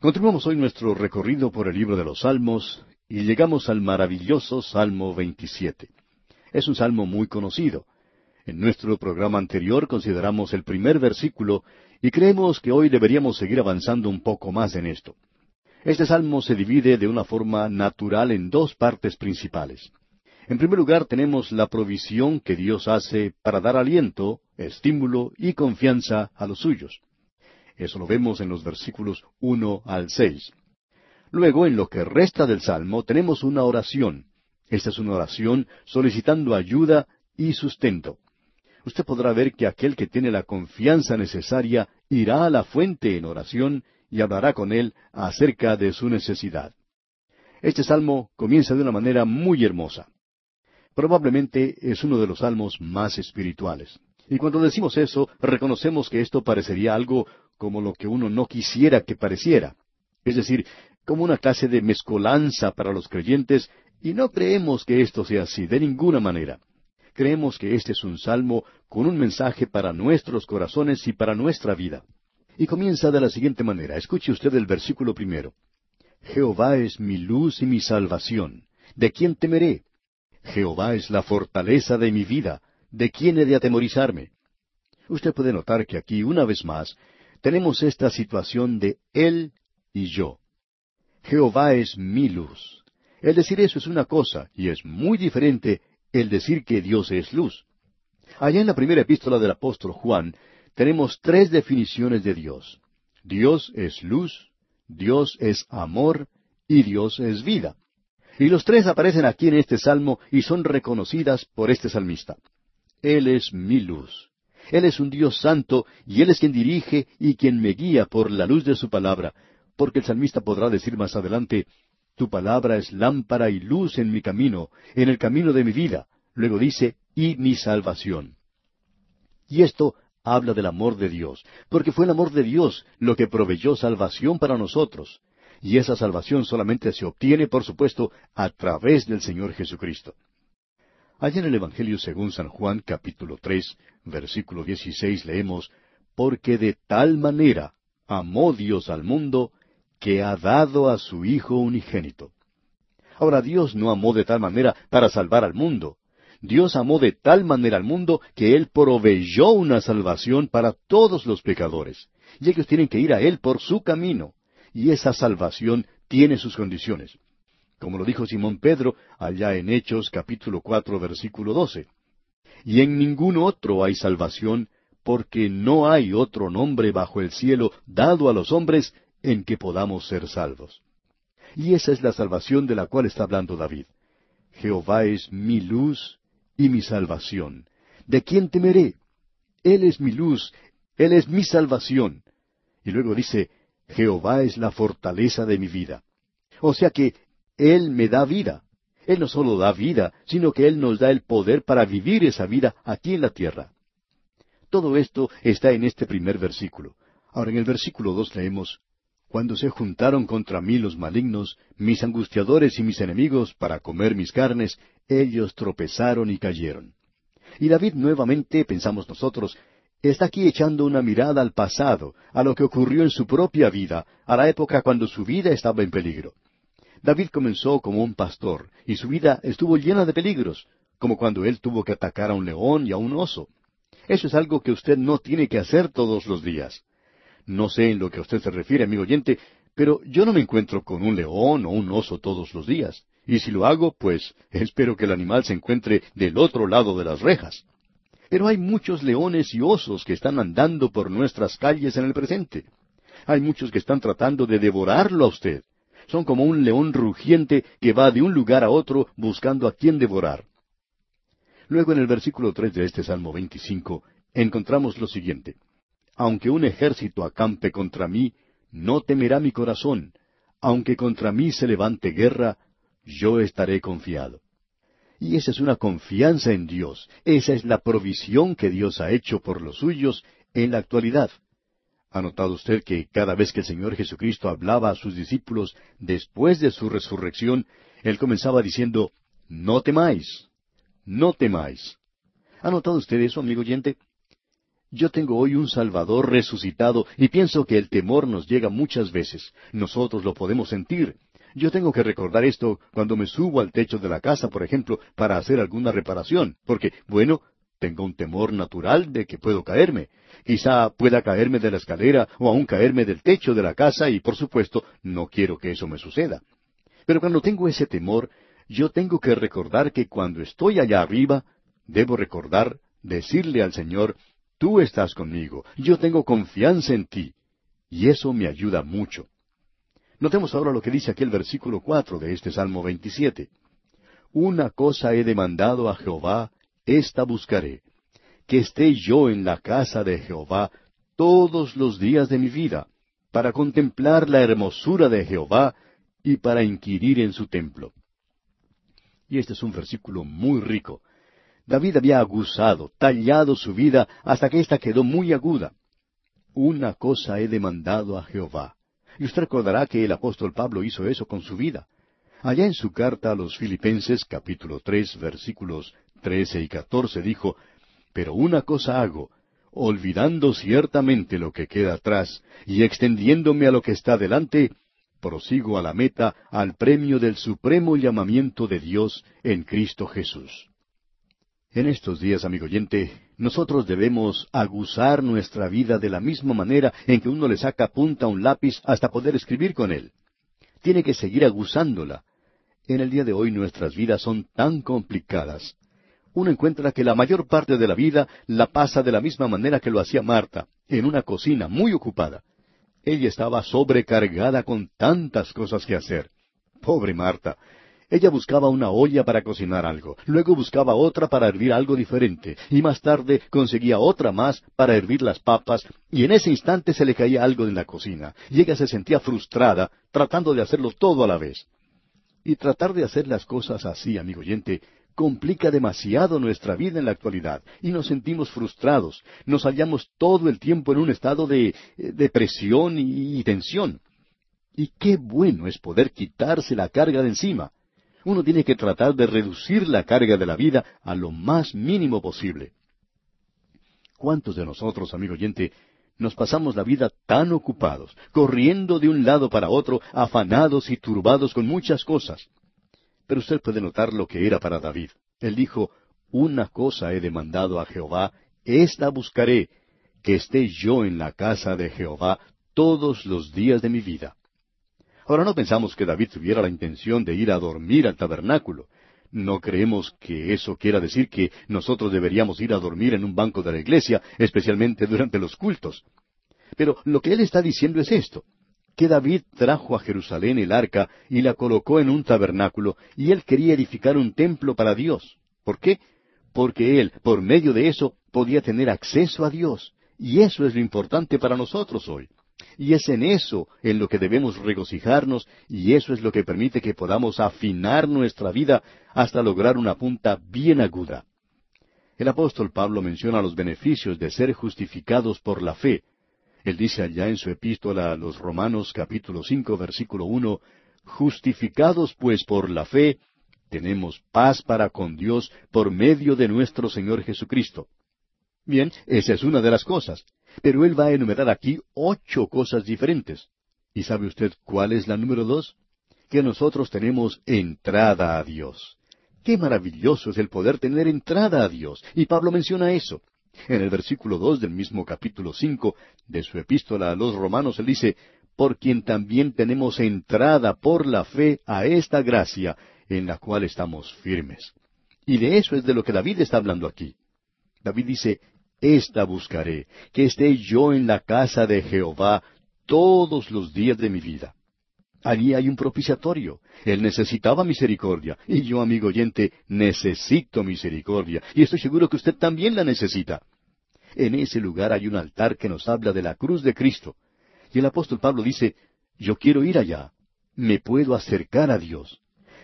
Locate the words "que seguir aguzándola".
391.02-392.24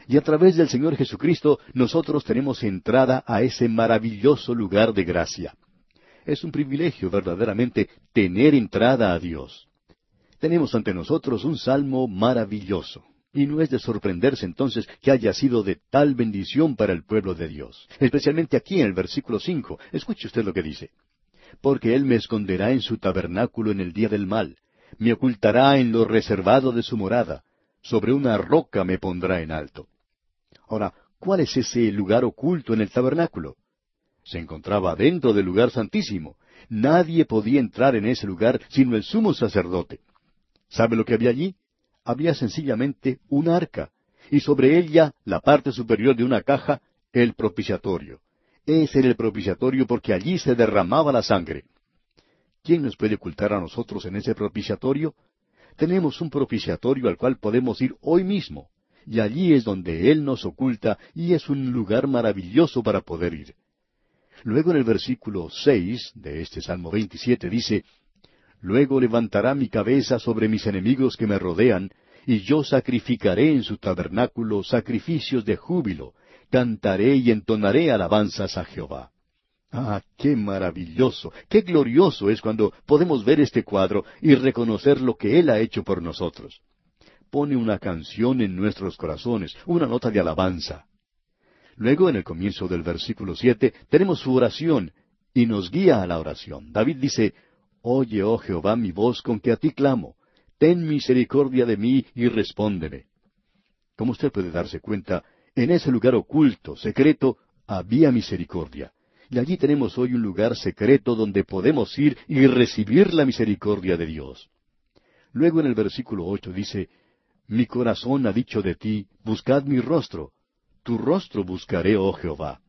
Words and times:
Y 0.08 0.16
a 0.16 0.20
través 0.20 0.56
del 0.56 0.68
Señor 0.68 0.96
Jesucristo 0.96 1.60
nosotros 1.72 2.24
tenemos 2.24 2.64
entrada 2.64 3.22
a 3.24 3.42
ese 3.42 3.68
maravilloso 3.68 4.52
lugar 4.52 4.92
de 4.92 5.04
gracia. 5.04 5.54
Es 6.26 6.42
un 6.42 6.50
privilegio 6.50 7.08
verdaderamente 7.08 7.88
tener 8.12 8.56
entrada 8.56 9.14
a 9.14 9.20
Dios. 9.20 9.68
Tenemos 10.40 10.74
ante 10.74 10.92
nosotros 10.92 11.44
un 11.44 11.56
salmo 11.56 12.08
maravilloso. 12.08 13.04
Y 13.32 13.46
no 13.46 13.60
es 13.60 13.70
de 13.70 13.78
sorprenderse 13.78 14.44
entonces 14.44 14.88
que 15.00 15.12
haya 15.12 15.32
sido 15.32 15.62
de 15.62 15.78
tal 15.88 16.16
bendición 16.16 16.74
para 16.74 16.92
el 16.92 17.04
pueblo 17.04 17.32
de 17.32 17.46
Dios. 17.46 17.88
Especialmente 18.00 18.56
aquí 18.56 18.80
en 18.80 18.88
el 18.88 18.92
versículo 18.92 19.38
cinco. 19.38 19.78
Escuche 19.92 20.26
usted 20.26 20.44
lo 20.44 20.52
que 20.52 20.62
dice. 20.62 20.90
Porque 21.60 21.94
Él 21.94 22.04
me 22.04 22.16
esconderá 22.16 22.70
en 22.70 22.80
su 22.80 22.98
tabernáculo 22.98 23.70
en 23.70 23.80
el 23.80 23.92
día 23.92 24.08
del 24.08 24.26
mal, 24.26 24.56
me 24.98 25.12
ocultará 25.12 25.78
en 25.78 25.92
lo 25.92 26.04
reservado 26.04 26.72
de 26.72 26.82
su 26.82 26.96
morada, 26.96 27.42
sobre 27.82 28.12
una 28.12 28.38
roca 28.38 28.84
me 28.84 28.98
pondrá 28.98 29.42
en 29.42 29.50
alto. 29.50 29.88
Ahora, 30.68 30.94
¿cuál 31.18 31.40
es 31.40 31.56
ese 31.56 31.90
lugar 31.92 32.24
oculto 32.24 32.72
en 32.72 32.80
el 32.80 32.90
tabernáculo? 32.90 33.56
Se 34.24 34.38
encontraba 34.38 34.96
dentro 34.96 35.32
del 35.32 35.44
lugar 35.44 35.70
santísimo. 35.70 36.36
Nadie 36.70 37.26
podía 37.26 37.60
entrar 37.60 37.94
en 37.94 38.06
ese 38.06 38.26
lugar 38.26 38.60
sino 38.70 38.96
el 38.96 39.02
sumo 39.02 39.34
sacerdote. 39.34 40.00
¿Sabe 40.68 40.96
lo 40.96 41.04
que 41.04 41.14
había 41.14 41.30
allí? 41.30 41.56
Había 42.04 42.34
sencillamente 42.34 43.18
un 43.28 43.48
arca, 43.48 43.90
y 44.30 44.40
sobre 44.40 44.78
ella, 44.78 45.12
la 45.24 45.40
parte 45.40 45.72
superior 45.72 46.16
de 46.16 46.24
una 46.24 46.42
caja, 46.42 46.80
el 47.12 47.34
propiciatorio. 47.34 48.20
Ese 48.66 49.00
era 49.00 49.08
el 49.08 49.16
propiciatorio 49.16 49.86
porque 49.86 50.14
allí 50.14 50.38
se 50.38 50.54
derramaba 50.54 51.12
la 51.12 51.22
sangre. 51.22 51.64
¿Quién 52.62 52.82
nos 52.82 52.96
puede 52.96 53.16
ocultar 53.16 53.52
a 53.52 53.60
nosotros 53.60 54.06
en 54.06 54.16
ese 54.16 54.34
propiciatorio? 54.34 55.14
Tenemos 55.76 56.20
un 56.20 56.30
propiciatorio 56.30 57.08
al 57.08 57.18
cual 57.18 57.38
podemos 57.38 57.80
ir 57.82 57.94
hoy 58.00 58.24
mismo, 58.24 58.68
y 59.06 59.20
allí 59.20 59.52
es 59.52 59.64
donde 59.64 60.10
Él 60.10 60.24
nos 60.24 60.46
oculta 60.46 60.98
y 61.14 61.34
es 61.34 61.50
un 61.50 61.72
lugar 61.72 62.06
maravilloso 62.06 62.82
para 62.82 63.02
poder 63.02 63.34
ir. 63.34 63.54
Luego 64.44 64.70
en 64.70 64.78
el 64.78 64.84
versículo 64.84 65.50
seis 65.50 66.10
de 66.14 66.40
este 66.40 66.62
Salmo 66.62 66.90
27 66.90 67.50
dice, 67.50 67.84
Luego 68.60 68.98
levantará 68.98 69.54
mi 69.54 69.68
cabeza 69.68 70.18
sobre 70.18 70.48
mis 70.48 70.66
enemigos 70.66 71.18
que 71.18 71.26
me 71.26 71.38
rodean, 71.38 71.90
y 72.26 72.40
yo 72.40 72.64
sacrificaré 72.64 73.52
en 73.52 73.62
su 73.62 73.76
tabernáculo 73.76 74.62
sacrificios 74.64 75.44
de 75.44 75.56
júbilo, 75.56 76.14
cantaré 76.50 77.16
y 77.16 77.30
entonaré 77.30 77.90
alabanzas 77.90 78.56
a 78.56 78.64
Jehová. 78.64 79.10
Ah, 79.70 80.00
qué 80.16 80.36
maravilloso, 80.36 81.32
qué 81.48 81.62
glorioso 81.62 82.30
es 82.30 82.40
cuando 82.40 82.72
podemos 82.86 83.24
ver 83.24 83.40
este 83.40 83.64
cuadro 83.64 84.04
y 84.22 84.34
reconocer 84.36 85.00
lo 85.00 85.16
que 85.16 85.40
Él 85.40 85.50
ha 85.50 85.58
hecho 85.58 85.82
por 85.82 86.00
nosotros. 86.00 86.60
Pone 87.30 87.56
una 87.56 87.78
canción 87.80 88.40
en 88.40 88.54
nuestros 88.54 88.96
corazones, 88.96 89.56
una 89.66 89.86
nota 89.86 90.10
de 90.10 90.20
alabanza. 90.20 90.86
Luego, 91.76 92.08
en 92.08 92.16
el 92.16 92.24
comienzo 92.24 92.68
del 92.68 92.82
versículo 92.82 93.34
siete, 93.34 93.74
tenemos 93.88 94.20
su 94.20 94.32
oración 94.32 94.92
y 95.32 95.46
nos 95.46 95.70
guía 95.70 96.02
a 96.02 96.06
la 96.06 96.20
oración. 96.20 96.70
David 96.70 96.98
dice, 96.98 97.34
Oye, 97.82 98.22
oh 98.22 98.38
Jehová, 98.38 98.76
mi 98.76 98.92
voz 98.92 99.20
con 99.20 99.40
que 99.40 99.50
a 99.52 99.56
ti 99.56 99.72
clamo. 99.72 100.16
Ten 100.56 100.86
misericordia 100.86 101.66
de 101.66 101.76
mí 101.76 102.06
y 102.14 102.28
respóndeme. 102.28 103.06
Como 103.96 104.12
usted 104.12 104.32
puede 104.32 104.50
darse 104.50 104.80
cuenta, 104.80 105.24
en 105.54 105.70
ese 105.70 105.90
lugar 105.90 106.14
oculto, 106.14 106.76
secreto, 106.76 107.38
había 107.66 108.10
misericordia. 108.10 108.92
Y 109.30 109.38
allí 109.38 109.56
tenemos 109.56 109.96
hoy 109.98 110.14
un 110.14 110.22
lugar 110.22 110.56
secreto 110.56 111.14
donde 111.14 111.44
podemos 111.44 111.98
ir 111.98 112.16
y 112.28 112.46
recibir 112.46 113.14
la 113.14 113.24
misericordia 113.24 113.96
de 113.96 114.06
Dios. 114.06 114.50
Luego 115.32 115.60
en 115.60 115.66
el 115.66 115.74
versículo 115.74 116.26
ocho 116.26 116.52
dice, 116.52 116.88
Mi 117.48 117.66
corazón 117.66 118.26
ha 118.26 118.32
dicho 118.32 118.62
de 118.62 118.74
ti, 118.74 119.06
buscad 119.22 119.64
mi 119.64 119.80
rostro. 119.80 120.32
Tu 120.82 120.98
rostro 120.98 121.44
buscaré, 121.44 121.96
oh 121.96 122.12
Jehová. 122.12 122.60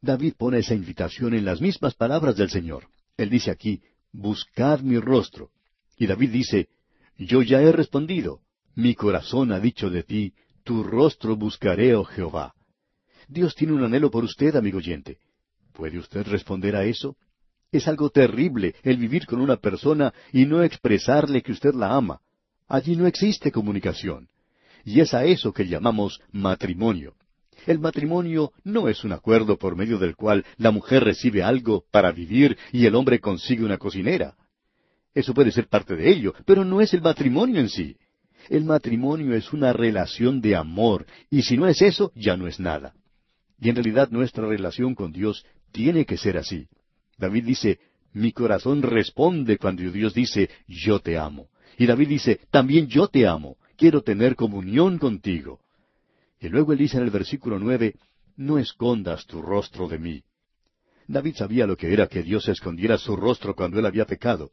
David 0.00 0.34
pone 0.36 0.58
esa 0.58 0.74
invitación 0.74 1.34
en 1.34 1.44
las 1.44 1.60
mismas 1.60 1.94
palabras 1.94 2.36
del 2.36 2.50
Señor. 2.50 2.88
Él 3.16 3.30
dice 3.30 3.50
aquí, 3.50 3.80
Buscad 4.12 4.80
mi 4.80 4.98
rostro. 4.98 5.50
Y 5.96 6.06
David 6.06 6.30
dice, 6.30 6.68
Yo 7.16 7.42
ya 7.42 7.62
he 7.62 7.70
respondido. 7.70 8.40
Mi 8.74 8.94
corazón 8.94 9.52
ha 9.52 9.60
dicho 9.60 9.90
de 9.90 10.02
ti, 10.02 10.34
tu 10.62 10.82
rostro 10.82 11.36
buscaré, 11.36 11.94
oh 11.94 12.04
Jehová. 12.04 12.54
Dios 13.28 13.54
tiene 13.54 13.72
un 13.72 13.84
anhelo 13.84 14.10
por 14.10 14.24
usted, 14.24 14.56
amigo 14.56 14.78
oyente. 14.78 15.18
¿Puede 15.72 15.98
usted 15.98 16.26
responder 16.26 16.76
a 16.76 16.84
eso? 16.84 17.16
Es 17.70 17.88
algo 17.88 18.10
terrible 18.10 18.74
el 18.82 18.98
vivir 18.98 19.26
con 19.26 19.40
una 19.40 19.56
persona 19.56 20.12
y 20.32 20.44
no 20.44 20.62
expresarle 20.62 21.42
que 21.42 21.52
usted 21.52 21.74
la 21.74 21.94
ama. 21.94 22.20
Allí 22.68 22.96
no 22.96 23.06
existe 23.06 23.50
comunicación. 23.50 24.28
Y 24.84 25.00
es 25.00 25.14
a 25.14 25.24
eso 25.24 25.52
que 25.52 25.66
llamamos 25.66 26.20
matrimonio. 26.30 27.14
El 27.66 27.78
matrimonio 27.78 28.52
no 28.64 28.88
es 28.88 29.04
un 29.04 29.12
acuerdo 29.12 29.56
por 29.56 29.76
medio 29.76 29.98
del 29.98 30.16
cual 30.16 30.44
la 30.56 30.70
mujer 30.70 31.04
recibe 31.04 31.42
algo 31.42 31.84
para 31.90 32.10
vivir 32.12 32.58
y 32.72 32.86
el 32.86 32.94
hombre 32.94 33.20
consigue 33.20 33.64
una 33.64 33.78
cocinera. 33.78 34.34
Eso 35.14 35.32
puede 35.32 35.52
ser 35.52 35.68
parte 35.68 35.94
de 35.94 36.10
ello, 36.10 36.34
pero 36.44 36.64
no 36.64 36.80
es 36.80 36.92
el 36.92 37.02
matrimonio 37.02 37.60
en 37.60 37.68
sí. 37.68 37.96
El 38.48 38.64
matrimonio 38.64 39.34
es 39.34 39.52
una 39.52 39.72
relación 39.72 40.40
de 40.40 40.56
amor, 40.56 41.06
y 41.30 41.42
si 41.42 41.56
no 41.56 41.66
es 41.66 41.82
eso, 41.82 42.12
ya 42.14 42.36
no 42.36 42.46
es 42.46 42.58
nada. 42.60 42.94
Y 43.60 43.68
en 43.68 43.76
realidad 43.76 44.10
nuestra 44.10 44.46
relación 44.46 44.94
con 44.94 45.12
Dios 45.12 45.44
tiene 45.70 46.04
que 46.04 46.16
ser 46.16 46.36
así. 46.36 46.68
David 47.18 47.44
dice, 47.44 47.78
mi 48.12 48.32
corazón 48.32 48.82
responde 48.82 49.58
cuando 49.58 49.90
Dios 49.90 50.14
dice, 50.14 50.50
yo 50.66 50.98
te 50.98 51.16
amo. 51.16 51.48
Y 51.78 51.86
David 51.86 52.08
dice, 52.08 52.40
también 52.50 52.88
yo 52.88 53.08
te 53.08 53.26
amo, 53.26 53.56
quiero 53.76 54.02
tener 54.02 54.36
comunión 54.36 54.98
contigo. 54.98 55.60
Y 56.40 56.48
luego 56.48 56.72
él 56.72 56.78
dice 56.78 56.98
en 56.98 57.04
el 57.04 57.10
versículo 57.10 57.58
nueve, 57.58 57.94
no 58.36 58.58
escondas 58.58 59.26
tu 59.26 59.40
rostro 59.40 59.88
de 59.88 59.98
mí. 59.98 60.22
David 61.06 61.36
sabía 61.36 61.66
lo 61.66 61.76
que 61.76 61.92
era 61.92 62.06
que 62.06 62.22
Dios 62.22 62.48
escondiera 62.48 62.98
su 62.98 63.16
rostro 63.16 63.54
cuando 63.54 63.78
él 63.78 63.86
había 63.86 64.06
pecado. 64.06 64.50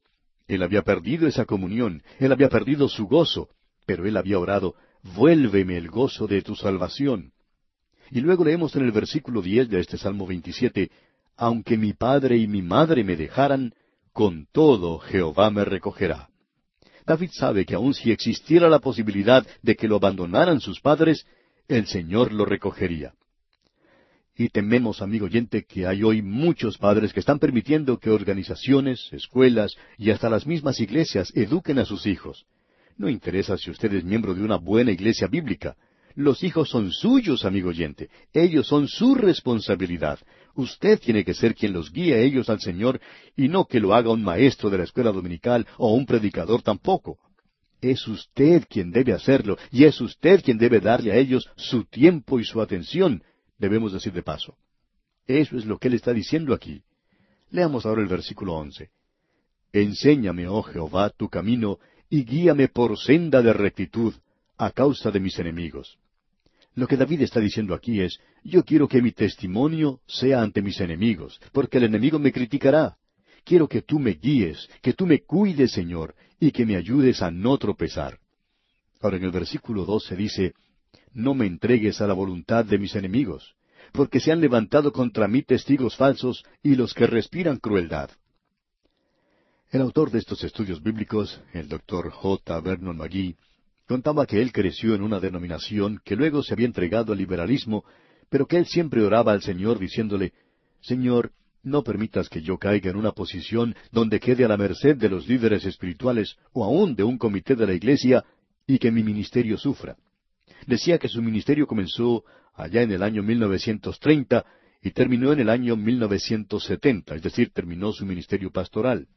Él 0.48 0.64
había 0.64 0.82
perdido 0.82 1.28
esa 1.28 1.46
comunión, 1.46 2.02
él 2.18 2.32
había 2.32 2.50
perdido 2.50 2.88
su 2.90 3.08
gozo, 3.08 3.50
pero 3.90 4.06
él 4.06 4.18
había 4.18 4.38
orado, 4.38 4.76
vuélveme 5.16 5.76
el 5.76 5.90
gozo 5.90 6.28
de 6.28 6.44
tu 6.44 6.56
salvación. 6.56 7.32
Y 8.12 8.22
luego 8.22 8.46
leemos 8.46 8.76
en 8.76 8.84
el 8.84 8.92
versículo 8.92 9.42
diez 9.42 9.68
de 9.68 9.80
este 9.80 9.98
Salmo 9.98 10.28
veintisiete, 10.28 10.92
aunque 11.36 11.76
mi 11.76 11.94
padre 11.94 12.38
y 12.38 12.48
mi 12.48 12.62
madre 12.62 13.04
me 13.04 13.16
dejaran, 13.16 13.74
con 14.14 14.46
todo 14.52 15.00
Jehová 15.00 15.50
me 15.50 15.66
recogerá. 15.66 16.30
David 17.04 17.32
sabe 17.34 17.66
que 17.66 17.74
aun 17.74 17.96
si 17.96 18.12
existiera 18.12 18.70
la 18.70 18.78
posibilidad 18.78 19.44
de 19.64 19.76
que 19.76 19.88
lo 19.88 19.96
abandonaran 19.96 20.60
sus 20.60 20.80
padres, 20.80 21.26
el 21.68 21.88
Señor 21.88 22.32
lo 22.32 22.46
recogería. 22.46 23.16
Y 24.38 24.50
tememos, 24.50 25.02
amigo 25.02 25.26
oyente, 25.26 25.64
que 25.64 25.88
hay 25.88 26.04
hoy 26.04 26.22
muchos 26.22 26.78
padres 26.78 27.12
que 27.12 27.22
están 27.22 27.40
permitiendo 27.40 27.98
que 27.98 28.12
organizaciones, 28.12 29.10
escuelas 29.14 29.76
y 29.98 30.12
hasta 30.12 30.30
las 30.30 30.46
mismas 30.46 30.80
iglesias 30.80 31.32
eduquen 31.36 31.80
a 31.80 31.86
sus 31.86 32.06
hijos. 32.06 32.46
No 33.00 33.08
interesa 33.08 33.58
si 33.58 33.72
usted 33.72 33.94
es 33.94 34.04
miembro 34.04 34.36
de 34.36 34.44
una 34.44 34.58
buena 34.58 34.92
iglesia 34.92 35.28
bíblica. 35.28 35.78
Los 36.16 36.44
hijos 36.44 36.70
son 36.70 36.92
suyos, 36.92 37.46
amigo 37.46 37.70
oyente. 37.70 38.10
Ellos 38.34 38.68
son 38.68 38.90
su 38.90 39.16
responsabilidad. 39.16 40.20
Usted 40.54 41.00
tiene 41.00 41.24
que 41.24 41.34
ser 41.34 41.56
quien 41.56 41.72
los 41.72 41.94
guíe 41.94 42.16
a 42.16 42.20
ellos 42.20 42.50
al 42.50 42.60
Señor 42.60 43.00
y 43.38 43.48
no 43.48 43.64
que 43.64 43.80
lo 43.80 43.94
haga 43.94 44.12
un 44.12 44.22
maestro 44.22 44.70
de 44.70 44.80
la 44.80 44.84
escuela 44.84 45.14
dominical 45.14 45.66
o 45.78 45.94
un 45.94 46.06
predicador 46.06 46.62
tampoco. 46.62 47.18
Es 47.80 48.06
usted 48.06 48.66
quien 48.70 48.92
debe 48.92 49.14
hacerlo 49.14 49.58
y 49.72 49.86
es 49.86 50.02
usted 50.02 50.44
quien 50.44 50.58
debe 50.58 50.82
darle 50.82 51.14
a 51.14 51.16
ellos 51.16 51.50
su 51.56 51.86
tiempo 51.86 52.38
y 52.38 52.44
su 52.44 52.62
atención, 52.62 53.24
debemos 53.58 53.94
decir 53.94 54.12
de 54.12 54.24
paso. 54.24 54.58
Eso 55.26 55.58
es 55.58 55.66
lo 55.66 55.78
que 55.78 55.88
él 55.88 55.94
está 55.94 56.12
diciendo 56.12 56.54
aquí. 56.54 56.84
Leamos 57.50 57.86
ahora 57.86 58.02
el 58.02 58.10
versículo 58.10 58.56
once. 58.56 58.90
Enséñame, 59.72 60.50
oh 60.50 60.64
Jehová, 60.64 61.12
tu 61.12 61.30
camino 61.30 61.80
y 62.10 62.24
guíame 62.24 62.68
por 62.68 62.98
senda 62.98 63.42
de 63.42 63.54
rectitud 63.54 64.14
a 64.58 64.72
causa 64.72 65.12
de 65.12 65.20
mis 65.20 65.38
enemigos. 65.40 65.98
Lo 66.76 66.88
que 66.88 66.98
David 66.98 67.22
está 67.22 67.40
diciendo 67.40 67.74
aquí 67.74 68.02
es, 68.02 68.20
yo 68.44 68.64
quiero 68.64 68.88
que 68.88 69.02
mi 69.02 69.12
testimonio 69.12 70.00
sea 70.08 70.42
ante 70.42 70.62
mis 70.62 70.80
enemigos, 70.80 71.40
porque 71.52 71.78
el 71.78 71.86
enemigo 71.86 72.20
me 72.20 72.32
criticará. 72.32 72.96
Quiero 73.44 73.68
que 73.68 73.82
tú 73.82 74.00
me 74.00 74.12
guíes, 74.12 74.70
que 74.82 74.94
tú 74.94 75.06
me 75.06 75.22
cuides, 75.22 75.72
Señor, 75.72 76.16
y 76.40 76.52
que 76.52 76.66
me 76.66 76.76
ayudes 76.76 77.22
a 77.22 77.32
no 77.32 77.58
tropezar. 77.58 78.20
Ahora 79.02 79.18
en 79.18 79.24
el 79.24 79.32
versículo 79.32 79.86
12 79.86 80.16
dice, 80.16 80.54
No 81.14 81.34
me 81.34 81.46
entregues 81.46 82.02
a 82.02 82.08
la 82.08 82.14
voluntad 82.14 82.66
de 82.66 82.78
mis 82.78 82.96
enemigos, 82.96 83.56
porque 83.92 84.20
se 84.20 84.32
han 84.32 84.42
levantado 84.42 84.92
contra 84.92 85.28
mí 85.28 85.42
testigos 85.42 85.96
falsos 85.96 86.44
y 86.62 86.76
los 86.76 86.94
que 86.94 87.08
respiran 87.08 87.58
crueldad. 87.58 88.12
El 89.72 89.82
autor 89.82 90.10
de 90.10 90.18
estos 90.18 90.44
estudios 90.44 90.82
bíblicos, 90.82 91.40
el 91.54 91.68
doctor 91.70 92.10
J. 92.10 92.60
Vernon 92.62 92.98
McGee, 92.98 93.36
contaba 93.88 94.26
que 94.26 94.42
él 94.42 94.52
creció 94.52 94.96
en 94.96 95.04
una 95.04 95.20
denominación 95.20 96.02
que 96.04 96.16
luego 96.16 96.42
se 96.42 96.56
había 96.56 96.66
entregado 96.66 97.12
al 97.12 97.20
liberalismo, 97.20 97.86
pero 98.32 98.48
que 98.48 98.58
él 98.58 98.66
siempre 98.66 99.04
oraba 99.04 99.32
al 99.32 99.44
Señor 99.44 99.78
diciéndole, 99.78 100.34
Señor, 100.82 101.34
no 101.62 101.84
permitas 101.84 102.30
que 102.30 102.42
yo 102.42 102.58
caiga 102.58 102.90
en 102.90 102.96
una 102.96 103.12
posición 103.12 103.76
donde 103.92 104.20
quede 104.20 104.44
a 104.44 104.48
la 104.48 104.58
merced 104.58 104.98
de 104.98 105.08
los 105.08 105.28
líderes 105.28 105.64
espirituales 105.66 106.36
o 106.52 106.64
aún 106.64 106.96
de 106.96 107.04
un 107.04 107.20
comité 107.20 107.56
de 107.56 107.68
la 107.68 107.74
iglesia 107.74 108.26
y 108.66 108.80
que 108.80 108.92
mi 108.92 109.04
ministerio 109.04 109.56
sufra. 109.56 109.98
Decía 110.66 110.98
que 110.98 111.08
su 111.08 111.22
ministerio 111.22 111.68
comenzó 111.68 112.24
allá 112.56 112.82
en 112.82 112.92
el 112.92 113.04
año 113.04 113.22
1930 113.22 114.44
y 114.82 114.90
terminó 114.90 115.32
en 115.32 115.42
el 115.42 115.50
año 115.52 115.76
1970, 115.76 117.14
es 117.14 117.22
decir, 117.22 117.52
terminó 117.54 117.94
su 117.94 118.04
ministerio 118.04 118.50
pastoral. 118.50 119.08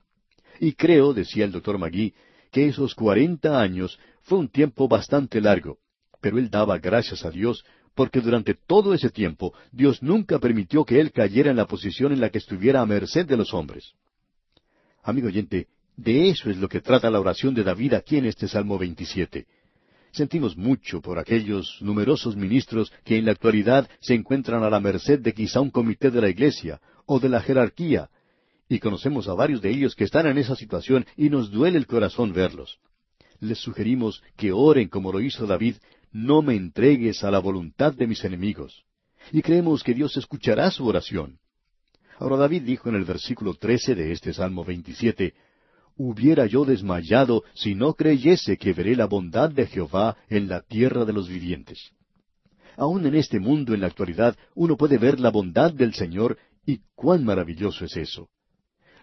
Y 0.61 0.73
creo, 0.73 1.13
decía 1.15 1.45
el 1.45 1.53
doctor 1.53 1.79
Magui, 1.79 2.15
que 2.51 2.67
esos 2.67 2.95
cuarenta 2.95 3.61
años 3.61 3.99
fue 4.23 4.39
un 4.39 4.49
tiempo 4.49 4.89
bastante 4.89 5.41
largo, 5.41 5.79
pero 6.21 6.39
él 6.39 6.51
daba 6.51 6.79
gracias 6.79 7.25
a 7.25 7.31
Dios 7.31 7.65
porque 7.95 8.21
durante 8.21 8.55
todo 8.55 8.95
ese 8.95 9.11
tiempo 9.11 9.53
Dios 9.71 10.03
nunca 10.03 10.39
permitió 10.39 10.85
que 10.85 11.01
él 11.01 11.13
cayera 11.13 11.51
en 11.51 11.57
la 11.57 11.67
posición 11.67 12.13
en 12.13 12.21
la 12.21 12.31
que 12.31 12.39
estuviera 12.39 12.81
a 12.81 12.87
merced 12.87 13.27
de 13.27 13.37
los 13.37 13.53
hombres. 13.53 13.93
Amigo 15.03 15.27
oyente, 15.27 15.67
de 15.97 16.31
eso 16.31 16.49
es 16.49 16.57
lo 16.57 16.69
que 16.69 16.81
trata 16.81 17.11
la 17.11 17.21
oración 17.21 17.55
de 17.55 17.65
David 17.65 17.95
aquí 17.95 18.17
en 18.17 18.27
este 18.27 18.49
Salmo 18.49 18.79
27. 18.79 19.47
Sentimos 20.13 20.57
mucho 20.57 21.01
por 21.01 21.19
aquellos 21.19 21.79
numerosos 21.81 22.37
ministros 22.37 22.93
que 23.05 23.17
en 23.17 23.25
la 23.25 23.33
actualidad 23.33 23.89
se 24.01 24.15
encuentran 24.15 24.63
a 24.63 24.71
la 24.71 24.79
merced 24.79 25.21
de 25.21 25.33
quizá 25.33 25.61
un 25.61 25.71
comité 25.71 26.11
de 26.11 26.21
la 26.21 26.29
Iglesia 26.29 26.81
o 27.07 27.19
de 27.19 27.29
la 27.29 27.41
jerarquía, 27.41 28.11
y 28.73 28.81
conocemos 28.81 29.29
a 29.29 29.35
varios 29.35 29.61
de 29.61 29.69
ellos 29.69 29.95
que 29.95 30.05
están 30.05 30.27
en 30.27 30.39
esa 30.39 30.57
situación 30.57 31.05
y 31.15 31.29
nos 31.29 31.51
duele 31.51 31.77
el 31.77 31.87
corazón 31.87 32.33
verlos. 32.33 32.79
Les 33.39 33.59
sugerimos 33.59 34.23
que 34.35 34.51
oren 34.51 34.89
como 34.89 35.13
lo 35.13 35.21
hizo 35.21 35.47
David, 35.47 35.77
no 36.11 36.41
me 36.41 36.55
entregues 36.55 37.23
a 37.23 37.31
la 37.31 37.39
voluntad 37.39 37.93
de 37.93 38.07
mis 38.07 38.25
enemigos. 38.25 38.83
Y 39.31 39.43
creemos 39.43 39.83
que 39.83 39.93
Dios 39.93 40.17
escuchará 40.17 40.71
su 40.71 40.87
oración. 40.87 41.39
Ahora 42.19 42.39
David 42.39 42.63
dijo 42.63 42.89
en 42.89 42.95
el 42.95 43.05
versículo 43.05 43.53
trece 43.53 43.95
de 43.95 44.11
este 44.11 44.33
Salmo 44.33 44.65
27, 44.65 45.35
hubiera 45.97 46.47
yo 46.47 46.65
desmayado 46.65 47.45
si 47.53 47.75
no 47.75 47.93
creyese 47.93 48.57
que 48.57 48.73
veré 48.73 48.97
la 48.97 49.05
bondad 49.05 49.51
de 49.51 49.67
Jehová 49.67 50.17
en 50.31 50.49
la 50.49 50.63
tierra 50.63 51.05
de 51.05 51.13
los 51.13 51.29
vivientes. 51.29 51.91
Aún 52.79 53.05
en 53.05 53.17
este 53.17 53.39
mundo 53.39 53.75
en 53.75 53.83
la 53.83 53.89
actualidad 53.89 54.35
uno 54.55 54.79
puede 54.79 54.97
ver 54.97 55.21
la 55.21 55.29
bondad 55.29 55.75
del 55.75 55.93
Señor 55.93 56.39
y 56.65 56.81
cuán 56.95 57.23
maravilloso 57.23 57.85
es 57.85 57.99
eso. 57.99 58.31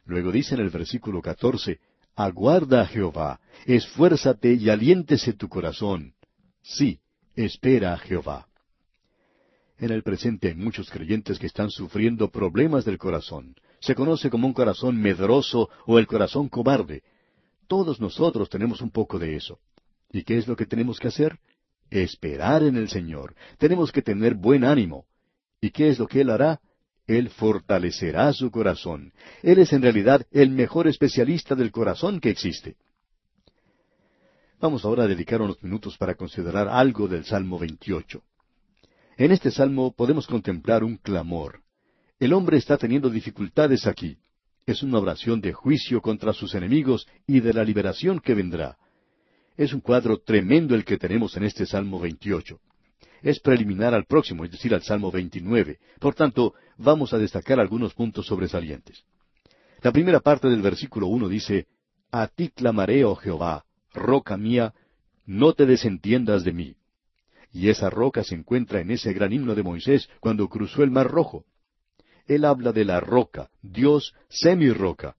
Luego 0.10 0.32
dice 0.32 0.56
en 0.56 0.62
el 0.62 0.72
versículo 0.72 1.22
catorce, 1.22 1.80
Aguarda 2.16 2.82
a 2.82 2.88
Jehová, 2.88 3.40
esfuérzate 3.68 4.56
y 4.56 4.68
aliéntese 4.68 5.34
tu 5.34 5.48
corazón. 5.48 6.16
Sí, 6.64 7.00
espera 7.36 7.94
a 7.94 7.98
Jehová. 8.00 8.48
En 9.78 9.92
el 9.92 10.02
presente 10.02 10.48
hay 10.48 10.56
muchos 10.56 10.90
creyentes 10.90 11.38
que 11.38 11.46
están 11.46 11.70
sufriendo 11.70 12.32
problemas 12.32 12.86
del 12.86 12.98
corazón, 12.98 13.56
se 13.82 13.94
conoce 13.94 14.32
como 14.32 14.48
un 14.48 14.54
corazón 14.54 15.00
medroso 15.00 15.70
o 15.86 16.00
el 16.00 16.08
corazón 16.08 16.50
cobarde. 16.50 17.04
Todos 17.68 18.02
nosotros 18.02 18.50
tenemos 18.50 18.82
un 18.82 18.90
poco 18.90 19.20
de 19.20 19.36
eso. 19.36 19.60
¿Y 20.12 20.24
qué 20.24 20.40
es 20.40 20.48
lo 20.48 20.56
que 20.56 20.66
tenemos 20.66 21.00
que 21.00 21.10
hacer? 21.10 21.38
Esperar 21.92 22.64
en 22.64 22.78
el 22.78 22.90
Señor. 22.90 23.36
Tenemos 23.60 23.92
que 23.92 24.02
tener 24.02 24.34
buen 24.34 24.64
ánimo. 24.64 25.06
¿Y 25.62 25.70
qué 25.70 25.90
es 25.90 26.00
lo 26.00 26.08
que 26.08 26.22
Él 26.22 26.32
hará? 26.32 26.60
Él 27.10 27.32
fortalecerá 27.32 28.32
su 28.34 28.52
corazón. 28.52 29.14
Él 29.42 29.58
es 29.58 29.74
en 29.74 29.82
realidad 29.82 30.28
el 30.30 30.52
mejor 30.52 30.88
especialista 30.88 31.56
del 31.56 31.72
corazón 31.72 32.20
que 32.20 32.30
existe. 32.30 32.76
Vamos 34.60 34.86
ahora 34.86 35.06
a 35.06 35.08
dedicar 35.08 35.42
unos 35.42 35.64
minutos 35.64 35.98
para 35.98 36.14
considerar 36.14 36.68
algo 36.68 37.08
del 37.08 37.26
Salmo 37.26 37.58
28. 37.58 38.22
En 39.18 39.32
este 39.32 39.50
salmo 39.50 39.92
podemos 39.92 40.28
contemplar 40.28 40.84
un 40.84 40.98
clamor. 40.98 41.62
El 42.20 42.32
hombre 42.32 42.58
está 42.58 42.78
teniendo 42.78 43.10
dificultades 43.10 43.88
aquí. 43.88 44.20
Es 44.68 44.84
una 44.84 45.00
oración 45.00 45.42
de 45.42 45.52
juicio 45.52 46.02
contra 46.02 46.32
sus 46.32 46.54
enemigos 46.54 47.08
y 47.26 47.40
de 47.40 47.54
la 47.54 47.64
liberación 47.64 48.20
que 48.20 48.36
vendrá. 48.36 48.78
Es 49.58 49.74
un 49.74 49.82
cuadro 49.82 50.20
tremendo 50.20 50.76
el 50.76 50.86
que 50.86 51.00
tenemos 51.00 51.36
en 51.38 51.46
este 51.46 51.66
Salmo 51.66 52.00
28. 52.00 52.60
Es 53.22 53.40
preliminar 53.40 53.94
al 53.94 54.06
próximo, 54.06 54.46
es 54.46 54.52
decir, 54.52 54.74
al 54.74 54.82
Salmo 54.82 55.12
29. 55.12 55.80
Por 56.00 56.16
tanto, 56.16 56.54
vamos 56.78 57.14
a 57.14 57.18
destacar 57.18 57.60
algunos 57.60 57.94
puntos 57.94 58.26
sobresalientes. 58.26 59.04
La 59.82 59.92
primera 59.92 60.20
parte 60.20 60.50
del 60.50 60.62
versículo 60.62 61.08
uno 61.08 61.28
dice, 61.28 61.68
A 62.12 62.28
ti 62.28 62.50
clamaré, 62.50 63.06
oh 63.06 63.16
Jehová, 63.16 63.66
roca 63.94 64.38
mía, 64.38 64.74
no 65.26 65.54
te 65.54 65.66
desentiendas 65.66 66.44
de 66.44 66.54
mí. 66.54 66.76
Y 67.52 67.70
esa 67.70 67.90
roca 67.90 68.24
se 68.24 68.36
encuentra 68.36 68.80
en 68.82 68.92
ese 68.92 69.14
gran 69.14 69.34
himno 69.34 69.56
de 69.56 69.64
Moisés 69.64 70.10
cuando 70.20 70.48
cruzó 70.48 70.84
el 70.84 70.92
mar 70.92 71.08
rojo. 71.08 71.46
Él 72.28 72.46
habla 72.46 72.72
de 72.72 72.86
la 72.86 73.00
roca, 73.00 73.50
Dios 73.62 74.14
semi-roca. 74.30 75.16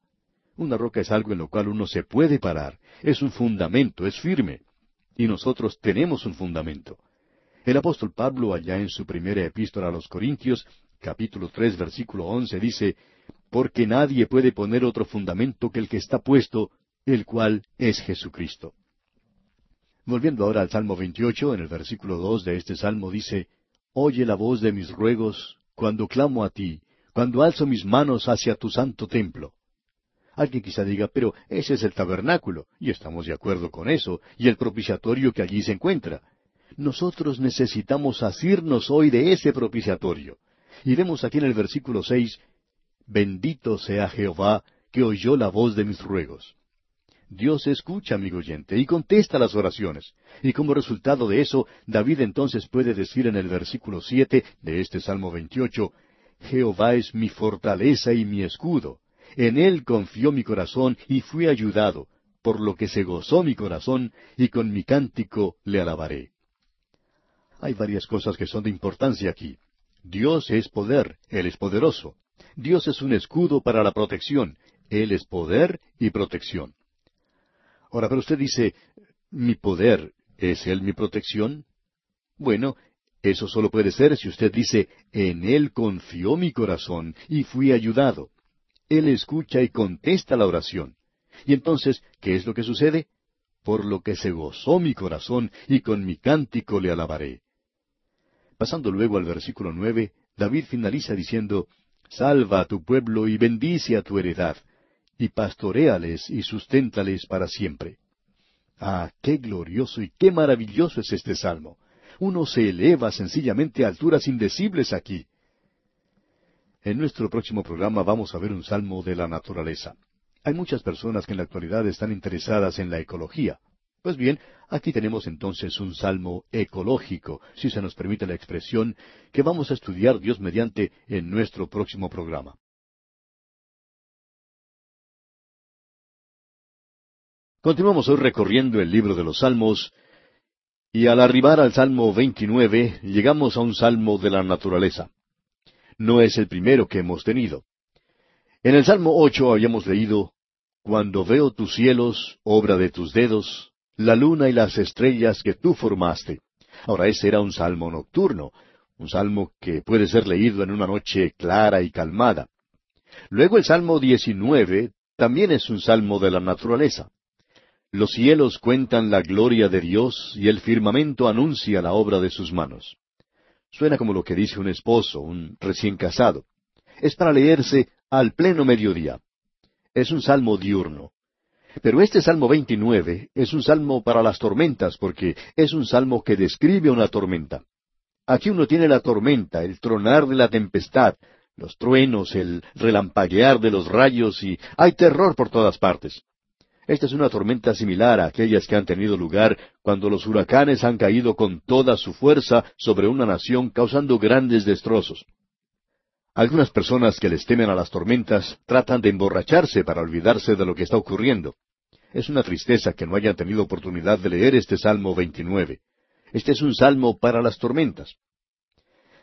Una 0.57 0.77
roca 0.77 1.01
es 1.01 1.11
algo 1.11 1.33
en 1.33 1.39
lo 1.39 1.49
cual 1.49 1.69
uno 1.69 1.87
se 1.87 2.05
puede 2.05 2.39
parar, 2.39 2.79
es 3.03 3.23
un 3.23 3.33
fundamento, 3.33 4.07
es 4.07 4.21
firme. 4.21 4.61
Y 5.17 5.27
nosotros 5.27 5.79
tenemos 5.81 6.25
un 6.27 6.35
fundamento. 6.35 6.99
El 7.71 7.77
apóstol 7.77 8.13
Pablo, 8.13 8.53
allá 8.53 8.79
en 8.79 8.89
su 8.89 9.07
primera 9.07 9.45
epístola 9.45 9.87
a 9.87 9.91
los 9.93 10.09
Corintios, 10.09 10.67
capítulo 10.99 11.51
tres, 11.51 11.79
versículo 11.79 12.27
once, 12.27 12.59
dice, 12.59 12.97
Porque 13.49 13.87
nadie 13.87 14.27
puede 14.27 14.51
poner 14.51 14.85
otro 14.85 15.05
fundamento 15.05 15.71
que 15.71 15.79
el 15.79 15.89
que 15.89 15.99
está 15.99 16.19
puesto, 16.19 16.73
el 17.07 17.25
cual 17.25 17.63
es 17.79 18.01
Jesucristo. 18.01 18.75
Volviendo 20.05 20.45
ahora 20.45 20.63
al 20.63 20.71
Salmo 20.71 20.97
28, 20.97 21.55
en 21.55 21.61
el 21.61 21.69
versículo 21.69 22.17
dos 22.17 22.45
de 22.45 22.57
este 22.57 22.75
Salmo 22.75 23.09
dice, 23.09 23.47
Oye 23.93 24.27
la 24.27 24.35
voz 24.35 24.61
de 24.61 24.73
mis 24.73 24.91
ruegos 24.91 25.57
cuando 25.77 26.09
clamo 26.09 26.43
a 26.43 26.51
ti, 26.51 26.81
cuando 27.13 27.41
alzo 27.41 27.67
mis 27.67 27.85
manos 27.85 28.29
hacia 28.29 28.57
tu 28.57 28.69
santo 28.69 29.07
templo. 29.07 29.53
Alguien 30.35 30.65
quizá 30.65 30.83
diga, 30.83 31.07
pero 31.07 31.35
ese 31.49 31.75
es 31.75 31.85
el 31.85 31.93
tabernáculo, 31.93 32.67
y 32.81 32.91
estamos 32.91 33.27
de 33.27 33.33
acuerdo 33.33 33.71
con 33.71 33.89
eso, 33.89 34.21
y 34.37 34.49
el 34.49 34.57
propiciatorio 34.57 35.33
que 35.33 35.43
allí 35.43 35.63
se 35.63 35.71
encuentra. 35.71 36.21
Nosotros 36.77 37.41
necesitamos 37.41 38.23
asirnos 38.23 38.91
hoy 38.91 39.11
de 39.11 39.33
ese 39.33 39.53
propiciatorio. 39.53 40.39
Y 40.85 40.95
vemos 40.95 41.25
aquí 41.25 41.39
en 41.39 41.45
el 41.45 41.55
versículo 41.55 42.03
seis, 42.03 42.39
Bendito 43.07 43.77
sea 43.77 44.09
Jehová, 44.09 44.63
que 44.93 45.03
oyó 45.03 45.37
la 45.37 45.49
voz 45.49 45.75
de 45.75 45.85
mis 45.85 46.01
ruegos. 46.01 46.55
Dios 47.29 47.67
escucha, 47.67 48.17
amigo 48.17 48.39
oyente, 48.39 48.77
y 48.77 48.87
contesta 48.87 49.39
las 49.39 49.55
oraciones. 49.55 50.15
Y 50.43 50.53
como 50.53 50.75
resultado 50.75 51.29
de 51.29 51.41
eso, 51.41 51.67
David 51.87 52.21
entonces 52.21 52.69
puede 52.69 52.95
decir 52.95 53.27
en 53.27 53.37
el 53.37 53.49
versículo 53.49 54.01
siete 54.01 54.45
de 54.63 54.81
este 54.81 55.01
Salmo 55.01 55.31
28, 55.31 55.93
Jehová 56.41 56.95
es 56.95 57.15
mi 57.15 57.29
fortaleza 57.29 58.13
y 58.13 58.25
mi 58.25 58.43
escudo. 58.43 58.99
En 59.37 59.59
él 59.59 59.85
confió 59.85 60.33
mi 60.33 60.43
corazón 60.43 60.97
y 61.07 61.21
fui 61.21 61.47
ayudado, 61.47 62.09
por 62.43 62.61
lo 62.61 62.75
que 62.75 62.89
se 62.89 63.05
gozó 63.05 63.45
mi 63.45 63.55
corazón, 63.55 64.13
y 64.37 64.49
con 64.49 64.73
mi 64.73 64.83
cántico 64.83 65.57
le 65.65 65.81
alabaré. 65.81 66.31
Hay 67.61 67.75
varias 67.75 68.07
cosas 68.07 68.37
que 68.37 68.47
son 68.47 68.63
de 68.63 68.71
importancia 68.71 69.31
aquí. 69.31 69.59
Dios 70.03 70.51
es 70.51 70.69
poder, 70.69 71.19
Él 71.29 71.47
es 71.47 71.57
poderoso. 71.57 72.15
Dios 72.57 72.89
es 72.89 73.03
un 73.03 73.13
escudo 73.13 73.61
para 73.61 73.83
la 73.83 73.93
protección, 73.93 74.57
Él 74.89 75.13
es 75.13 75.25
poder 75.25 75.81
y 75.99 76.11
protección. 76.11 76.75
Ahora, 77.93 78.09
pero 78.09 78.21
usted 78.21 78.39
dice, 78.39 78.75
mi 79.31 79.55
poder, 79.55 80.13
¿es 80.39 80.67
Él 80.67 80.83
mi 80.83 80.93
protección? 80.93 81.65
Bueno, 82.39 82.77
eso 83.23 83.47
solo 83.47 83.71
puede 83.71 83.93
ser 83.93 84.17
si 84.17 84.29
usted 84.29 84.51
dice, 84.53 84.89
en 85.13 85.45
Él 85.45 85.73
confió 85.73 86.37
mi 86.37 86.53
corazón 86.53 87.15
y 87.29 87.45
fui 87.45 87.73
ayudado. 87.73 88.31
Él 88.89 89.09
escucha 89.09 89.61
y 89.61 89.69
contesta 89.69 90.37
la 90.37 90.47
oración. 90.47 90.97
Y 91.45 91.53
entonces, 91.53 92.03
¿qué 92.21 92.35
es 92.35 92.47
lo 92.47 92.55
que 92.55 92.63
sucede? 92.63 93.09
Por 93.63 93.85
lo 93.85 94.01
que 94.01 94.17
se 94.17 94.31
gozó 94.31 94.81
mi 94.81 94.95
corazón 94.95 95.53
y 95.69 95.81
con 95.81 96.05
mi 96.05 96.17
cántico 96.17 96.81
le 96.81 96.91
alabaré. 96.91 97.43
Pasando 98.61 98.93
luego 98.93 99.17
al 99.17 99.25
versículo 99.25 99.73
nueve, 99.73 100.13
David 100.37 100.67
finaliza 100.67 101.15
diciendo, 101.15 101.67
Salva 102.09 102.61
a 102.61 102.65
tu 102.67 102.85
pueblo 102.85 103.27
y 103.27 103.39
bendice 103.39 103.97
a 103.97 104.03
tu 104.03 104.19
heredad, 104.19 104.57
y 105.19 105.31
pastoréales 105.31 106.31
y 106.31 106.43
susténtales 106.43 107.27
para 107.27 107.49
siempre. 107.49 107.97
Ah, 108.79 109.11
qué 109.21 109.39
glorioso 109.39 110.03
y 110.03 110.13
qué 110.17 110.31
maravilloso 110.31 111.01
es 111.01 111.13
este 111.13 111.35
salmo 111.35 111.79
uno 112.21 112.45
se 112.45 112.69
eleva 112.69 113.11
sencillamente 113.11 113.85
a 113.85 113.89
alturas 113.89 114.29
indecibles 114.29 114.93
aquí. 114.93 115.27
En 116.85 116.99
nuestro 116.99 117.31
próximo 117.31 117.63
programa 117.63 118.03
vamos 118.03 118.35
a 118.35 118.39
ver 118.39 118.53
un 118.53 118.63
salmo 118.63 119.03
de 119.03 119.17
la 119.17 119.27
naturaleza. 119.27 119.95
Hay 120.45 120.53
muchas 120.53 120.83
personas 120.83 121.27
que 121.27 121.33
en 121.33 121.39
la 121.39 121.45
actualidad 121.45 121.87
están 121.87 122.13
interesadas 122.13 122.79
en 122.79 122.91
la 122.91 122.99
ecología. 122.99 123.59
Pues 124.03 124.17
bien, 124.17 124.39
aquí 124.69 124.93
tenemos 124.93 125.27
entonces 125.27 125.79
un 125.79 125.95
salmo 125.95 126.45
ecológico, 126.51 127.43
si 127.55 127.69
se 127.69 127.83
nos 127.83 127.95
permite 127.95 128.27
la 128.27 128.35
expresión, 128.35 128.97
que 129.31 129.43
vamos 129.43 129.71
a 129.71 129.75
estudiar 129.75 130.21
Dios 130.21 130.41
mediante 130.41 130.91
en 131.07 131.29
nuestro 131.29 131.69
próximo 131.69 132.09
programa. 132.09 132.57
Continuamos 137.61 138.09
hoy 138.09 138.17
recorriendo 138.17 138.81
el 138.81 138.91
libro 138.91 139.15
de 139.15 139.23
los 139.23 139.41
Salmos 139.41 139.93
y 140.93 141.07
al 141.07 141.21
arribar 141.21 141.61
al 141.61 141.75
Salmo 141.75 142.15
29, 142.15 143.01
llegamos 143.03 143.59
a 143.59 143.61
un 143.61 143.75
salmo 143.75 144.17
de 144.17 144.31
la 144.31 144.43
naturaleza. 144.43 145.11
No 145.99 146.23
es 146.23 146.39
el 146.39 146.49
primero 146.49 146.89
que 146.89 147.01
hemos 147.01 147.23
tenido. 147.23 147.65
En 148.63 148.75
el 148.75 148.85
Salmo 148.87 149.13
8 149.15 149.53
habíamos 149.53 149.87
leído, 149.87 150.33
Cuando 150.83 151.23
veo 151.27 151.51
tus 151.51 151.75
cielos, 151.75 152.39
obra 152.43 152.79
de 152.79 152.89
tus 152.89 153.13
dedos, 153.13 153.70
la 154.01 154.17
luna 154.17 154.49
y 154.49 154.53
las 154.53 154.79
estrellas 154.79 155.43
que 155.43 155.55
tú 155.55 155.75
formaste. 155.75 156.41
Ahora 156.87 157.07
ese 157.07 157.29
era 157.29 157.41
un 157.41 157.53
salmo 157.53 157.91
nocturno, 157.91 158.51
un 158.97 159.09
salmo 159.09 159.53
que 159.61 159.83
puede 159.83 160.07
ser 160.07 160.27
leído 160.27 160.63
en 160.63 160.71
una 160.71 160.87
noche 160.87 161.35
clara 161.37 161.83
y 161.83 161.91
calmada. 161.91 162.49
Luego 163.29 163.59
el 163.59 163.65
Salmo 163.65 163.99
19 163.99 164.93
también 165.17 165.51
es 165.51 165.69
un 165.69 165.81
salmo 165.81 166.19
de 166.19 166.31
la 166.31 166.41
naturaleza. 166.41 167.11
Los 167.93 168.13
cielos 168.13 168.59
cuentan 168.59 169.11
la 169.11 169.21
gloria 169.21 169.69
de 169.69 169.81
Dios 169.81 170.35
y 170.37 170.49
el 170.49 170.61
firmamento 170.61 171.29
anuncia 171.29 171.83
la 171.83 171.93
obra 171.93 172.21
de 172.21 172.31
sus 172.31 172.53
manos. 172.53 172.97
Suena 173.71 173.99
como 173.99 174.15
lo 174.15 174.25
que 174.25 174.35
dice 174.35 174.61
un 174.61 174.69
esposo, 174.69 175.21
un 175.21 175.59
recién 175.61 175.97
casado. 175.97 176.47
Es 177.03 177.17
para 177.17 177.33
leerse 177.33 177.89
al 178.09 178.33
pleno 178.33 178.65
mediodía. 178.65 179.21
Es 179.93 180.11
un 180.11 180.23
salmo 180.23 180.57
diurno. 180.57 181.11
Pero 181.83 182.01
este 182.01 182.21
Salmo 182.21 182.49
29 182.49 183.31
es 183.35 183.53
un 183.53 183.63
salmo 183.63 184.03
para 184.03 184.23
las 184.23 184.39
tormentas 184.39 184.97
porque 184.97 185.37
es 185.57 185.73
un 185.73 185.87
salmo 185.87 186.23
que 186.23 186.37
describe 186.37 186.91
una 186.91 187.09
tormenta. 187.09 187.63
Aquí 188.27 188.51
uno 188.51 188.67
tiene 188.67 188.89
la 188.89 189.01
tormenta, 189.01 189.63
el 189.63 189.81
tronar 189.81 190.27
de 190.27 190.37
la 190.37 190.49
tempestad, 190.49 191.15
los 191.57 191.77
truenos, 191.77 192.35
el 192.35 192.63
relampaguear 192.75 193.61
de 193.61 193.71
los 193.71 193.89
rayos 193.89 194.43
y 194.43 194.59
hay 194.77 194.93
terror 194.93 195.35
por 195.35 195.49
todas 195.49 195.79
partes. 195.79 196.23
Esta 196.87 197.07
es 197.07 197.13
una 197.13 197.29
tormenta 197.29 197.75
similar 197.75 198.19
a 198.19 198.27
aquellas 198.27 198.67
que 198.67 198.75
han 198.75 198.85
tenido 198.85 199.17
lugar 199.17 199.57
cuando 199.83 200.11
los 200.11 200.27
huracanes 200.27 200.83
han 200.83 200.99
caído 200.99 201.37
con 201.37 201.61
toda 201.61 201.97
su 201.97 202.13
fuerza 202.13 202.65
sobre 202.77 203.07
una 203.07 203.27
nación 203.27 203.71
causando 203.71 204.19
grandes 204.19 204.65
destrozos. 204.65 205.25
Algunas 206.35 206.71
personas 206.71 207.19
que 207.19 207.29
les 207.29 207.45
temen 207.45 207.71
a 207.71 207.75
las 207.75 207.91
tormentas 207.91 208.59
tratan 208.65 209.01
de 209.01 209.09
emborracharse 209.09 209.83
para 209.83 210.01
olvidarse 210.01 210.55
de 210.55 210.65
lo 210.65 210.75
que 210.75 210.85
está 210.85 210.97
ocurriendo. 210.97 211.57
Es 212.13 212.29
una 212.29 212.43
tristeza 212.43 212.93
que 212.93 213.07
no 213.07 213.17
hayan 213.17 213.35
tenido 213.35 213.63
oportunidad 213.63 214.19
de 214.19 214.31
leer 214.31 214.55
este 214.55 214.77
Salmo 214.77 215.15
29. 215.15 215.81
Este 216.33 216.53
es 216.53 216.63
un 216.63 216.75
salmo 216.75 217.19
para 217.19 217.43
las 217.43 217.59
tormentas. 217.59 218.15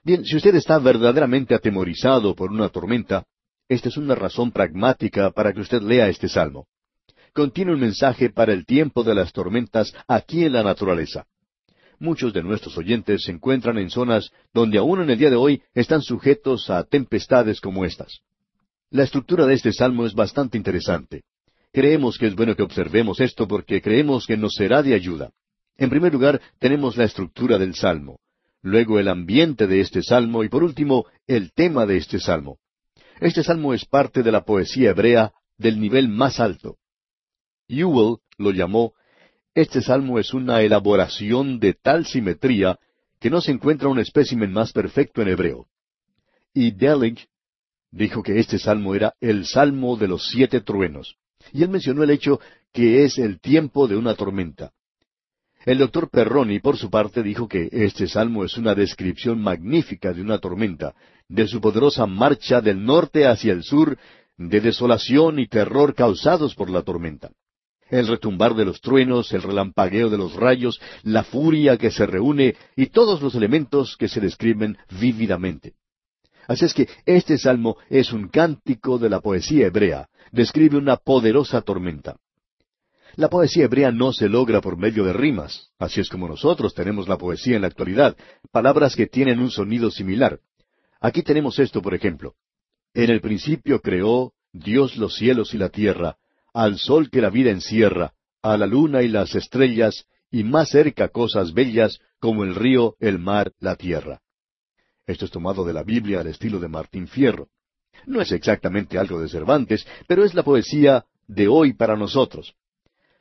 Bien, 0.03 0.25
si 0.25 0.35
usted 0.35 0.55
está 0.55 0.79
verdaderamente 0.79 1.55
atemorizado 1.55 2.35
por 2.35 2.51
una 2.51 2.69
tormenta, 2.69 3.25
esta 3.69 3.89
es 3.89 3.97
una 3.97 4.15
razón 4.15 4.51
pragmática 4.51 5.31
para 5.31 5.53
que 5.53 5.61
usted 5.61 5.81
lea 5.81 6.09
este 6.09 6.27
salmo. 6.29 6.67
Contiene 7.33 7.73
un 7.73 7.79
mensaje 7.79 8.29
para 8.29 8.53
el 8.53 8.65
tiempo 8.65 9.03
de 9.03 9.15
las 9.15 9.31
tormentas 9.31 9.93
aquí 10.07 10.45
en 10.45 10.53
la 10.53 10.63
naturaleza. 10.63 11.25
Muchos 11.99 12.31
de 12.31 12.43
nuestros 12.43 12.77
oyentes 12.77 13.23
se 13.23 13.31
encuentran 13.31 13.77
en 13.79 13.89
zonas 13.89 14.31
donde 14.53 14.77
aún 14.77 15.01
en 15.01 15.10
el 15.10 15.17
día 15.17 15.31
de 15.31 15.36
hoy 15.36 15.63
están 15.73 16.01
sujetos 16.01 16.69
a 16.69 16.83
tempestades 16.83 17.60
como 17.60 17.86
estas. 17.86 18.19
La 18.91 19.03
estructura 19.03 19.45
de 19.45 19.55
este 19.55 19.73
salmo 19.73 20.05
es 20.05 20.13
bastante 20.13 20.57
interesante. 20.57 21.23
Creemos 21.73 22.17
que 22.17 22.27
es 22.27 22.36
bueno 22.36 22.55
que 22.55 22.63
observemos 22.63 23.19
esto 23.19 23.47
porque 23.47 23.81
creemos 23.81 24.27
que 24.27 24.38
nos 24.38 24.53
será 24.53 24.83
de 24.83 24.93
ayuda. 24.93 25.31
En 25.75 25.89
primer 25.89 26.13
lugar, 26.13 26.39
tenemos 26.60 26.97
la 26.97 27.03
estructura 27.03 27.57
del 27.57 27.75
salmo, 27.75 28.19
luego 28.62 28.99
el 28.99 29.07
ambiente 29.07 29.67
de 29.67 29.81
este 29.81 30.01
salmo 30.01 30.43
y 30.43 30.49
por 30.49 30.63
último, 30.63 31.05
el 31.25 31.51
tema 31.51 31.86
de 31.86 31.97
este 31.97 32.19
salmo. 32.19 32.57
Este 33.19 33.43
salmo 33.43 33.73
es 33.73 33.86
parte 33.86 34.21
de 34.21 34.31
la 34.31 34.45
poesía 34.45 34.91
hebrea 34.91 35.33
del 35.57 35.79
nivel 35.79 36.07
más 36.10 36.39
alto. 36.39 36.77
Ewell 37.67 38.17
lo 38.38 38.51
llamó 38.51 38.93
este 39.61 39.81
salmo 39.81 40.19
es 40.19 40.35
una 40.35 40.61
elaboración 40.61 41.59
de 41.59 41.73
tal 41.73 42.05
simetría 42.05 42.77
que 43.19 43.31
no 43.31 43.41
se 43.41 43.51
encuentra 43.51 43.89
un 43.89 43.97
espécimen 43.97 44.53
más 44.53 44.71
perfecto 44.71 45.23
en 45.23 45.29
hebreo. 45.29 45.65
Y 46.53 46.69
Delig 46.69 47.25
dijo 47.89 48.21
que 48.21 48.37
este 48.37 48.59
salmo 48.59 48.93
era 48.93 49.15
el 49.19 49.47
salmo 49.47 49.97
de 49.97 50.09
los 50.09 50.29
siete 50.29 50.61
truenos. 50.61 51.15
Y 51.51 51.63
él 51.63 51.69
mencionó 51.69 52.03
el 52.03 52.11
hecho 52.11 52.39
que 52.71 53.03
es 53.03 53.17
el 53.17 53.39
tiempo 53.39 53.87
de 53.87 53.95
una 53.95 54.13
tormenta. 54.13 54.73
El 55.65 55.79
doctor 55.79 56.11
Perroni, 56.11 56.59
por 56.59 56.77
su 56.77 56.91
parte, 56.91 57.23
dijo 57.23 57.47
que 57.47 57.67
este 57.71 58.07
salmo 58.07 58.45
es 58.45 58.57
una 58.57 58.75
descripción 58.75 59.41
magnífica 59.41 60.13
de 60.13 60.21
una 60.21 60.37
tormenta, 60.37 60.93
de 61.27 61.47
su 61.47 61.59
poderosa 61.59 62.05
marcha 62.05 62.61
del 62.61 62.85
norte 62.85 63.25
hacia 63.25 63.53
el 63.53 63.63
sur, 63.63 63.97
de 64.37 64.61
desolación 64.61 65.39
y 65.39 65.47
terror 65.47 65.95
causados 65.95 66.53
por 66.53 66.69
la 66.69 66.83
tormenta 66.83 67.31
el 67.89 68.08
retumbar 68.08 68.56
de 68.56 68.65
los 68.65 68.82
truenos, 68.82 69.32
el 69.34 69.41
relampagueo 69.41 70.10
de 70.10 70.17
los 70.17 70.36
rayos, 70.36 70.80
la 71.04 71.23
furia 71.23 71.78
que 71.78 71.91
se 71.91 72.06
reúne 72.06 72.56
y 72.76 72.88
todos 72.88 73.21
los 73.21 73.36
elementos 73.36 73.95
que 73.97 74.08
se 74.08 74.19
describen 74.19 74.78
vívidamente. 75.00 75.73
Así 76.47 76.65
es 76.65 76.73
que 76.73 76.88
este 77.06 77.38
salmo 77.38 77.78
es 77.89 78.13
un 78.13 78.30
cántico 78.30 78.97
de 78.97 79.10
la 79.10 79.19
poesía 79.19 79.67
hebrea, 79.67 80.08
describe 80.32 80.78
una 80.78 80.95
poderosa 80.95 81.62
tormenta. 81.62 82.17
La 83.15 83.30
poesía 83.30 83.65
hebrea 83.65 83.91
no 83.91 84.13
se 84.13 84.30
logra 84.30 84.62
por 84.62 84.78
medio 84.78 85.04
de 85.04 85.12
rimas, 85.12 85.71
así 85.80 86.00
es 86.00 86.08
como 86.08 86.28
nosotros 86.28 86.73
tenemos 86.73 87.08
la 87.08 87.17
poesía 87.17 87.56
en 87.56 87.63
la 87.63 87.67
actualidad, 87.67 88.15
palabras 88.52 88.95
que 88.95 89.08
tienen 89.08 89.39
un 89.39 89.50
sonido 89.50 89.91
similar. 89.91 90.39
Aquí 91.02 91.23
tenemos 91.23 91.60
esto, 91.60 91.82
por 91.82 91.93
ejemplo. 91.93 92.36
En 92.93 93.10
el 93.10 93.19
principio 93.19 93.82
creó 93.82 94.34
Dios 94.54 94.97
los 94.97 95.15
cielos 95.15 95.54
y 95.54 95.58
la 95.58 95.69
tierra, 95.69 96.17
al 96.53 96.77
sol 96.77 97.10
que 97.10 97.21
la 97.21 97.29
vida 97.29 97.51
encierra, 97.51 98.13
a 98.41 98.57
la 98.57 98.65
luna 98.65 99.01
y 99.01 99.07
las 99.07 99.36
estrellas, 99.36 100.05
y 100.31 100.43
más 100.43 100.69
cerca 100.69 101.10
cosas 101.10 101.53
bellas 101.53 101.99
como 102.19 102.43
el 102.43 102.55
río, 102.55 102.95
el 102.99 103.19
mar, 103.19 103.53
la 103.60 103.75
tierra. 103.75 104.21
Esto 105.05 105.25
es 105.25 105.31
tomado 105.31 105.63
de 105.63 105.73
la 105.73 105.83
Biblia 105.83 106.19
al 106.19 106.27
estilo 106.27 106.60
de 106.60 106.67
Martín 106.67 107.07
Fierro. 107.07 107.47
No 108.05 108.21
es 108.21 108.31
exactamente 108.31 108.97
algo 108.97 109.19
de 109.19 109.29
Cervantes, 109.29 109.88
pero 110.07 110.25
es 110.25 110.33
la 110.33 110.43
poesía 110.43 111.05
de 111.27 111.47
hoy 111.47 111.73
para 111.73 111.95
nosotros. 111.95 112.55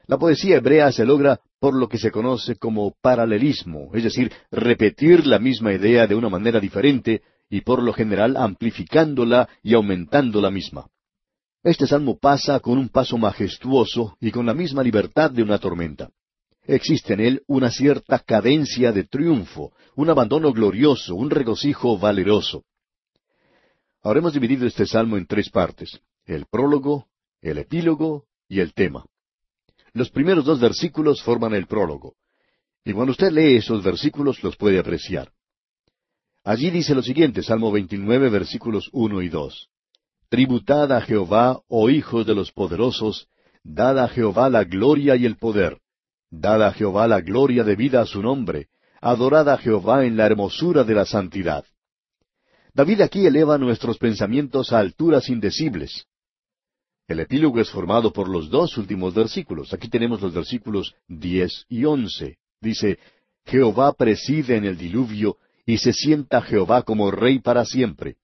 La 0.07 0.19
poesía 0.19 0.57
hebrea 0.57 0.93
se 0.93 1.05
logra 1.05 1.41
por 1.59 1.75
lo 1.75 1.89
que 1.89 1.99
se 1.99 2.11
conoce 2.11 2.57
como 2.57 2.95
paralelismo, 3.01 3.91
es 3.95 4.05
decir, 4.05 4.33
repetir 4.51 5.27
la 5.27 5.39
misma 5.39 5.73
idea 5.73 6.07
de 6.07 6.15
una 6.15 6.29
manera 6.29 6.61
diferente 6.61 7.23
y 7.49 7.63
por 7.63 7.83
lo 7.83 7.93
general 7.93 8.37
amplificándola 8.37 9.49
y 9.63 9.75
aumentando 9.75 10.41
la 10.41 10.51
misma. 10.51 10.89
Este 11.67 11.85
salmo 11.89 12.17
pasa 12.17 12.61
con 12.61 12.79
un 12.79 12.89
paso 12.89 13.19
majestuoso 13.19 14.17
y 14.21 14.31
con 14.31 14.47
la 14.47 14.55
misma 14.55 14.85
libertad 14.85 15.33
de 15.33 15.43
una 15.43 15.59
tormenta. 15.59 16.13
Existe 16.63 17.15
en 17.15 17.19
él 17.19 17.43
una 17.49 17.73
cierta 17.73 18.21
cadencia 18.21 18.93
de 18.93 19.03
triunfo, 19.03 19.73
un 19.97 20.09
abandono 20.09 20.53
glorioso, 20.53 21.17
un 21.17 21.29
regocijo 21.29 21.99
valeroso. 21.99 22.63
Ahora 24.01 24.21
hemos 24.21 24.35
dividido 24.35 24.65
este 24.65 24.87
salmo 24.87 25.17
en 25.17 25.27
tres 25.27 25.51
partes, 25.51 25.99
el 26.25 26.47
prólogo, 26.47 27.09
el 27.41 27.59
epílogo 27.59 28.27
y 28.49 28.61
el 28.61 28.73
tema. 28.73 29.05
Los 29.93 30.11
primeros 30.11 30.45
dos 30.45 30.61
versículos 30.61 31.21
forman 31.21 31.53
el 31.53 31.67
prólogo. 31.67 32.15
Y 32.85 32.93
cuando 32.93 33.11
usted 33.11 33.33
lee 33.33 33.57
esos 33.57 33.83
versículos 33.83 34.41
los 34.45 34.57
puede 34.57 34.79
apreciar. 34.79 35.33
Allí 36.45 36.71
dice 36.71 36.95
lo 36.95 37.03
siguiente, 37.03 37.43
Salmo 37.43 37.73
29, 37.73 38.31
versículos 38.31 38.89
1 38.93 39.23
y 39.23 39.29
2. 39.31 39.69
Tributad 40.29 40.93
a 40.93 41.01
Jehová, 41.01 41.61
oh 41.69 41.89
hijos 41.89 42.27
de 42.27 42.35
los 42.35 42.51
poderosos, 42.51 43.29
dad 43.63 43.99
a 43.99 44.09
Jehová 44.09 44.51
la 44.51 44.65
gloria 44.65 45.15
y 45.15 45.25
el 45.25 45.37
poder. 45.37 45.79
Dad 46.31 46.65
a 46.65 46.73
Jehová 46.73 47.07
la 47.07 47.21
gloria 47.21 47.63
debida 47.63 48.01
a 48.01 48.07
su 48.07 48.21
nombre. 48.21 48.69
Adorad 49.01 49.49
a 49.49 49.59
Jehová 49.59 50.05
en 50.05 50.17
la 50.17 50.27
hermosura 50.27 50.83
de 50.83 50.95
la 50.95 51.05
santidad. 51.05 51.65
David 52.75 53.03
aquí 53.03 53.25
eleva 53.25 53.57
nuestros 53.57 53.99
pensamientos 53.99 54.73
a 54.73 54.81
alturas 54.81 55.29
indecibles. 55.29 56.07
El 57.07 57.21
epílogo 57.21 57.61
es 57.61 57.71
formado 57.71 58.13
por 58.13 58.29
los 58.29 58.51
dos 58.51 58.77
últimos 58.79 59.15
versículos. 59.15 59.73
Aquí 59.73 59.89
tenemos 59.89 60.21
los 60.21 60.35
versículos 60.35 60.95
diez 61.07 61.65
y 61.69 61.85
once. 61.85 62.39
Dice, 62.61 62.99
Jehová 63.45 63.93
preside 63.93 64.57
en 64.57 64.65
el 64.65 64.77
diluvio, 64.77 65.37
y 65.65 65.79
se 65.79 65.93
sienta 65.93 66.43
Jehová 66.43 66.83
como 66.83 67.11
rey 67.11 67.39
para 67.39 67.65
siempre. 67.65 68.17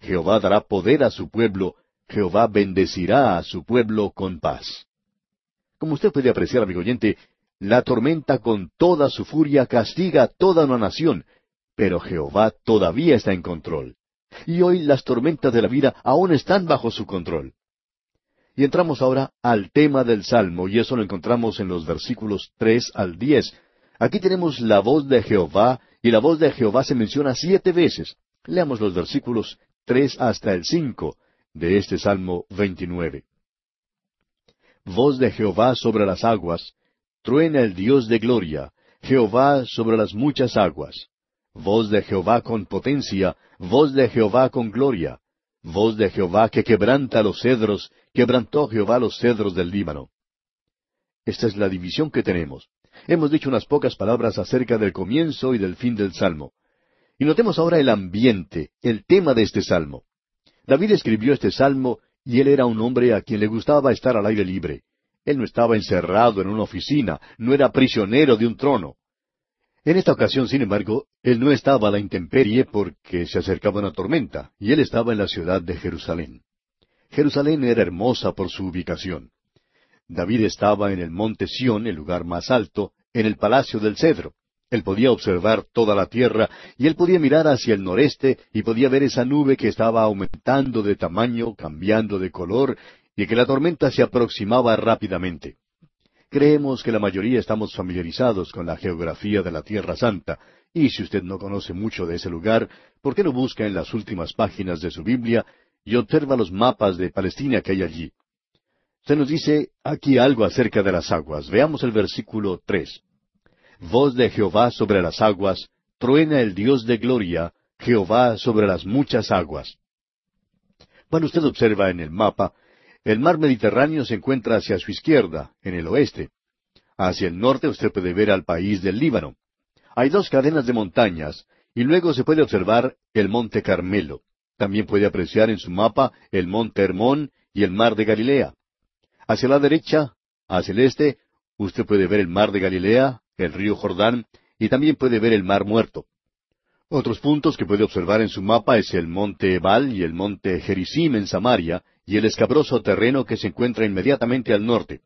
Jehová 0.00 0.40
dará 0.40 0.60
poder 0.60 1.04
a 1.04 1.10
su 1.10 1.28
pueblo, 1.28 1.74
Jehová 2.08 2.46
bendecirá 2.46 3.38
a 3.38 3.42
su 3.42 3.64
pueblo 3.64 4.10
con 4.10 4.40
paz. 4.40 4.86
Como 5.78 5.94
usted 5.94 6.12
puede 6.12 6.30
apreciar, 6.30 6.62
amigo 6.62 6.80
oyente, 6.80 7.16
la 7.58 7.82
tormenta 7.82 8.38
con 8.38 8.70
toda 8.76 9.10
su 9.10 9.24
furia 9.24 9.66
castiga 9.66 10.24
a 10.24 10.28
toda 10.28 10.64
una 10.64 10.78
nación, 10.78 11.24
pero 11.76 12.00
Jehová 12.00 12.52
todavía 12.64 13.16
está 13.16 13.32
en 13.32 13.42
control. 13.42 13.96
Y 14.46 14.62
hoy 14.62 14.80
las 14.80 15.04
tormentas 15.04 15.52
de 15.52 15.62
la 15.62 15.68
vida 15.68 15.94
aún 16.02 16.32
están 16.32 16.66
bajo 16.66 16.90
su 16.90 17.04
control. 17.06 17.52
Y 18.56 18.64
entramos 18.64 19.00
ahora 19.02 19.32
al 19.42 19.70
tema 19.70 20.04
del 20.04 20.24
Salmo, 20.24 20.68
y 20.68 20.78
eso 20.78 20.96
lo 20.96 21.02
encontramos 21.02 21.60
en 21.60 21.68
los 21.68 21.86
versículos 21.86 22.52
tres 22.58 22.90
al 22.94 23.18
diez. 23.18 23.54
Aquí 23.98 24.20
tenemos 24.20 24.60
la 24.60 24.80
voz 24.80 25.08
de 25.08 25.22
Jehová, 25.22 25.80
y 26.02 26.10
la 26.10 26.18
voz 26.18 26.38
de 26.38 26.50
Jehová 26.52 26.84
se 26.84 26.94
menciona 26.94 27.34
siete 27.34 27.72
veces. 27.72 28.16
Leamos 28.44 28.80
los 28.80 28.94
versículos 28.94 29.58
tres 29.84 30.16
hasta 30.20 30.54
el 30.54 30.64
cinco 30.64 31.16
de 31.54 31.78
este 31.78 31.98
Salmo 31.98 32.44
29. 32.50 33.24
Voz 34.84 35.18
de 35.18 35.30
Jehová 35.30 35.74
sobre 35.74 36.06
las 36.06 36.24
aguas, 36.24 36.74
truena 37.22 37.60
el 37.60 37.74
Dios 37.74 38.08
de 38.08 38.18
gloria, 38.18 38.72
Jehová 39.02 39.64
sobre 39.66 39.96
las 39.96 40.14
muchas 40.14 40.56
aguas. 40.56 41.08
Voz 41.52 41.90
de 41.90 42.02
Jehová 42.02 42.42
con 42.42 42.66
potencia, 42.66 43.36
voz 43.58 43.92
de 43.92 44.08
Jehová 44.08 44.50
con 44.50 44.70
gloria. 44.70 45.18
Voz 45.62 45.96
de 45.96 46.08
Jehová 46.10 46.48
que 46.48 46.64
quebranta 46.64 47.22
los 47.22 47.40
cedros, 47.40 47.90
quebrantó 48.14 48.68
Jehová 48.68 48.98
los 48.98 49.18
cedros 49.18 49.54
del 49.54 49.70
Líbano. 49.70 50.10
Esta 51.24 51.46
es 51.46 51.56
la 51.56 51.68
división 51.68 52.10
que 52.10 52.22
tenemos. 52.22 52.68
Hemos 53.06 53.30
dicho 53.30 53.48
unas 53.48 53.66
pocas 53.66 53.94
palabras 53.94 54.38
acerca 54.38 54.78
del 54.78 54.92
comienzo 54.92 55.54
y 55.54 55.58
del 55.58 55.76
fin 55.76 55.94
del 55.94 56.12
Salmo. 56.12 56.52
Y 57.20 57.26
notemos 57.26 57.58
ahora 57.58 57.78
el 57.78 57.90
ambiente, 57.90 58.70
el 58.80 59.04
tema 59.04 59.34
de 59.34 59.42
este 59.42 59.60
salmo. 59.60 60.04
David 60.66 60.92
escribió 60.92 61.34
este 61.34 61.50
salmo 61.50 61.98
y 62.24 62.40
él 62.40 62.48
era 62.48 62.64
un 62.64 62.80
hombre 62.80 63.12
a 63.12 63.20
quien 63.20 63.40
le 63.40 63.46
gustaba 63.46 63.92
estar 63.92 64.16
al 64.16 64.24
aire 64.24 64.42
libre. 64.42 64.84
Él 65.26 65.36
no 65.36 65.44
estaba 65.44 65.76
encerrado 65.76 66.40
en 66.40 66.48
una 66.48 66.62
oficina, 66.62 67.20
no 67.36 67.52
era 67.52 67.72
prisionero 67.72 68.38
de 68.38 68.46
un 68.46 68.56
trono. 68.56 68.94
En 69.84 69.98
esta 69.98 70.12
ocasión, 70.12 70.48
sin 70.48 70.62
embargo, 70.62 71.08
él 71.22 71.40
no 71.40 71.52
estaba 71.52 71.88
a 71.88 71.90
la 71.90 71.98
intemperie 71.98 72.64
porque 72.64 73.26
se 73.26 73.40
acercaba 73.40 73.80
una 73.80 73.92
tormenta, 73.92 74.52
y 74.58 74.72
él 74.72 74.80
estaba 74.80 75.12
en 75.12 75.18
la 75.18 75.28
ciudad 75.28 75.60
de 75.60 75.76
Jerusalén. 75.76 76.40
Jerusalén 77.10 77.64
era 77.64 77.82
hermosa 77.82 78.32
por 78.32 78.48
su 78.48 78.64
ubicación. 78.64 79.30
David 80.08 80.44
estaba 80.44 80.90
en 80.90 81.00
el 81.00 81.10
monte 81.10 81.46
Sión, 81.46 81.86
el 81.86 81.96
lugar 81.96 82.24
más 82.24 82.50
alto, 82.50 82.92
en 83.12 83.26
el 83.26 83.36
palacio 83.36 83.78
del 83.78 83.98
cedro. 83.98 84.32
Él 84.70 84.84
podía 84.84 85.10
observar 85.10 85.64
toda 85.72 85.96
la 85.96 86.06
tierra 86.06 86.48
y 86.78 86.86
él 86.86 86.94
podía 86.94 87.18
mirar 87.18 87.48
hacia 87.48 87.74
el 87.74 87.82
noreste 87.82 88.38
y 88.52 88.62
podía 88.62 88.88
ver 88.88 89.02
esa 89.02 89.24
nube 89.24 89.56
que 89.56 89.68
estaba 89.68 90.02
aumentando 90.02 90.82
de 90.82 90.94
tamaño, 90.94 91.54
cambiando 91.56 92.20
de 92.20 92.30
color 92.30 92.78
y 93.16 93.26
que 93.26 93.34
la 93.34 93.46
tormenta 93.46 93.90
se 93.90 94.02
aproximaba 94.02 94.76
rápidamente. 94.76 95.56
Creemos 96.30 96.84
que 96.84 96.92
la 96.92 97.00
mayoría 97.00 97.40
estamos 97.40 97.74
familiarizados 97.74 98.52
con 98.52 98.64
la 98.64 98.76
geografía 98.76 99.42
de 99.42 99.50
la 99.50 99.62
Tierra 99.62 99.96
Santa, 99.96 100.38
y 100.72 100.88
si 100.90 101.02
usted 101.02 101.24
no 101.24 101.38
conoce 101.38 101.72
mucho 101.72 102.06
de 102.06 102.14
ese 102.14 102.30
lugar, 102.30 102.68
¿por 103.02 103.16
qué 103.16 103.24
no 103.24 103.32
busca 103.32 103.66
en 103.66 103.74
las 103.74 103.92
últimas 103.92 104.32
páginas 104.32 104.80
de 104.80 104.92
su 104.92 105.02
Biblia 105.02 105.44
y 105.84 105.96
observa 105.96 106.36
los 106.36 106.52
mapas 106.52 106.96
de 106.96 107.10
Palestina 107.10 107.60
que 107.60 107.72
hay 107.72 107.82
allí? 107.82 108.12
Se 109.04 109.16
nos 109.16 109.28
dice 109.28 109.70
aquí 109.82 110.18
algo 110.18 110.44
acerca 110.44 110.84
de 110.84 110.92
las 110.92 111.10
aguas. 111.10 111.50
Veamos 111.50 111.82
el 111.82 111.90
versículo 111.90 112.60
tres. 112.64 113.02
Voz 113.80 114.14
de 114.14 114.28
Jehová 114.28 114.70
sobre 114.70 115.00
las 115.00 115.22
aguas, 115.22 115.70
truena 115.98 116.40
el 116.40 116.54
Dios 116.54 116.84
de 116.84 116.98
gloria, 116.98 117.54
Jehová 117.78 118.36
sobre 118.36 118.66
las 118.66 118.84
muchas 118.84 119.30
aguas. 119.30 119.78
Cuando 121.08 121.26
usted 121.26 121.42
observa 121.44 121.88
en 121.88 122.00
el 122.00 122.10
mapa, 122.10 122.52
el 123.04 123.18
mar 123.18 123.38
Mediterráneo 123.38 124.04
se 124.04 124.14
encuentra 124.14 124.56
hacia 124.56 124.78
su 124.78 124.90
izquierda, 124.90 125.52
en 125.62 125.74
el 125.74 125.86
oeste. 125.86 126.28
Hacia 126.98 127.28
el 127.28 127.38
norte 127.38 127.68
usted 127.68 127.90
puede 127.90 128.12
ver 128.12 128.30
al 128.30 128.44
país 128.44 128.82
del 128.82 128.98
Líbano. 128.98 129.36
Hay 129.96 130.10
dos 130.10 130.28
cadenas 130.28 130.66
de 130.66 130.74
montañas, 130.74 131.46
y 131.74 131.82
luego 131.82 132.12
se 132.12 132.22
puede 132.22 132.42
observar 132.42 132.96
el 133.14 133.30
monte 133.30 133.62
Carmelo. 133.62 134.20
También 134.58 134.84
puede 134.84 135.06
apreciar 135.06 135.48
en 135.48 135.58
su 135.58 135.70
mapa 135.70 136.12
el 136.30 136.46
monte 136.46 136.82
Hermón 136.82 137.30
y 137.54 137.64
el 137.64 137.70
mar 137.70 137.96
de 137.96 138.04
Galilea. 138.04 138.54
Hacia 139.26 139.48
la 139.48 139.58
derecha, 139.58 140.12
hacia 140.48 140.72
el 140.72 140.80
este, 140.80 141.16
usted 141.56 141.86
puede 141.86 142.06
ver 142.06 142.20
el 142.20 142.28
mar 142.28 142.52
de 142.52 142.60
Galilea, 142.60 143.22
el 143.36 143.52
río 143.52 143.76
Jordán, 143.76 144.26
y 144.58 144.68
también 144.68 144.96
puede 144.96 145.18
ver 145.18 145.32
el 145.32 145.42
mar 145.42 145.64
muerto. 145.64 146.06
Otros 146.88 147.20
puntos 147.20 147.56
que 147.56 147.64
puede 147.64 147.84
observar 147.84 148.20
en 148.20 148.28
su 148.28 148.42
mapa 148.42 148.76
es 148.76 148.92
el 148.94 149.06
monte 149.06 149.54
Ebal 149.54 149.92
y 149.92 150.02
el 150.02 150.12
monte 150.12 150.60
Gerizim 150.60 151.14
en 151.14 151.26
Samaria, 151.26 151.82
y 152.04 152.16
el 152.16 152.24
escabroso 152.24 152.82
terreno 152.82 153.24
que 153.24 153.36
se 153.36 153.46
encuentra 153.46 153.86
inmediatamente 153.86 154.52
al 154.52 154.66
norte. 154.66 155.00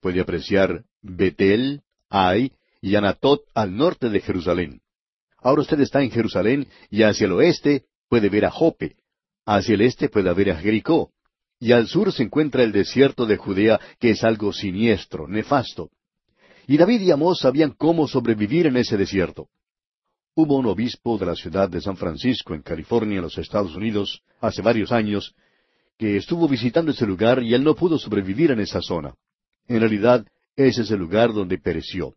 Puede 0.00 0.20
apreciar 0.20 0.84
Betel, 1.00 1.80
Ai 2.10 2.52
y 2.82 2.96
Anatot 2.96 3.42
al 3.54 3.74
norte 3.74 4.10
de 4.10 4.20
Jerusalén. 4.20 4.82
Ahora 5.38 5.62
usted 5.62 5.80
está 5.80 6.02
en 6.02 6.10
Jerusalén 6.10 6.68
y 6.90 7.02
hacia 7.02 7.24
el 7.24 7.32
oeste 7.32 7.84
puede 8.08 8.28
ver 8.28 8.44
a 8.44 8.50
Jope, 8.50 8.96
hacia 9.46 9.74
el 9.74 9.80
este 9.80 10.08
puede 10.08 10.32
ver 10.34 10.50
a 10.50 10.56
Jericó, 10.56 11.12
y 11.58 11.72
al 11.72 11.86
sur 11.86 12.12
se 12.12 12.24
encuentra 12.24 12.62
el 12.62 12.72
desierto 12.72 13.24
de 13.24 13.36
Judea, 13.36 13.80
que 13.98 14.10
es 14.10 14.22
algo 14.24 14.52
siniestro, 14.52 15.28
nefasto. 15.28 15.90
Y 16.66 16.76
David 16.76 17.00
y 17.00 17.10
Amós 17.10 17.40
sabían 17.40 17.74
cómo 17.76 18.06
sobrevivir 18.06 18.66
en 18.66 18.76
ese 18.76 18.96
desierto. 18.96 19.48
Hubo 20.34 20.56
un 20.56 20.66
obispo 20.66 21.18
de 21.18 21.26
la 21.26 21.34
ciudad 21.34 21.68
de 21.68 21.80
San 21.80 21.96
Francisco, 21.96 22.54
en 22.54 22.62
California, 22.62 23.16
en 23.16 23.22
los 23.22 23.36
Estados 23.36 23.74
Unidos, 23.74 24.22
hace 24.40 24.62
varios 24.62 24.90
años, 24.92 25.34
que 25.98 26.16
estuvo 26.16 26.48
visitando 26.48 26.92
ese 26.92 27.06
lugar 27.06 27.42
y 27.42 27.54
él 27.54 27.62
no 27.62 27.74
pudo 27.74 27.98
sobrevivir 27.98 28.50
en 28.50 28.60
esa 28.60 28.80
zona. 28.80 29.14
En 29.68 29.80
realidad, 29.80 30.26
ese 30.56 30.82
es 30.82 30.90
el 30.90 30.98
lugar 30.98 31.32
donde 31.32 31.58
pereció. 31.58 32.14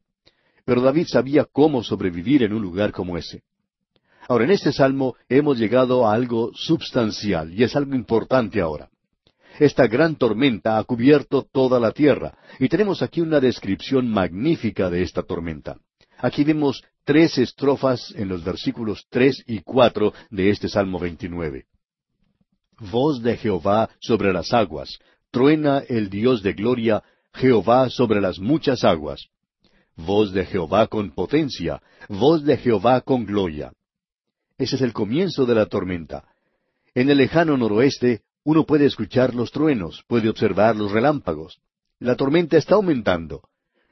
Pero 0.63 0.81
David 0.81 1.07
sabía 1.07 1.45
cómo 1.45 1.83
sobrevivir 1.83 2.43
en 2.43 2.53
un 2.53 2.61
lugar 2.61 2.91
como 2.91 3.17
ese. 3.17 3.43
Ahora, 4.27 4.45
en 4.45 4.51
este 4.51 4.71
salmo 4.71 5.15
hemos 5.29 5.57
llegado 5.59 6.07
a 6.07 6.13
algo 6.13 6.51
substancial 6.55 7.53
y 7.53 7.63
es 7.63 7.75
algo 7.75 7.93
importante 7.95 8.59
ahora. 8.61 8.89
Esta 9.59 9.87
gran 9.87 10.15
tormenta 10.15 10.77
ha 10.77 10.83
cubierto 10.83 11.47
toda 11.49 11.79
la 11.79 11.91
tierra 11.91 12.37
y 12.59 12.67
tenemos 12.67 13.01
aquí 13.01 13.21
una 13.21 13.39
descripción 13.39 14.09
magnífica 14.09 14.89
de 14.89 15.01
esta 15.01 15.23
tormenta. 15.23 15.77
Aquí 16.17 16.43
vemos 16.43 16.83
tres 17.05 17.37
estrofas 17.37 18.13
en 18.15 18.27
los 18.27 18.43
versículos 18.43 19.05
tres 19.09 19.43
y 19.47 19.61
cuatro 19.61 20.13
de 20.29 20.49
este 20.49 20.67
Salmo 20.67 20.99
29. 20.99 21.65
Voz 22.91 23.21
de 23.21 23.37
Jehová 23.37 23.89
sobre 23.99 24.33
las 24.33 24.51
aguas, 24.53 24.99
truena 25.31 25.79
el 25.87 26.09
Dios 26.09 26.43
de 26.43 26.53
gloria, 26.53 27.03
Jehová 27.33 27.89
sobre 27.89 28.19
las 28.19 28.39
muchas 28.39 28.83
aguas. 28.83 29.27
Voz 29.95 30.33
de 30.33 30.45
Jehová 30.45 30.87
con 30.87 31.11
potencia, 31.11 31.81
voz 32.09 32.43
de 32.43 32.57
Jehová 32.57 32.99
con 33.01 33.25
gloria. 33.25 33.71
Ese 34.57 34.75
es 34.75 34.81
el 34.81 34.91
comienzo 34.91 35.45
de 35.45 35.55
la 35.55 35.67
tormenta. 35.67 36.25
En 36.93 37.09
el 37.09 37.17
lejano 37.17 37.55
noroeste 37.55 38.21
uno 38.45 38.63
puede 38.63 38.85
escuchar 38.85 39.33
los 39.33 39.51
truenos, 39.51 40.03
puede 40.07 40.29
observar 40.29 40.75
los 40.75 40.91
relámpagos. 40.91 41.59
La 41.99 42.15
tormenta 42.15 42.57
está 42.57 42.75
aumentando. 42.75 43.41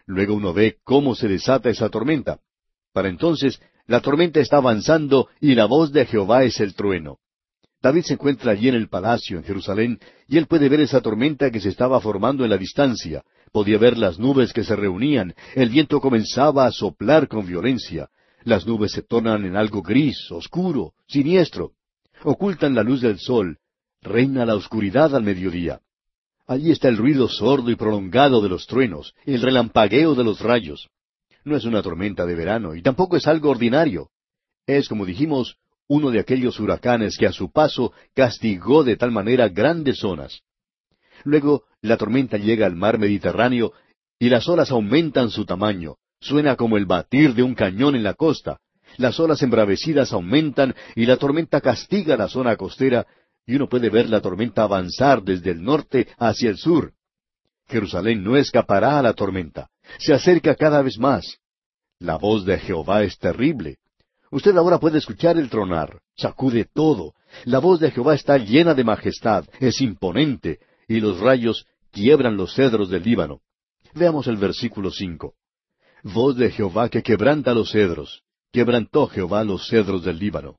Luego 0.06 0.36
uno 0.36 0.54
ve 0.54 0.78
cómo 0.84 1.16
se 1.16 1.28
desata 1.28 1.72
esa 1.72 1.90
tormenta. 1.90 2.40
Para 2.94 3.10
entonces, 3.10 3.60
la 3.88 4.00
tormenta 4.00 4.40
está 4.40 4.58
avanzando 4.58 5.28
y 5.42 5.56
la 5.56 5.66
voz 5.66 5.92
de 5.92 6.06
Jehová 6.06 6.44
es 6.44 6.60
el 6.60 6.76
trueno. 6.76 7.18
David 7.82 8.04
se 8.04 8.14
encuentra 8.14 8.52
allí 8.52 8.70
en 8.70 8.76
el 8.76 8.90
palacio, 8.90 9.38
en 9.38 9.44
Jerusalén, 9.44 10.00
y 10.28 10.38
él 10.38 10.46
puede 10.46 10.70
ver 10.70 10.82
esa 10.82 11.02
tormenta 11.02 11.50
que 11.50 11.60
se 11.60 11.70
estaba 11.70 12.00
formando 12.00 12.44
en 12.44 12.52
la 12.52 12.58
distancia. 12.58 13.24
Podía 13.52 13.80
ver 13.80 13.98
las 13.98 14.20
nubes 14.20 14.54
que 14.54 14.64
se 14.64 14.76
reunían, 14.76 15.34
el 15.56 15.70
viento 15.70 16.00
comenzaba 16.00 16.68
a 16.68 16.72
soplar 16.72 17.28
con 17.28 17.48
violencia. 17.48 18.10
Las 18.44 18.68
nubes 18.68 18.92
se 18.92 19.02
tornan 19.02 19.46
en 19.46 19.56
algo 19.56 19.82
gris, 19.82 20.30
oscuro, 20.30 20.94
siniestro. 21.08 21.72
Ocultan 22.24 22.76
la 22.76 22.84
luz 22.84 23.02
del 23.02 23.18
sol. 23.20 23.58
Reina 24.04 24.46
la 24.46 24.56
oscuridad 24.56 25.16
al 25.16 25.24
mediodía. 25.24 25.80
Allí 26.46 26.72
está 26.72 26.90
el 26.90 26.98
ruido 26.98 27.30
sordo 27.30 27.72
y 27.72 27.76
prolongado 27.76 28.42
de 28.42 28.50
los 28.50 28.68
truenos, 28.68 29.16
el 29.26 29.42
relampagueo 29.42 30.14
de 30.14 30.26
los 30.26 30.42
rayos. 30.42 30.90
No 31.46 31.56
es 31.56 31.64
una 31.64 31.82
tormenta 31.82 32.26
de 32.26 32.36
verano 32.36 32.76
y 32.76 32.82
tampoco 32.82 33.16
es 33.16 33.28
algo 33.28 33.50
ordinario. 33.50 34.10
Es, 34.68 34.90
como 34.90 35.06
dijimos, 35.06 35.56
uno 35.88 36.12
de 36.12 36.20
aquellos 36.20 36.60
huracanes 36.60 37.18
que 37.18 37.28
a 37.28 37.32
su 37.32 37.50
paso 37.52 37.94
castigó 38.14 38.84
de 38.84 38.98
tal 38.98 39.12
manera 39.12 39.48
grandes 39.48 40.00
zonas. 40.00 40.42
Luego 41.24 41.64
la 41.82 41.96
tormenta 41.96 42.38
llega 42.38 42.66
al 42.66 42.76
mar 42.76 43.00
Mediterráneo 43.00 43.72
y 44.20 44.30
las 44.30 44.50
olas 44.50 44.72
aumentan 44.72 45.30
su 45.30 45.46
tamaño. 45.46 45.96
Suena 46.20 46.58
como 46.58 46.78
el 46.78 46.86
batir 46.86 47.36
de 47.36 47.44
un 47.44 47.56
cañón 47.56 47.96
en 47.96 48.04
la 48.04 48.16
costa. 48.16 48.60
Las 48.98 49.20
olas 49.20 49.42
embravecidas 49.42 50.12
aumentan 50.12 50.76
y 50.96 51.06
la 51.06 51.16
tormenta 51.18 51.62
castiga 51.62 52.18
la 52.18 52.28
zona 52.28 52.58
costera 52.58 53.08
y 53.46 53.56
uno 53.56 53.68
puede 53.68 53.90
ver 53.90 54.10
la 54.10 54.22
tormenta 54.22 54.64
avanzar 54.64 55.22
desde 55.22 55.52
el 55.52 55.64
norte 55.64 56.08
hacia 56.18 56.50
el 56.50 56.58
sur. 56.58 56.94
Jerusalén 57.68 58.24
no 58.24 58.38
escapará 58.38 59.00
a 59.00 59.02
la 59.02 59.14
tormenta. 59.14 59.70
Se 60.00 60.14
acerca 60.14 60.56
cada 60.56 60.82
vez 60.82 60.98
más. 60.98 61.38
La 62.00 62.18
voz 62.18 62.46
de 62.46 62.58
Jehová 62.60 63.04
es 63.04 63.18
terrible. 63.18 63.78
Usted 64.32 64.56
ahora 64.58 64.80
puede 64.80 64.98
escuchar 64.98 65.38
el 65.38 65.50
tronar, 65.50 66.00
sacude 66.18 66.66
todo. 66.74 67.14
La 67.46 67.60
voz 67.60 67.80
de 67.80 67.92
Jehová 67.92 68.16
está 68.16 68.38
llena 68.38 68.74
de 68.74 68.84
majestad, 68.84 69.46
es 69.60 69.80
imponente, 69.80 70.60
y 70.88 71.00
los 71.00 71.20
rayos 71.20 71.66
quiebran 71.92 72.36
los 72.36 72.56
cedros 72.56 72.90
del 72.90 73.04
Líbano. 73.04 73.42
Veamos 73.94 74.28
el 74.28 74.38
versículo 74.38 74.92
cinco. 74.92 75.36
Voz 76.04 76.36
de 76.36 76.50
Jehová 76.50 76.90
que 76.90 77.04
quebranta 77.04 77.54
los 77.54 77.72
cedros. 77.72 78.24
Quebrantó 78.52 79.08
Jehová 79.08 79.44
los 79.44 79.68
cedros 79.68 80.04
del 80.04 80.20
Líbano. 80.20 80.58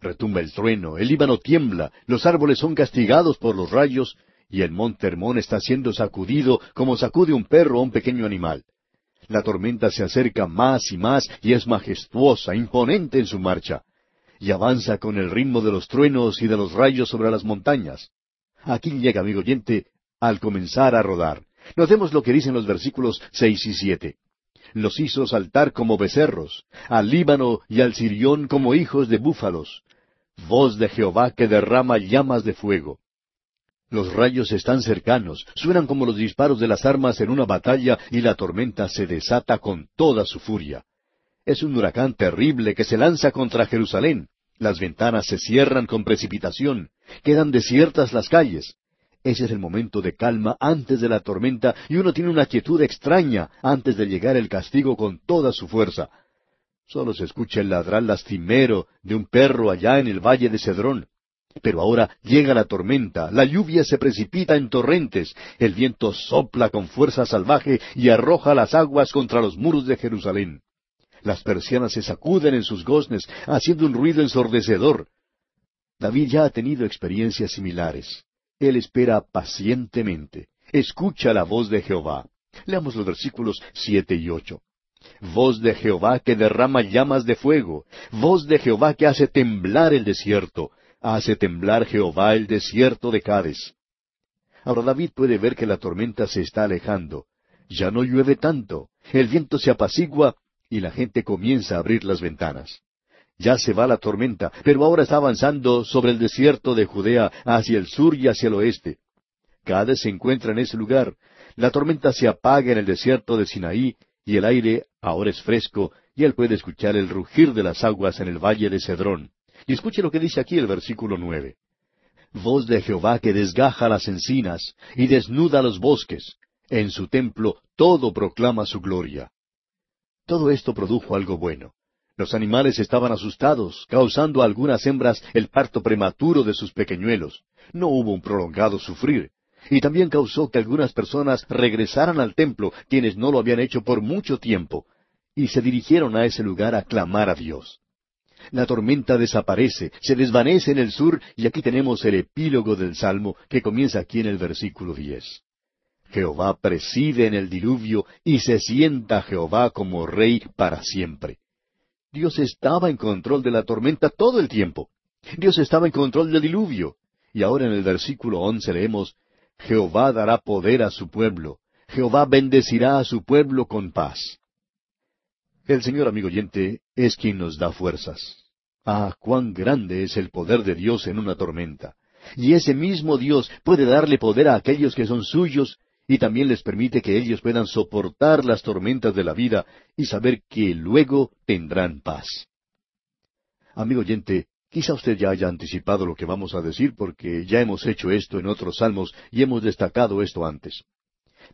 Retumba 0.00 0.40
el 0.40 0.52
trueno, 0.52 0.96
el 0.96 1.08
Líbano 1.08 1.38
tiembla, 1.38 1.90
los 2.06 2.24
árboles 2.24 2.58
son 2.58 2.74
castigados 2.74 3.36
por 3.36 3.56
los 3.56 3.70
rayos, 3.70 4.16
y 4.48 4.62
el 4.62 4.70
monte 4.70 5.08
Hermón 5.08 5.38
está 5.38 5.60
siendo 5.60 5.92
sacudido 5.92 6.60
como 6.72 6.96
sacude 6.96 7.32
un 7.32 7.44
perro 7.44 7.80
o 7.80 7.82
un 7.82 7.90
pequeño 7.90 8.24
animal. 8.24 8.64
La 9.26 9.42
tormenta 9.42 9.90
se 9.90 10.04
acerca 10.04 10.46
más 10.46 10.92
y 10.92 10.96
más 10.96 11.28
y 11.42 11.52
es 11.52 11.66
majestuosa, 11.66 12.54
imponente 12.54 13.18
en 13.18 13.26
su 13.26 13.38
marcha, 13.38 13.82
y 14.38 14.52
avanza 14.52 14.98
con 14.98 15.18
el 15.18 15.30
ritmo 15.30 15.60
de 15.60 15.72
los 15.72 15.88
truenos 15.88 16.40
y 16.40 16.46
de 16.46 16.56
los 16.56 16.72
rayos 16.72 17.08
sobre 17.08 17.30
las 17.30 17.44
montañas. 17.44 18.10
Aquí 18.62 18.90
llega, 18.90 19.20
amigo 19.20 19.40
oyente, 19.40 19.86
al 20.20 20.38
comenzar 20.38 20.94
a 20.94 21.02
rodar. 21.02 21.42
Notemos 21.76 22.12
lo 22.12 22.22
que 22.22 22.32
dicen 22.32 22.54
los 22.54 22.66
versículos 22.66 23.20
seis 23.32 23.66
y 23.66 23.74
siete. 23.74 24.16
Los 24.74 25.00
hizo 25.00 25.26
saltar 25.26 25.72
como 25.72 25.98
becerros, 25.98 26.64
al 26.88 27.10
Líbano 27.10 27.60
y 27.68 27.80
al 27.80 27.94
Sirión 27.94 28.46
como 28.46 28.74
hijos 28.74 29.08
de 29.08 29.18
búfalos. 29.18 29.82
Voz 30.46 30.78
de 30.78 30.88
Jehová 30.88 31.30
que 31.32 31.48
derrama 31.48 31.98
llamas 31.98 32.44
de 32.44 32.54
fuego. 32.54 32.98
Los 33.90 34.12
rayos 34.12 34.52
están 34.52 34.82
cercanos, 34.82 35.46
suenan 35.54 35.86
como 35.86 36.04
los 36.04 36.16
disparos 36.16 36.60
de 36.60 36.68
las 36.68 36.84
armas 36.84 37.20
en 37.20 37.30
una 37.30 37.46
batalla 37.46 37.98
y 38.10 38.20
la 38.20 38.34
tormenta 38.34 38.88
se 38.88 39.06
desata 39.06 39.58
con 39.58 39.88
toda 39.96 40.26
su 40.26 40.38
furia. 40.38 40.84
Es 41.46 41.62
un 41.62 41.74
huracán 41.74 42.14
terrible 42.14 42.74
que 42.74 42.84
se 42.84 42.98
lanza 42.98 43.30
contra 43.30 43.66
Jerusalén. 43.66 44.28
Las 44.58 44.78
ventanas 44.78 45.26
se 45.26 45.38
cierran 45.38 45.86
con 45.86 46.04
precipitación, 46.04 46.90
quedan 47.22 47.50
desiertas 47.50 48.12
las 48.12 48.28
calles. 48.28 48.74
Ese 49.24 49.46
es 49.46 49.50
el 49.50 49.58
momento 49.58 50.02
de 50.02 50.14
calma 50.14 50.56
antes 50.60 51.00
de 51.00 51.08
la 51.08 51.20
tormenta 51.20 51.74
y 51.88 51.96
uno 51.96 52.12
tiene 52.12 52.30
una 52.30 52.46
quietud 52.46 52.80
extraña 52.82 53.50
antes 53.62 53.96
de 53.96 54.06
llegar 54.06 54.36
el 54.36 54.48
castigo 54.48 54.96
con 54.96 55.20
toda 55.24 55.52
su 55.52 55.68
fuerza. 55.68 56.10
Solo 56.88 57.12
se 57.12 57.24
escucha 57.24 57.60
el 57.60 57.68
ladrar 57.68 58.02
lastimero 58.02 58.86
de 59.02 59.14
un 59.14 59.26
perro 59.26 59.70
allá 59.70 59.98
en 59.98 60.06
el 60.06 60.20
valle 60.20 60.48
de 60.48 60.58
Cedrón. 60.58 61.06
Pero 61.60 61.82
ahora 61.82 62.16
llega 62.22 62.54
la 62.54 62.64
tormenta, 62.64 63.30
la 63.30 63.44
lluvia 63.44 63.84
se 63.84 63.98
precipita 63.98 64.56
en 64.56 64.70
torrentes, 64.70 65.34
el 65.58 65.74
viento 65.74 66.14
sopla 66.14 66.70
con 66.70 66.88
fuerza 66.88 67.26
salvaje 67.26 67.78
y 67.94 68.08
arroja 68.08 68.54
las 68.54 68.72
aguas 68.72 69.12
contra 69.12 69.42
los 69.42 69.58
muros 69.58 69.86
de 69.86 69.98
Jerusalén. 69.98 70.62
Las 71.22 71.42
persianas 71.42 71.92
se 71.92 72.00
sacuden 72.00 72.54
en 72.54 72.62
sus 72.62 72.86
goznes, 72.86 73.28
haciendo 73.44 73.84
un 73.84 73.92
ruido 73.92 74.22
ensordecedor. 74.22 75.08
David 75.98 76.28
ya 76.30 76.44
ha 76.44 76.50
tenido 76.50 76.86
experiencias 76.86 77.52
similares. 77.52 78.24
Él 78.58 78.76
espera 78.76 79.20
pacientemente. 79.20 80.48
Escucha 80.72 81.34
la 81.34 81.42
voz 81.42 81.68
de 81.68 81.82
Jehová. 81.82 82.26
Leamos 82.64 82.96
los 82.96 83.04
versículos 83.04 83.60
siete 83.74 84.14
y 84.14 84.30
ocho. 84.30 84.62
Voz 85.20 85.60
de 85.60 85.74
Jehová 85.74 86.20
que 86.20 86.36
derrama 86.36 86.82
llamas 86.82 87.24
de 87.24 87.34
fuego, 87.34 87.84
voz 88.12 88.46
de 88.46 88.58
Jehová 88.58 88.94
que 88.94 89.06
hace 89.06 89.26
temblar 89.26 89.92
el 89.92 90.04
desierto, 90.04 90.70
hace 91.00 91.36
temblar 91.36 91.86
Jehová 91.86 92.34
el 92.34 92.46
desierto 92.46 93.10
de 93.10 93.20
Cades. 93.20 93.74
Ahora 94.64 94.82
David 94.82 95.10
puede 95.14 95.38
ver 95.38 95.56
que 95.56 95.66
la 95.66 95.78
tormenta 95.78 96.26
se 96.26 96.42
está 96.42 96.64
alejando. 96.64 97.24
Ya 97.68 97.90
no 97.90 98.02
llueve 98.02 98.36
tanto, 98.36 98.88
el 99.12 99.28
viento 99.28 99.58
se 99.58 99.70
apacigua 99.70 100.36
y 100.70 100.80
la 100.80 100.90
gente 100.90 101.24
comienza 101.24 101.76
a 101.76 101.78
abrir 101.78 102.04
las 102.04 102.20
ventanas. 102.20 102.80
Ya 103.38 103.56
se 103.58 103.72
va 103.72 103.86
la 103.86 103.98
tormenta, 103.98 104.52
pero 104.64 104.84
ahora 104.84 105.04
está 105.04 105.16
avanzando 105.16 105.84
sobre 105.84 106.10
el 106.10 106.18
desierto 106.18 106.74
de 106.74 106.86
Judea 106.86 107.30
hacia 107.44 107.78
el 107.78 107.86
sur 107.86 108.14
y 108.14 108.26
hacia 108.28 108.48
el 108.48 108.54
oeste. 108.54 108.98
Cades 109.64 110.00
se 110.00 110.08
encuentra 110.08 110.52
en 110.52 110.58
ese 110.58 110.76
lugar. 110.76 111.14
La 111.54 111.70
tormenta 111.70 112.12
se 112.12 112.26
apaga 112.26 112.72
en 112.72 112.78
el 112.78 112.86
desierto 112.86 113.36
de 113.36 113.46
Sinaí 113.46 113.96
y 114.28 114.36
el 114.36 114.44
aire 114.44 114.84
ahora 115.00 115.30
es 115.30 115.40
fresco 115.40 115.90
y 116.14 116.22
él 116.24 116.34
puede 116.34 116.54
escuchar 116.54 116.96
el 116.96 117.08
rugir 117.08 117.54
de 117.54 117.62
las 117.62 117.82
aguas 117.82 118.20
en 118.20 118.28
el 118.28 118.38
valle 118.38 118.68
de 118.68 118.78
Cedrón. 118.78 119.30
Y 119.66 119.72
escuche 119.72 120.02
lo 120.02 120.10
que 120.10 120.20
dice 120.20 120.38
aquí 120.38 120.58
el 120.58 120.66
versículo 120.66 121.16
nueve. 121.16 121.56
Voz 122.34 122.66
de 122.66 122.82
Jehová 122.82 123.20
que 123.20 123.32
desgaja 123.32 123.88
las 123.88 124.06
encinas 124.06 124.74
y 124.94 125.06
desnuda 125.06 125.62
los 125.62 125.78
bosques. 125.78 126.36
En 126.68 126.90
su 126.90 127.08
templo 127.08 127.62
todo 127.74 128.12
proclama 128.12 128.66
su 128.66 128.82
gloria. 128.82 129.32
Todo 130.26 130.50
esto 130.50 130.74
produjo 130.74 131.16
algo 131.16 131.38
bueno. 131.38 131.72
Los 132.18 132.34
animales 132.34 132.78
estaban 132.78 133.12
asustados, 133.12 133.86
causando 133.88 134.42
a 134.42 134.44
algunas 134.44 134.84
hembras 134.84 135.24
el 135.32 135.48
parto 135.48 135.82
prematuro 135.82 136.42
de 136.42 136.52
sus 136.52 136.70
pequeñuelos. 136.74 137.44
No 137.72 137.88
hubo 137.88 138.12
un 138.12 138.20
prolongado 138.20 138.78
sufrir. 138.78 139.30
Y 139.70 139.80
también 139.80 140.08
causó 140.08 140.48
que 140.50 140.58
algunas 140.58 140.92
personas 140.92 141.44
regresaran 141.48 142.20
al 142.20 142.34
templo, 142.34 142.72
quienes 142.88 143.16
no 143.16 143.30
lo 143.30 143.38
habían 143.38 143.60
hecho 143.60 143.82
por 143.82 144.00
mucho 144.00 144.38
tiempo, 144.38 144.86
y 145.34 145.48
se 145.48 145.60
dirigieron 145.60 146.16
a 146.16 146.24
ese 146.24 146.42
lugar 146.42 146.74
a 146.74 146.82
clamar 146.82 147.28
a 147.28 147.34
Dios. 147.34 147.80
La 148.50 148.66
tormenta 148.66 149.18
desaparece, 149.18 149.92
se 150.00 150.14
desvanece 150.14 150.70
en 150.70 150.78
el 150.78 150.92
sur, 150.92 151.20
y 151.36 151.46
aquí 151.46 151.60
tenemos 151.60 152.04
el 152.04 152.14
epílogo 152.14 152.76
del 152.76 152.94
Salmo 152.94 153.36
que 153.48 153.62
comienza 153.62 153.98
aquí 153.98 154.20
en 154.20 154.26
el 154.26 154.38
versículo 154.38 154.94
diez. 154.94 155.42
Jehová 156.10 156.56
preside 156.58 157.26
en 157.26 157.34
el 157.34 157.50
diluvio, 157.50 158.06
y 158.24 158.38
se 158.38 158.58
sienta 158.58 159.22
Jehová 159.22 159.70
como 159.70 160.06
rey 160.06 160.42
para 160.56 160.82
siempre. 160.82 161.38
Dios 162.10 162.38
estaba 162.38 162.88
en 162.88 162.96
control 162.96 163.42
de 163.42 163.50
la 163.50 163.64
tormenta 163.64 164.08
todo 164.08 164.40
el 164.40 164.48
tiempo. 164.48 164.88
Dios 165.36 165.58
estaba 165.58 165.86
en 165.86 165.92
control 165.92 166.32
del 166.32 166.40
diluvio. 166.40 166.96
Y 167.34 167.42
ahora 167.42 167.66
en 167.66 167.72
el 167.72 167.82
versículo 167.82 168.40
once 168.40 168.72
leemos, 168.72 169.14
Jehová 169.58 170.12
dará 170.12 170.38
poder 170.38 170.82
a 170.82 170.90
su 170.90 171.10
pueblo. 171.10 171.58
Jehová 171.88 172.24
bendecirá 172.24 172.98
a 172.98 173.04
su 173.04 173.24
pueblo 173.24 173.66
con 173.66 173.92
paz. 173.92 174.38
El 175.66 175.82
Señor, 175.82 176.08
amigo 176.08 176.28
oyente, 176.28 176.80
es 176.96 177.16
quien 177.16 177.38
nos 177.38 177.58
da 177.58 177.72
fuerzas. 177.72 178.44
Ah, 178.84 179.14
cuán 179.18 179.52
grande 179.52 180.02
es 180.04 180.16
el 180.16 180.30
poder 180.30 180.64
de 180.64 180.74
Dios 180.74 181.06
en 181.06 181.18
una 181.18 181.34
tormenta. 181.34 181.94
Y 182.36 182.54
ese 182.54 182.74
mismo 182.74 183.18
Dios 183.18 183.50
puede 183.64 183.84
darle 183.84 184.18
poder 184.18 184.48
a 184.48 184.54
aquellos 184.54 184.94
que 184.94 185.06
son 185.06 185.22
suyos 185.22 185.78
y 186.06 186.18
también 186.18 186.48
les 186.48 186.62
permite 186.62 187.02
que 187.02 187.18
ellos 187.18 187.42
puedan 187.42 187.66
soportar 187.66 188.44
las 188.44 188.62
tormentas 188.62 189.14
de 189.14 189.24
la 189.24 189.34
vida 189.34 189.66
y 189.94 190.06
saber 190.06 190.42
que 190.48 190.74
luego 190.74 191.32
tendrán 191.44 192.00
paz. 192.00 192.46
Amigo 193.74 194.00
oyente, 194.00 194.46
quizá 194.70 194.94
usted 194.94 195.16
ya 195.16 195.30
haya 195.30 195.48
anticipado 195.48 196.06
lo 196.06 196.14
que 196.14 196.24
vamos 196.24 196.54
a 196.54 196.60
decir 196.60 196.94
porque 196.96 197.44
ya 197.46 197.60
hemos 197.60 197.86
hecho 197.86 198.10
esto 198.10 198.38
en 198.38 198.46
otros 198.46 198.76
salmos 198.78 199.14
y 199.30 199.42
hemos 199.42 199.62
destacado 199.62 200.22
esto 200.22 200.44
antes. 200.44 200.84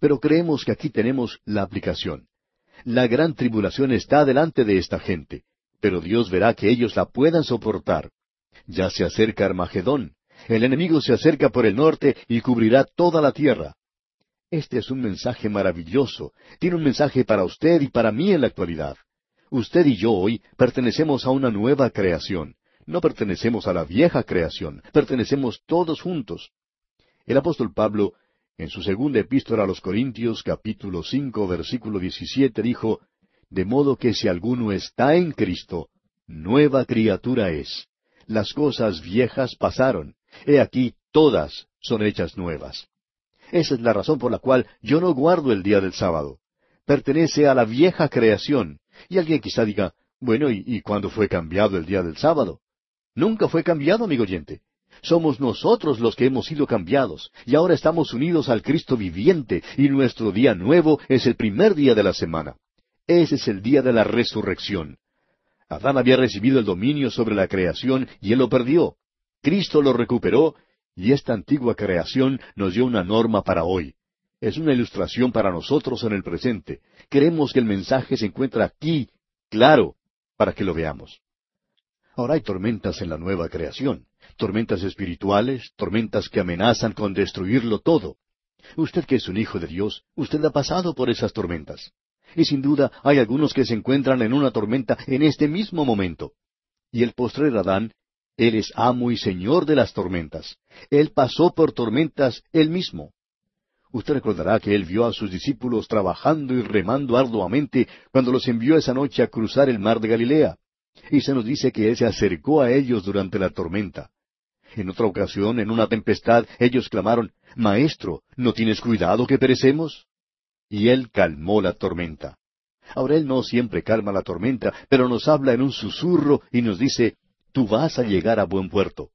Pero 0.00 0.18
creemos 0.18 0.64
que 0.64 0.72
aquí 0.72 0.90
tenemos 0.90 1.38
la 1.44 1.62
aplicación. 1.62 2.27
La 2.85 3.07
gran 3.07 3.35
tribulación 3.35 3.92
está 3.92 4.24
delante 4.24 4.64
de 4.64 4.79
esta 4.79 4.98
gente, 4.98 5.44
pero 5.81 6.00
Dios 6.00 6.31
verá 6.31 6.55
que 6.55 6.68
ellos 6.68 6.96
la 6.96 7.07
puedan 7.07 7.44
soportar. 7.44 8.11
Ya 8.66 8.90
se 8.90 9.05
acerca 9.05 9.46
Armagedón. 9.46 10.14
El 10.48 10.64
enemigo 10.64 11.00
se 11.00 11.12
acerca 11.12 11.48
por 11.48 11.66
el 11.66 11.77
norte 11.77 12.16
y 12.29 12.40
cubrirá 12.40 12.85
toda 12.85 13.20
la 13.20 13.33
tierra. 13.33 13.74
Este 14.50 14.79
es 14.79 14.90
un 14.90 15.00
mensaje 15.00 15.48
maravilloso. 15.48 16.33
Tiene 16.59 16.77
un 16.77 16.85
mensaje 16.85 17.24
para 17.24 17.44
usted 17.44 17.81
y 17.81 17.88
para 17.88 18.12
mí 18.12 18.33
en 18.33 18.42
la 18.42 18.48
actualidad. 18.48 18.96
Usted 19.50 19.87
y 19.87 19.96
yo 19.96 20.12
hoy 20.12 20.42
pertenecemos 20.57 21.24
a 21.27 21.31
una 21.31 21.50
nueva 21.50 21.90
creación. 21.90 22.55
No 22.87 23.01
pertenecemos 23.01 23.66
a 23.66 23.73
la 23.73 23.85
vieja 23.85 24.23
creación, 24.23 24.83
pertenecemos 24.92 25.62
todos 25.66 26.03
juntos. 26.03 26.51
El 27.25 27.38
apóstol 27.38 27.73
Pablo, 27.73 28.12
en 28.59 28.68
su 28.68 28.83
segunda 28.83 29.20
epístola 29.20 29.64
a 29.64 29.66
los 29.66 29.81
Corintios, 29.81 30.42
capítulo 30.42 31.03
cinco, 31.03 31.49
versículo 31.49 31.99
diecisiete, 31.99 32.61
dijo, 32.61 33.01
De 33.49 33.64
modo 33.64 33.97
que 33.97 34.12
si 34.12 34.29
alguno 34.29 34.70
está 34.70 35.16
en 35.16 35.33
Cristo, 35.33 35.88
nueva 36.27 36.85
criatura 36.85 37.51
es. 37.51 37.88
Las 38.27 38.53
cosas 38.53 39.01
viejas 39.01 39.57
pasaron, 39.57 40.14
he 40.47 40.61
aquí 40.61 40.94
todas 41.11 41.68
son 41.81 42.03
hechas 42.03 42.37
nuevas. 42.37 42.88
Esa 43.51 43.75
es 43.75 43.81
la 43.81 43.92
razón 43.92 44.18
por 44.18 44.31
la 44.31 44.38
cual 44.38 44.66
yo 44.83 45.01
no 45.01 45.12
guardo 45.14 45.53
el 45.53 45.62
día 45.62 45.81
del 45.81 45.92
sábado. 45.92 46.38
Pertenece 46.85 47.47
a 47.47 47.55
la 47.55 47.64
vieja 47.64 48.09
creación. 48.09 48.81
Y 49.09 49.18
alguien 49.18 49.40
quizá 49.40 49.64
diga, 49.64 49.94
bueno, 50.20 50.51
¿y, 50.51 50.62
¿y, 50.66 50.81
cuándo 50.81 51.11
fue 51.11 51.29
cambiado 51.29 51.77
el 51.77 51.87
día 51.87 52.03
del 52.03 52.16
sábado? 52.16 52.61
Nunca 53.14 53.48
fue 53.48 53.62
cambiado, 53.62 54.05
amigo 54.05 54.24
oyente. 54.24 54.61
Somos 55.03 55.40
nosotros 55.40 56.00
los 56.00 56.16
que 56.16 56.27
hemos 56.27 56.46
sido 56.46 56.66
cambiados, 56.66 57.31
y 57.46 57.55
ahora 57.55 57.74
estamos 57.74 58.12
unidos 58.12 58.48
al 58.48 58.62
Cristo 58.62 58.96
viviente, 58.96 59.62
y 59.77 59.88
nuestro 59.88 60.33
día 60.33 60.55
nuevo 60.55 60.98
es 61.09 61.27
el 61.27 61.37
primer 61.37 61.74
día 61.74 61.94
de 61.94 62.03
la 62.03 62.14
semana. 62.14 62.57
Ese 63.07 63.35
es 63.35 63.48
el 63.48 63.62
día 63.62 63.83
de 63.83 63.92
la 63.92 64.05
resurrección. 64.05 64.96
Adán 65.68 65.98
había 65.98 66.16
recibido 66.16 66.59
el 66.59 66.64
dominio 66.64 67.11
sobre 67.11 67.35
la 67.35 67.48
creación 67.48 68.09
y 68.20 68.33
él 68.33 68.38
lo 68.38 68.48
perdió. 68.48 68.96
Cristo 69.42 69.83
lo 69.83 69.92
recuperó 69.92 70.55
y 70.94 71.12
esta 71.12 71.35
antigua 71.35 71.74
creación 71.74 72.40
nos 72.55 72.74
dio 72.74 72.85
una 72.85 73.05
norma 73.05 73.42
para 73.42 73.64
hoy. 73.64 73.94
Es 74.40 74.57
una 74.57 74.72
ilustración 74.72 75.33
para 75.33 75.50
nosotros 75.50 76.03
en 76.05 76.12
el 76.12 76.22
presente. 76.22 76.81
Queremos 77.09 77.53
que 77.53 77.61
el 77.61 77.64
mensaje 77.64 78.16
se 78.16 78.27
encuentre 78.27 78.62
aquí, 78.62 79.09
claro, 79.48 79.96
para 80.37 80.53
que 80.53 80.64
lo 80.64 80.74
veamos. 80.74 81.20
Ahora 82.16 82.35
hay 82.35 82.42
tormentas 82.42 83.00
en 83.03 83.11
la 83.11 83.18
nueva 83.18 83.48
creación, 83.48 84.07
tormentas 84.37 84.83
espirituales, 84.83 85.72
tormentas 85.77 86.29
que 86.29 86.40
amenazan 86.40 86.92
con 86.92 87.12
destruirlo 87.12 87.81
todo. 87.81 88.16
Usted 88.77 89.05
que 89.05 89.16
es 89.16 89.29
un 89.29 89.37
hijo 89.37 89.59
de 89.59 89.66
Dios, 89.66 90.05
usted 90.14 90.44
ha 90.44 90.50
pasado 90.50 90.94
por 90.94 91.11
esas 91.11 91.33
tormentas. 91.33 91.92
Y 92.37 92.44
sin 92.44 92.62
duda 92.62 92.90
hay 93.03 93.18
algunos 93.18 93.53
que 93.53 93.64
se 93.64 93.74
encuentran 93.74 94.22
en 94.22 94.33
una 94.33 94.50
tormenta 94.50 94.96
en 95.07 95.22
este 95.22 95.48
mismo 95.48 95.85
momento. 95.85 96.33
Y 96.90 97.03
el 97.03 97.12
postrer 97.12 97.57
Adán 97.57 97.92
él 98.37 98.57
es 98.57 98.72
amo 98.74 99.11
y 99.11 99.16
señor 99.16 99.64
de 99.64 99.77
las 99.77 99.92
tormentas. 99.92 100.57
Él 100.90 101.12
pasó 101.14 101.55
por 101.55 101.72
tormentas 101.72 102.42
él 102.53 102.68
mismo. 102.68 103.12
Usted 103.92 104.14
recordará 104.14 104.59
que 104.59 104.74
él 104.74 104.85
vio 104.85 105.07
a 105.07 105.12
sus 105.12 105.31
discípulos 105.31 105.87
trabajando 105.87 106.53
y 106.55 106.62
remando 106.62 107.16
arduamente 107.16 107.87
cuando 108.11 108.33
los 108.33 108.48
envió 108.48 108.77
esa 108.77 108.92
noche 108.92 109.22
a 109.22 109.29
cruzar 109.29 109.68
el 109.68 109.79
mar 109.79 110.00
de 110.00 110.09
Galilea. 110.09 110.57
Y 111.11 111.20
se 111.20 111.35
nos 111.35 111.44
dice 111.44 111.72
que 111.72 111.88
él 111.88 111.96
se 111.96 112.07
acercó 112.07 112.62
a 112.62 112.70
ellos 112.70 113.04
durante 113.04 113.38
la 113.38 113.50
tormenta. 113.50 114.11
En 114.76 114.90
otra 114.90 115.07
ocasión, 115.07 115.61
en 115.61 115.70
una 115.70 115.87
tempestad, 115.87 116.46
ellos 116.59 116.88
clamaron, 116.88 117.33
Maestro, 117.57 118.22
¿no 118.36 118.53
tienes 118.53 118.80
cuidado 118.80 119.26
que 119.26 119.38
perecemos? 119.38 120.07
Y 120.68 120.88
él 120.88 121.11
calmó 121.11 121.61
la 121.61 121.74
tormenta. 121.74 122.38
Ahora 122.95 123.16
él 123.16 123.26
no 123.26 123.42
siempre 123.42 123.82
calma 123.82 124.12
la 124.12 124.22
tormenta, 124.22 124.72
pero 124.88 125.09
nos 125.09 125.28
habla 125.28 125.53
en 125.53 125.62
un 125.62 125.72
susurro 125.72 126.42
y 126.51 126.62
nos 126.62 126.78
dice, 126.78 127.16
tú 127.53 127.66
vas 127.66 127.99
a 127.99 128.03
llegar 128.03 128.40
a 128.40 128.45
buen 128.45 128.68
puerto. 128.68 129.11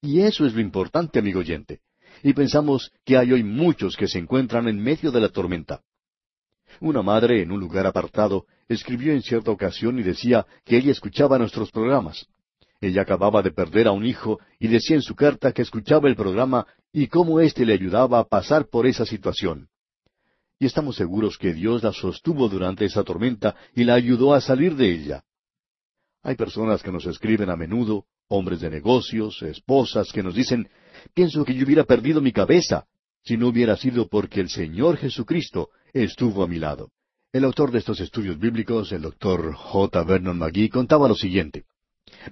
Y 0.00 0.20
eso 0.20 0.46
es 0.46 0.54
lo 0.54 0.60
importante, 0.60 1.18
amigo 1.18 1.40
oyente. 1.40 1.80
Y 2.22 2.32
pensamos 2.32 2.92
que 3.04 3.16
hay 3.16 3.32
hoy 3.32 3.42
muchos 3.42 3.96
que 3.96 4.08
se 4.08 4.18
encuentran 4.18 4.68
en 4.68 4.78
medio 4.78 5.10
de 5.10 5.20
la 5.20 5.28
tormenta. 5.28 5.82
Una 6.80 7.02
madre 7.02 7.42
en 7.42 7.52
un 7.52 7.60
lugar 7.60 7.86
apartado 7.86 8.46
escribió 8.66 9.12
en 9.12 9.20
cierta 9.20 9.50
ocasión 9.50 9.98
y 9.98 10.02
decía 10.02 10.46
que 10.64 10.78
ella 10.78 10.92
escuchaba 10.92 11.38
nuestros 11.38 11.70
programas. 11.70 12.26
Ella 12.80 13.02
acababa 13.02 13.42
de 13.42 13.50
perder 13.50 13.86
a 13.86 13.92
un 13.92 14.06
hijo 14.06 14.40
y 14.58 14.68
decía 14.68 14.96
en 14.96 15.02
su 15.02 15.14
carta 15.14 15.52
que 15.52 15.60
escuchaba 15.60 16.08
el 16.08 16.16
programa 16.16 16.66
y 16.90 17.08
cómo 17.08 17.38
éste 17.40 17.66
le 17.66 17.74
ayudaba 17.74 18.18
a 18.18 18.24
pasar 18.24 18.66
por 18.70 18.86
esa 18.86 19.04
situación. 19.04 19.68
Y 20.58 20.64
estamos 20.64 20.96
seguros 20.96 21.36
que 21.36 21.52
Dios 21.52 21.82
la 21.82 21.92
sostuvo 21.92 22.48
durante 22.48 22.86
esa 22.86 23.04
tormenta 23.04 23.54
y 23.74 23.84
la 23.84 23.94
ayudó 23.94 24.32
a 24.32 24.40
salir 24.40 24.74
de 24.74 24.90
ella. 24.90 25.24
Hay 26.22 26.34
personas 26.34 26.82
que 26.82 26.92
nos 26.92 27.04
escriben 27.04 27.50
a 27.50 27.56
menudo, 27.56 28.06
hombres 28.28 28.60
de 28.60 28.70
negocios, 28.70 29.42
esposas 29.42 30.12
que 30.12 30.22
nos 30.22 30.34
dicen, 30.34 30.70
pienso 31.12 31.44
que 31.44 31.54
yo 31.54 31.66
hubiera 31.66 31.84
perdido 31.84 32.22
mi 32.22 32.32
cabeza 32.32 32.86
si 33.22 33.36
no 33.36 33.48
hubiera 33.48 33.76
sido 33.76 34.08
porque 34.08 34.40
el 34.40 34.48
Señor 34.48 34.96
Jesucristo 34.96 35.70
estuvo 35.92 36.42
a 36.42 36.48
mi 36.48 36.58
lado. 36.58 36.90
El 37.32 37.44
autor 37.44 37.70
de 37.70 37.78
estos 37.78 38.00
estudios 38.00 38.38
bíblicos, 38.38 38.90
el 38.92 39.02
doctor 39.02 39.54
J. 39.54 40.02
Vernon 40.04 40.38
McGee, 40.38 40.68
contaba 40.68 41.08
lo 41.08 41.14
siguiente. 41.14 41.64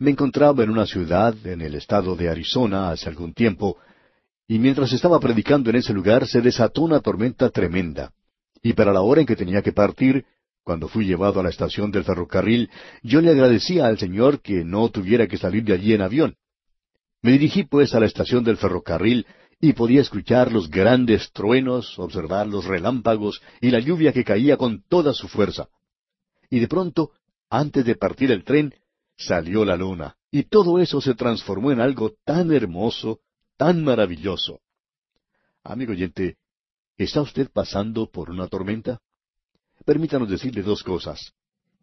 Me 0.00 0.10
encontraba 0.10 0.64
en 0.64 0.70
una 0.70 0.86
ciudad 0.86 1.34
en 1.46 1.60
el 1.60 1.74
estado 1.74 2.16
de 2.16 2.28
Arizona 2.28 2.90
hace 2.90 3.08
algún 3.08 3.32
tiempo, 3.32 3.76
y 4.48 4.58
mientras 4.58 4.92
estaba 4.92 5.20
predicando 5.20 5.70
en 5.70 5.76
ese 5.76 5.92
lugar 5.92 6.26
se 6.26 6.40
desató 6.40 6.82
una 6.82 7.00
tormenta 7.00 7.50
tremenda. 7.50 8.12
Y 8.62 8.72
para 8.72 8.92
la 8.92 9.02
hora 9.02 9.20
en 9.20 9.26
que 9.26 9.36
tenía 9.36 9.62
que 9.62 9.72
partir, 9.72 10.24
cuando 10.64 10.88
fui 10.88 11.06
llevado 11.06 11.40
a 11.40 11.42
la 11.42 11.50
estación 11.50 11.90
del 11.90 12.04
ferrocarril, 12.04 12.68
yo 13.02 13.20
le 13.20 13.30
agradecía 13.30 13.86
al 13.86 13.98
Señor 13.98 14.40
que 14.40 14.64
no 14.64 14.88
tuviera 14.88 15.26
que 15.26 15.38
salir 15.38 15.64
de 15.64 15.74
allí 15.74 15.92
en 15.92 16.02
avión. 16.02 16.34
Me 17.22 17.32
dirigí 17.32 17.64
pues 17.64 17.94
a 17.94 18.00
la 18.00 18.06
estación 18.06 18.44
del 18.44 18.56
ferrocarril 18.56 19.26
y 19.60 19.72
podía 19.72 20.00
escuchar 20.00 20.52
los 20.52 20.70
grandes 20.70 21.32
truenos, 21.32 21.98
observar 21.98 22.46
los 22.46 22.64
relámpagos 22.64 23.42
y 23.60 23.70
la 23.70 23.80
lluvia 23.80 24.12
que 24.12 24.24
caía 24.24 24.56
con 24.56 24.82
toda 24.88 25.12
su 25.12 25.28
fuerza. 25.28 25.68
Y 26.48 26.60
de 26.60 26.68
pronto, 26.68 27.12
antes 27.50 27.84
de 27.84 27.96
partir 27.96 28.30
el 28.30 28.44
tren, 28.44 28.74
salió 29.16 29.64
la 29.64 29.76
luna, 29.76 30.16
y 30.30 30.44
todo 30.44 30.78
eso 30.78 31.00
se 31.00 31.14
transformó 31.14 31.72
en 31.72 31.80
algo 31.80 32.14
tan 32.24 32.52
hermoso, 32.52 33.20
tan 33.56 33.82
maravilloso. 33.82 34.60
Amigo 35.64 35.92
oyente, 35.92 36.36
¿está 36.96 37.20
usted 37.20 37.50
pasando 37.52 38.08
por 38.08 38.30
una 38.30 38.46
tormenta? 38.46 39.00
Permítanos 39.84 40.28
decirle 40.28 40.62
dos 40.62 40.84
cosas. 40.84 41.32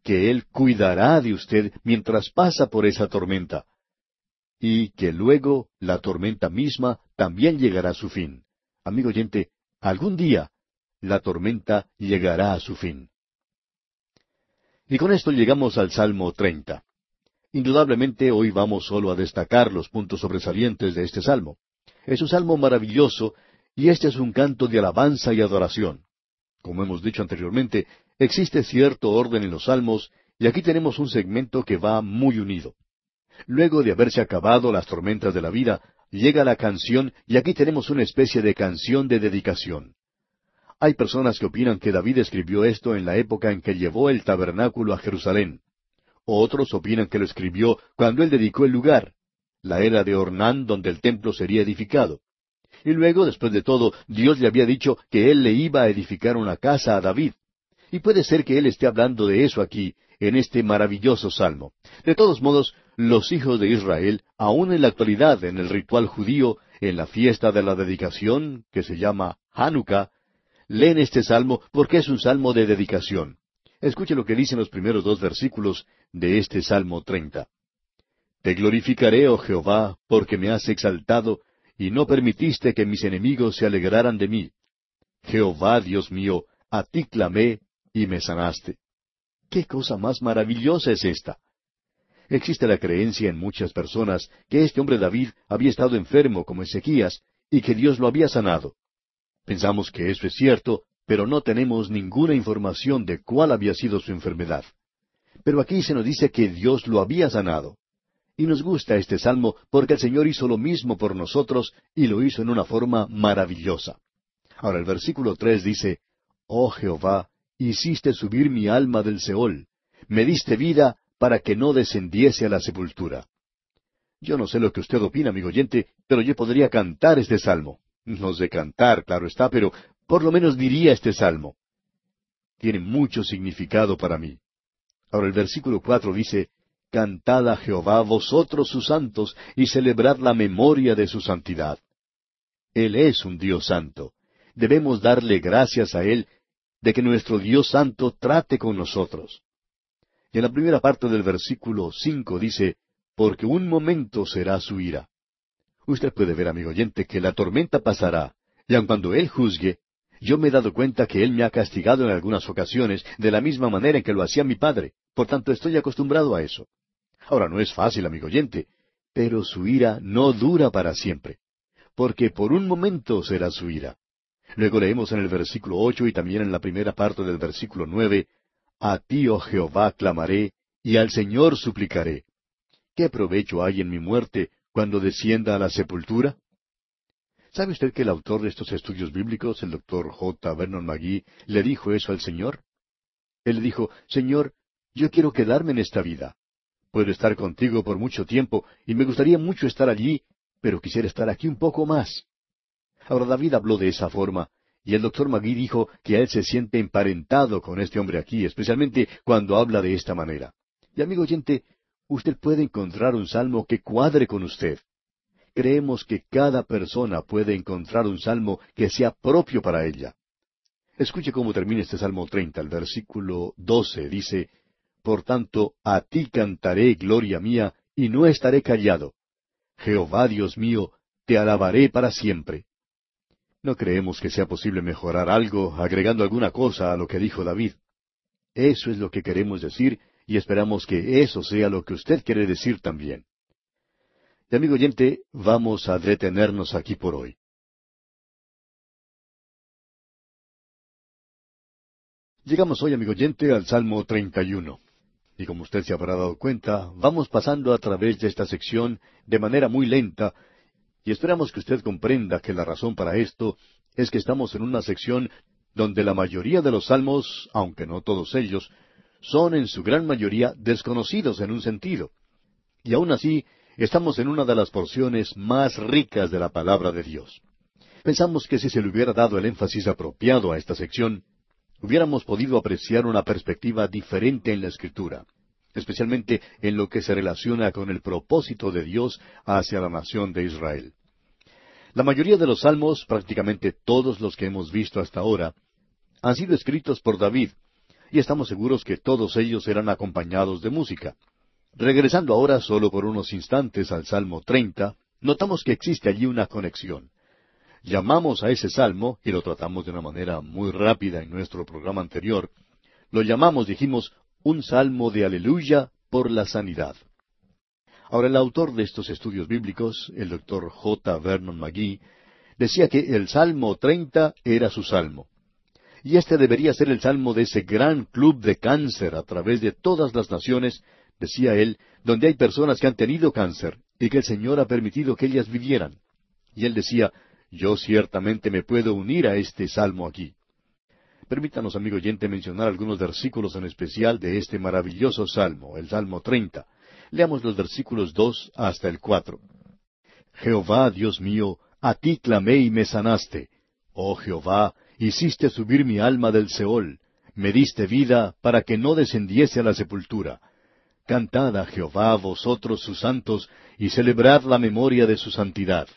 Que 0.01 0.30
Él 0.30 0.45
cuidará 0.45 1.19
de 1.19 1.34
usted 1.34 1.73
mientras 1.84 2.30
pasa 2.30 2.67
por 2.67 2.86
esa 2.86 3.07
tormenta 3.07 3.65
y 4.60 4.89
que 4.89 5.12
luego 5.12 5.70
la 5.80 5.99
tormenta 5.99 6.49
misma 6.49 6.99
también 7.16 7.60
llegará 7.60 7.89
a 7.89 7.93
su 7.93 8.10
fin. 8.10 8.43
Amigo 8.84 9.10
oyente, 9.10 9.49
algún 9.82 10.16
día 10.16 10.51
la 11.01 11.20
tormenta 11.20 11.88
llegará 11.97 12.53
a 12.53 12.60
su 12.60 12.76
fin. 12.76 13.10
Y 14.88 14.97
con 14.97 15.12
esto 15.12 15.32
llegamos 15.32 15.78
al 15.78 15.91
Salmo 15.91 16.32
30. 16.32 16.84
Indudablemente 17.53 18.32
hoy 18.32 18.51
vamos 18.51 18.86
solo 18.86 19.12
a 19.12 19.16
destacar 19.16 19.72
los 19.72 19.89
puntos 19.89 20.20
sobresalientes 20.20 20.93
de 20.93 21.03
este 21.03 21.22
salmo. 21.22 21.58
Es 22.06 22.22
un 22.22 22.28
salmo 22.28 22.58
maravilloso 22.58 23.34
y 23.76 23.89
este 23.89 24.08
es 24.08 24.16
un 24.18 24.32
canto 24.32 24.68
de 24.68 24.80
alabanza 24.80 25.34
y 25.34 25.41
adoración. 25.41 26.06
Como 26.62 26.84
hemos 26.84 27.01
dicho 27.01 27.22
anteriormente, 27.22 27.88
existe 28.20 28.64
cierto 28.64 29.12
orden 29.12 29.43
en 29.43 29.51
los 29.51 29.66
salmos 29.66 30.12
y 30.38 30.47
aquí 30.47 30.62
tenemos 30.62 30.99
un 30.99 31.10
segmento 31.10 31.64
que 31.64 31.78
va 31.78 32.01
muy 32.01 32.39
unido. 32.39 32.76
Luego 33.47 33.83
de 33.83 33.91
haberse 33.91 34.21
acabado 34.21 34.71
las 34.71 34.86
tormentas 34.86 35.33
de 35.33 35.41
la 35.41 35.49
vida, 35.49 35.81
llega 36.11 36.43
la 36.43 36.55
canción 36.55 37.13
y 37.27 37.38
aquí 37.38 37.53
tenemos 37.53 37.89
una 37.89 38.03
especie 38.03 38.41
de 38.41 38.53
canción 38.53 39.07
de 39.07 39.19
dedicación. 39.19 39.95
Hay 40.79 40.93
personas 40.93 41.39
que 41.39 41.45
opinan 41.45 41.79
que 41.79 41.91
David 41.91 42.19
escribió 42.19 42.65
esto 42.65 42.95
en 42.95 43.05
la 43.05 43.17
época 43.17 43.51
en 43.51 43.61
que 43.61 43.75
llevó 43.75 44.09
el 44.09 44.23
tabernáculo 44.23 44.93
a 44.93 44.97
Jerusalén. 44.97 45.61
Otros 46.25 46.73
opinan 46.73 47.07
que 47.07 47.19
lo 47.19 47.25
escribió 47.25 47.79
cuando 47.95 48.23
él 48.23 48.29
dedicó 48.29 48.65
el 48.65 48.71
lugar, 48.71 49.13
la 49.61 49.81
era 49.81 50.03
de 50.03 50.15
Ornán 50.15 50.65
donde 50.65 50.89
el 50.89 51.01
templo 51.01 51.33
sería 51.33 51.61
edificado. 51.61 52.19
Y 52.83 52.91
luego, 52.91 53.25
después 53.25 53.51
de 53.51 53.63
todo, 53.63 53.93
Dios 54.07 54.39
le 54.39 54.47
había 54.47 54.65
dicho 54.65 54.97
que 55.09 55.31
él 55.31 55.43
le 55.43 55.53
iba 55.53 55.81
a 55.81 55.89
edificar 55.89 56.38
una 56.38 56.57
casa 56.57 56.97
a 56.97 57.01
David. 57.01 57.33
Y 57.91 57.99
puede 57.99 58.23
ser 58.23 58.43
que 58.43 58.57
él 58.57 58.67
esté 58.67 58.86
hablando 58.86 59.27
de 59.27 59.43
eso 59.43 59.61
aquí, 59.61 59.95
en 60.19 60.36
este 60.36 60.61
maravilloso 60.61 61.31
salmo. 61.31 61.73
De 62.03 62.15
todos 62.15 62.41
modos, 62.41 62.75
los 62.98 63.32
hijos 63.32 63.60
de 63.60 63.70
Israel, 63.70 64.22
aun 64.38 64.74
en 64.74 64.82
la 64.82 64.89
actualidad 64.89 65.43
en 65.43 65.58
el 65.58 65.70
ritual 65.70 66.08
judío, 66.08 66.58
en 66.82 66.96
la 66.96 67.08
fiesta 67.08 67.52
de 67.52 67.64
la 67.64 67.76
dedicación, 67.76 68.66
que 68.72 68.84
se 68.84 68.98
llama 68.98 69.38
Hanukkah, 69.52 70.12
leen 70.68 70.98
este 70.98 71.24
salmo 71.24 71.62
porque 71.72 71.98
es 71.98 72.08
un 72.08 72.20
salmo 72.20 72.54
de 72.54 72.66
dedicación. 72.66 73.38
Escuche 73.82 74.16
lo 74.16 74.26
que 74.26 74.36
dicen 74.36 74.58
los 74.58 74.70
primeros 74.70 75.04
dos 75.04 75.20
versículos 75.20 75.86
de 76.12 76.39
este 76.39 76.62
Salmo 76.62 77.04
treinta. 77.04 77.48
Te 78.41 78.54
glorificaré, 78.54 79.28
oh 79.28 79.38
Jehová, 79.38 79.98
porque 80.08 80.38
me 80.38 80.50
has 80.50 80.68
exaltado, 80.70 81.41
y 81.78 81.91
no 81.91 82.08
permitiste 82.08 82.74
que 82.74 82.86
mis 82.86 83.04
enemigos 83.04 83.58
se 83.58 83.66
alegraran 83.66 84.18
de 84.18 84.28
mí. 84.28 84.52
Jehová, 85.24 85.82
Dios 85.82 86.12
mío, 86.12 86.46
a 86.72 86.84
ti 86.84 87.04
clamé 87.04 87.60
y 87.93 88.08
me 88.08 88.22
sanaste. 88.22 88.78
¿Qué 89.50 89.66
cosa 89.66 89.98
más 89.98 90.22
maravillosa 90.22 90.91
es 90.91 91.04
esta? 91.04 91.38
Existe 92.30 92.67
la 92.67 92.78
creencia 92.78 93.30
en 93.30 93.38
muchas 93.38 93.71
personas 93.71 94.30
que 94.49 94.63
este 94.63 94.82
hombre 94.82 94.97
David 94.97 95.30
había 95.47 95.69
estado 95.69 95.95
enfermo 95.95 96.43
como 96.43 96.63
Ezequías 96.63 97.21
y 97.49 97.61
que 97.61 97.76
Dios 97.76 97.99
lo 97.99 98.07
había 98.07 98.28
sanado. 98.28 98.76
Pensamos 99.45 99.91
que 99.91 100.09
eso 100.09 100.26
es 100.26 100.34
cierto, 100.34 100.84
pero 101.05 101.28
no 101.28 101.41
tenemos 101.41 101.89
ninguna 101.89 102.34
información 102.34 103.05
de 103.05 103.21
cuál 103.21 103.51
había 103.51 103.76
sido 103.76 103.99
su 103.99 104.11
enfermedad. 104.11 104.65
Pero 105.43 105.61
aquí 105.61 105.84
se 105.84 105.93
nos 105.93 106.03
dice 106.03 106.32
que 106.32 106.49
Dios 106.49 106.88
lo 106.88 106.99
había 106.99 107.30
sanado. 107.30 107.78
Y 108.38 108.47
nos 108.47 108.63
gusta 108.63 108.95
este 108.95 109.19
salmo 109.19 109.55
porque 109.69 109.93
el 109.93 109.99
Señor 109.99 110.28
hizo 110.28 110.47
lo 110.47 110.57
mismo 110.57 110.97
por 110.97 111.15
nosotros 111.15 111.73
y 111.93 112.07
lo 112.07 112.23
hizo 112.23 112.41
en 112.41 112.49
una 112.49 112.65
forma 112.65 113.07
maravillosa. 113.07 113.97
Ahora 114.57 114.80
el 114.80 114.86
versículo 114.86 115.36
tres 115.36 115.63
dice, 115.63 115.99
Oh 116.47 116.69
Jehová, 116.69 117.30
hiciste 117.57 118.13
subir 118.13 118.49
mi 118.49 118.67
alma 118.67 119.03
del 119.03 119.21
Seol, 119.21 119.67
me 120.07 120.26
diste 120.26 120.57
vida 120.57 120.97
para 121.18 121.39
que 121.39 121.55
no 121.55 121.74
descendiese 121.74 122.45
a 122.45 122.49
la 122.49 122.59
sepultura. 122.59 123.28
Yo 124.22 124.38
no 124.38 124.47
sé 124.47 124.59
lo 124.59 124.72
que 124.72 124.82
usted 124.82 125.01
opina, 125.01 125.30
amigo 125.30 125.49
oyente, 125.49 125.88
pero 126.07 126.22
yo 126.22 126.36
podría 126.36 126.70
cantar 126.70 127.20
este 127.20 127.38
salmo. 127.38 127.80
No 128.05 128.34
sé 128.34 128.49
cantar, 128.49 129.03
claro 129.03 129.28
está, 129.28 129.49
pero 129.49 129.72
por 130.07 130.24
lo 130.24 130.32
menos 130.32 130.57
diría 130.57 130.93
este 130.93 131.13
salmo. 131.13 131.55
Tiene 132.57 132.80
mucho 132.80 133.24
significado 133.24 133.97
para 133.97 134.18
mí. 134.18 134.38
Ahora 135.11 135.28
el 135.28 135.34
versículo 135.34 135.82
cuatro 135.82 136.13
dice, 136.13 136.49
Cantad 136.91 137.49
a 137.49 137.57
Jehová 137.57 138.01
vosotros 138.01 138.70
sus 138.70 138.88
santos, 138.88 139.36
y 139.55 139.68
celebrad 139.68 140.18
la 140.18 140.34
memoria 140.34 140.95
de 140.95 141.07
su 141.07 141.20
santidad. 141.20 141.80
Él 142.74 142.95
es 142.95 143.26
un 143.26 143.38
Dios 143.38 143.68
santo. 143.68 144.13
Debemos 144.53 145.01
darle 145.01 145.39
gracias 145.39 145.95
a 145.95 146.03
Él 146.03 146.28
de 146.82 146.93
que 146.93 147.01
nuestro 147.01 147.39
Dios 147.39 147.70
santo 147.70 148.11
trate 148.11 148.57
con 148.57 148.78
nosotros. 148.78 149.41
Y 150.36 150.39
en 150.39 150.43
la 150.43 150.51
primera 150.51 150.81
parte 150.81 151.07
del 151.07 151.23
versículo 151.23 151.93
cinco 151.93 152.38
dice, 152.38 152.75
porque 153.15 153.45
un 153.45 153.69
momento 153.69 154.25
será 154.25 154.59
su 154.59 154.81
ira. 154.81 155.07
Usted 155.88 156.11
puede 156.13 156.33
ver, 156.33 156.49
amigo 156.49 156.71
oyente, 156.71 157.05
que 157.05 157.21
la 157.21 157.31
tormenta 157.31 157.79
pasará, 157.79 158.36
y 158.67 158.75
aun 158.75 158.86
cuando 158.86 159.13
Él 159.13 159.29
juzgue, 159.29 159.77
yo 160.19 160.38
me 160.38 160.49
he 160.49 160.51
dado 160.51 160.73
cuenta 160.73 161.07
que 161.07 161.23
Él 161.23 161.31
me 161.31 161.45
ha 161.45 161.49
castigado 161.49 162.03
en 162.03 162.09
algunas 162.09 162.49
ocasiones 162.49 163.05
de 163.17 163.31
la 163.31 163.39
misma 163.39 163.69
manera 163.69 163.99
en 163.99 164.03
que 164.03 164.11
lo 164.11 164.23
hacía 164.23 164.43
mi 164.43 164.55
padre, 164.55 164.91
por 165.13 165.25
tanto 165.25 165.53
estoy 165.53 165.77
acostumbrado 165.77 166.36
a 166.36 166.41
eso. 166.41 166.67
Ahora 167.29 167.47
no 167.47 167.61
es 167.61 167.73
fácil, 167.73 168.05
amigo 168.05 168.27
oyente, 168.27 168.67
pero 169.13 169.41
su 169.41 169.65
ira 169.65 169.99
no 170.01 170.33
dura 170.33 170.69
para 170.69 170.95
siempre, 170.95 171.38
porque 171.95 172.29
por 172.29 172.51
un 172.51 172.67
momento 172.67 173.23
será 173.23 173.51
su 173.51 173.69
ira. 173.69 173.95
Luego 174.57 174.81
leemos 174.81 175.13
en 175.13 175.19
el 175.19 175.29
versículo 175.29 175.77
ocho 175.77 176.05
y 176.05 176.11
también 176.11 176.41
en 176.41 176.51
la 176.51 176.59
primera 176.59 176.91
parte 176.91 177.23
del 177.23 177.38
versículo 177.38 177.86
nueve, 177.86 178.27
A 178.80 178.99
ti, 178.99 179.28
oh 179.28 179.39
Jehová, 179.39 179.91
clamaré, 179.91 180.53
y 180.84 180.97
al 180.97 181.09
Señor 181.09 181.57
suplicaré. 181.57 182.26
¿Qué 182.95 183.09
provecho 183.09 183.63
hay 183.63 183.82
en 183.82 183.89
mi 183.89 183.99
muerte 183.99 184.51
cuando 184.71 184.99
descienda 184.99 185.55
a 185.55 185.59
la 185.59 185.69
sepultura? 185.69 186.38
¿Sabe 187.51 187.71
usted 187.71 187.93
que 187.93 188.01
el 188.01 188.09
autor 188.09 188.41
de 188.41 188.49
estos 188.49 188.71
estudios 188.71 189.11
bíblicos, 189.11 189.63
el 189.63 189.71
doctor 189.71 190.11
J. 190.11 190.53
Vernon 190.53 190.86
McGee, 190.86 191.23
le 191.45 191.63
dijo 191.63 191.93
eso 191.93 192.11
al 192.11 192.19
Señor? 192.19 192.61
Él 193.45 193.57
le 193.57 193.61
dijo, 193.61 193.89
Señor, 194.07 194.53
yo 194.93 195.09
quiero 195.09 195.32
quedarme 195.32 195.71
en 195.71 195.80
esta 195.80 196.01
vida. 196.01 196.36
Puedo 196.91 197.11
estar 197.11 197.36
contigo 197.36 197.84
por 197.84 197.97
mucho 197.97 198.26
tiempo 198.26 198.65
y 198.86 198.95
me 198.95 199.05
gustaría 199.05 199.38
mucho 199.38 199.67
estar 199.67 199.89
allí, 199.89 200.23
pero 200.61 200.82
quisiera 200.82 201.07
estar 201.07 201.30
aquí 201.30 201.47
un 201.47 201.57
poco 201.57 201.86
más. 201.86 202.26
Ahora 203.07 203.26
David 203.26 203.53
habló 203.53 203.78
de 203.78 203.89
esa 203.89 204.09
forma, 204.09 204.49
y 204.86 204.93
el 204.93 205.01
doctor 205.01 205.27
Magui 205.27 205.55
dijo 205.55 205.89
que 206.03 206.21
él 206.21 206.29
se 206.29 206.43
siente 206.43 206.77
emparentado 206.77 207.59
con 207.59 207.81
este 207.81 207.99
hombre 207.99 208.19
aquí, 208.19 208.45
especialmente 208.45 209.09
cuando 209.23 209.57
habla 209.57 209.81
de 209.81 209.95
esta 209.95 210.13
manera. 210.13 210.53
Y 210.95 211.01
amigo 211.01 211.23
oyente, 211.23 211.63
usted 212.07 212.38
puede 212.38 212.61
encontrar 212.61 213.15
un 213.15 213.27
salmo 213.27 213.65
que 213.65 213.81
cuadre 213.81 214.27
con 214.27 214.43
usted. 214.43 214.79
Creemos 215.55 216.05
que 216.05 216.23
cada 216.29 216.63
persona 216.63 217.23
puede 217.23 217.55
encontrar 217.55 218.05
un 218.05 218.19
salmo 218.19 218.59
que 218.75 218.91
sea 218.91 219.11
propio 219.11 219.61
para 219.61 219.86
ella. 219.86 220.13
Escuche 220.97 221.31
cómo 221.31 221.51
termina 221.51 221.81
este 221.81 221.97
Salmo 221.97 222.25
30, 222.25 222.61
el 222.61 222.69
versículo 222.69 223.53
12, 223.57 224.07
dice, 224.07 224.49
Por 225.01 225.23
tanto, 225.23 225.73
a 225.83 226.01
ti 226.01 226.27
cantaré, 226.27 226.93
gloria 226.93 227.39
mía, 227.39 227.73
y 227.95 228.07
no 228.07 228.25
estaré 228.27 228.61
callado. 228.61 229.13
Jehová 229.77 230.27
Dios 230.27 230.57
mío, 230.57 230.91
te 231.25 231.38
alabaré 231.38 231.89
para 231.89 232.11
siempre. 232.11 232.65
No 233.66 233.76
creemos 233.76 234.22
que 234.22 234.30
sea 234.30 234.45
posible 234.45 234.84
mejorar 234.84 235.28
algo 235.28 235.74
agregando 235.74 236.24
alguna 236.24 236.51
cosa 236.51 236.93
a 236.93 236.97
lo 236.97 237.07
que 237.07 237.18
dijo 237.18 237.43
David. 237.43 237.72
Eso 238.53 238.91
es 238.91 238.99
lo 238.99 239.09
que 239.09 239.24
queremos 239.24 239.59
decir 239.59 239.99
y 240.28 240.38
esperamos 240.38 240.86
que 240.86 241.24
eso 241.24 241.41
sea 241.41 241.68
lo 241.68 241.84
que 241.84 241.95
usted 241.95 242.24
quiere 242.24 242.45
decir 242.45 242.80
también. 242.80 243.26
Y 244.51 244.55
amigo 244.55 244.76
oyente, 244.76 245.22
vamos 245.32 245.89
a 245.89 245.97
detenernos 245.97 246.76
aquí 246.76 246.93
por 246.93 247.16
hoy. 247.16 247.38
Llegamos 252.43 252.84
hoy, 252.84 252.93
amigo 252.93 253.13
oyente, 253.13 253.51
al 253.51 253.66
Salmo 253.66 254.05
31. 254.05 254.80
Y 255.39 255.47
como 255.47 255.63
usted 255.63 255.82
se 255.82 255.91
habrá 255.91 256.16
dado 256.16 256.38
cuenta, 256.38 256.91
vamos 256.97 257.30
pasando 257.30 257.74
a 257.74 257.80
través 257.80 258.20
de 258.20 258.28
esta 258.28 258.45
sección 258.45 258.99
de 259.26 259.39
manera 259.39 259.70
muy 259.70 259.88
lenta, 259.88 260.36
y 261.06 261.12
esperamos 261.12 261.51
que 261.51 261.60
usted 261.60 261.82
comprenda 261.82 262.39
que 262.39 262.53
la 262.53 262.66
razón 262.66 262.95
para 262.95 263.16
esto 263.16 263.58
es 263.95 264.10
que 264.10 264.18
estamos 264.18 264.56
en 264.56 264.64
una 264.64 264.82
sección 264.82 265.30
donde 265.76 266.03
la 266.03 266.16
mayoría 266.16 266.64
de 266.64 266.72
los 266.72 266.88
salmos, 266.88 267.47
aunque 267.53 267.86
no 267.86 268.01
todos 268.01 268.34
ellos, 268.34 268.72
son 269.22 269.53
en 269.53 269.68
su 269.68 269.84
gran 269.84 270.08
mayoría 270.08 270.53
desconocidos 270.58 271.39
en 271.41 271.51
un 271.51 271.62
sentido. 271.62 272.10
Y 272.84 272.95
aún 272.95 273.12
así, 273.12 273.45
estamos 273.78 274.18
en 274.18 274.28
una 274.28 274.45
de 274.45 274.56
las 274.56 274.72
porciones 274.72 275.38
más 275.38 275.78
ricas 275.78 276.32
de 276.32 276.39
la 276.39 276.49
palabra 276.49 276.91
de 276.91 277.03
Dios. 277.03 277.39
Pensamos 278.03 278.47
que 278.47 278.58
si 278.58 278.70
se 278.70 278.82
le 278.82 278.89
hubiera 278.89 279.14
dado 279.14 279.38
el 279.38 279.45
énfasis 279.45 279.88
apropiado 279.88 280.51
a 280.51 280.58
esta 280.58 280.74
sección, 280.74 281.24
hubiéramos 281.82 282.24
podido 282.24 282.58
apreciar 282.58 283.06
una 283.06 283.24
perspectiva 283.24 283.88
diferente 283.88 284.53
en 284.53 284.62
la 284.62 284.70
Escritura, 284.70 285.26
especialmente 285.76 286.41
en 286.61 286.78
lo 286.78 286.88
que 286.88 287.01
se 287.01 287.13
relaciona 287.13 287.71
con 287.71 287.89
el 287.89 288.01
propósito 288.01 288.71
de 288.71 288.84
Dios 288.84 289.19
hacia 289.45 289.80
la 289.80 289.89
nación 289.89 290.34
de 290.34 290.45
Israel. 290.45 290.93
La 291.93 292.03
mayoría 292.03 292.38
de 292.38 292.47
los 292.47 292.61
salmos, 292.61 293.05
prácticamente 293.05 293.73
todos 293.86 294.19
los 294.19 294.36
que 294.36 294.45
hemos 294.47 294.71
visto 294.71 294.99
hasta 294.99 295.19
ahora, 295.19 295.53
han 296.21 296.36
sido 296.36 296.55
escritos 296.55 296.99
por 297.01 297.17
David, 297.17 297.51
y 298.11 298.19
estamos 298.19 298.47
seguros 298.47 298.84
que 298.84 298.97
todos 298.97 299.36
ellos 299.38 299.67
eran 299.67 299.89
acompañados 299.89 300.61
de 300.61 300.69
música. 300.69 301.15
Regresando 301.73 302.34
ahora 302.34 302.61
solo 302.61 302.89
por 302.89 303.05
unos 303.05 303.34
instantes 303.34 303.91
al 303.91 304.05
Salmo 304.05 304.41
30, 304.41 304.95
notamos 305.21 305.63
que 305.63 305.73
existe 305.73 306.09
allí 306.09 306.26
una 306.26 306.47
conexión 306.47 307.11
llamamos 307.86 308.43
a 308.43 308.49
ese 308.49 308.69
salmo, 308.69 309.19
y 309.23 309.32
lo 309.32 309.41
tratamos 309.41 309.86
de 309.86 309.91
una 309.91 310.01
manera 310.01 310.41
muy 310.41 310.71
rápida 310.71 311.21
en 311.21 311.30
nuestro 311.30 311.65
programa 311.65 312.01
anterior, 312.01 312.49
lo 313.11 313.21
llamamos, 313.21 313.67
dijimos, 313.67 314.11
un 314.46 314.62
salmo 314.62 315.10
de 315.10 315.26
aleluya 315.26 315.89
por 316.12 316.30
la 316.30 316.46
sanidad. 316.46 316.96
Ahora, 318.12 318.28
el 318.28 318.36
autor 318.36 318.76
de 318.76 318.84
estos 318.84 319.10
estudios 319.10 319.48
bíblicos, 319.48 320.14
el 320.16 320.30
doctor 320.30 320.70
J. 320.70 321.18
Vernon 321.18 321.58
McGee, 321.58 322.00
decía 322.56 322.88
que 322.88 323.16
el 323.16 323.28
Salmo 323.28 323.76
30 323.76 324.36
era 324.43 324.70
su 324.70 324.84
salmo. 324.84 325.26
Y 326.04 326.18
este 326.18 326.38
debería 326.38 326.76
ser 326.76 326.89
el 326.89 327.02
salmo 327.02 327.34
de 327.34 327.41
ese 327.41 327.62
gran 327.62 328.06
club 328.06 328.39
de 328.39 328.58
cáncer 328.58 329.16
a 329.16 329.24
través 329.24 329.62
de 329.62 329.72
todas 329.72 330.14
las 330.14 330.30
naciones, 330.30 330.84
decía 331.20 331.56
él, 331.56 331.80
donde 332.04 332.28
hay 332.28 332.36
personas 332.36 332.80
que 332.80 332.86
han 332.86 332.96
tenido 332.96 333.32
cáncer 333.32 333.80
y 333.98 334.10
que 334.10 334.18
el 334.18 334.24
Señor 334.24 334.60
ha 334.60 334.68
permitido 334.68 335.16
que 335.16 335.26
ellas 335.26 335.50
vivieran. 335.50 335.98
Y 336.54 336.68
él 336.68 336.76
decía, 336.76 337.12
yo 337.50 337.76
ciertamente 337.78 338.52
me 338.52 338.62
puedo 338.62 338.93
unir 338.93 339.26
a 339.26 339.38
este 339.38 339.68
salmo 339.68 340.06
aquí. 340.06 340.36
Permítanos, 341.28 341.76
amigo 341.76 341.95
oyente, 341.95 342.28
mencionar 342.28 342.67
algunos 342.67 342.99
versículos 342.99 343.55
en 343.55 343.65
especial 343.65 344.19
de 344.19 344.38
este 344.38 344.59
maravilloso 344.59 345.26
salmo, 345.26 345.76
el 345.76 345.89
Salmo 345.89 346.21
30. 346.21 346.65
Leamos 347.09 347.43
los 347.43 347.55
versículos 347.55 348.13
dos 348.13 348.51
hasta 348.55 348.89
el 348.89 348.99
cuatro. 348.99 349.39
Jehová, 350.34 350.91
Dios 350.91 351.19
mío, 351.19 351.57
a 351.82 351.95
ti 351.95 352.17
clamé 352.17 352.57
y 352.57 352.69
me 352.69 352.86
sanaste. 352.86 353.49
Oh 353.93 354.15
Jehová, 354.15 354.76
hiciste 354.99 355.49
subir 355.49 355.84
mi 355.84 355.97
alma 355.97 356.32
del 356.32 356.49
Seol, 356.49 356.99
me 357.34 357.51
diste 357.51 357.88
vida 357.88 358.36
para 358.41 358.61
que 358.61 358.78
no 358.78 358.93
descendiese 358.93 359.61
a 359.61 359.63
la 359.63 359.73
sepultura. 359.73 360.39
Cantad 361.07 361.57
a 361.57 361.65
Jehová 361.65 362.15
vosotros 362.17 362.82
sus 362.82 362.99
santos, 362.99 363.49
y 363.80 363.89
celebrad 363.89 364.43
la 364.43 364.59
memoria 364.59 365.07
de 365.07 365.17
su 365.17 365.32
santidad. 365.32 365.88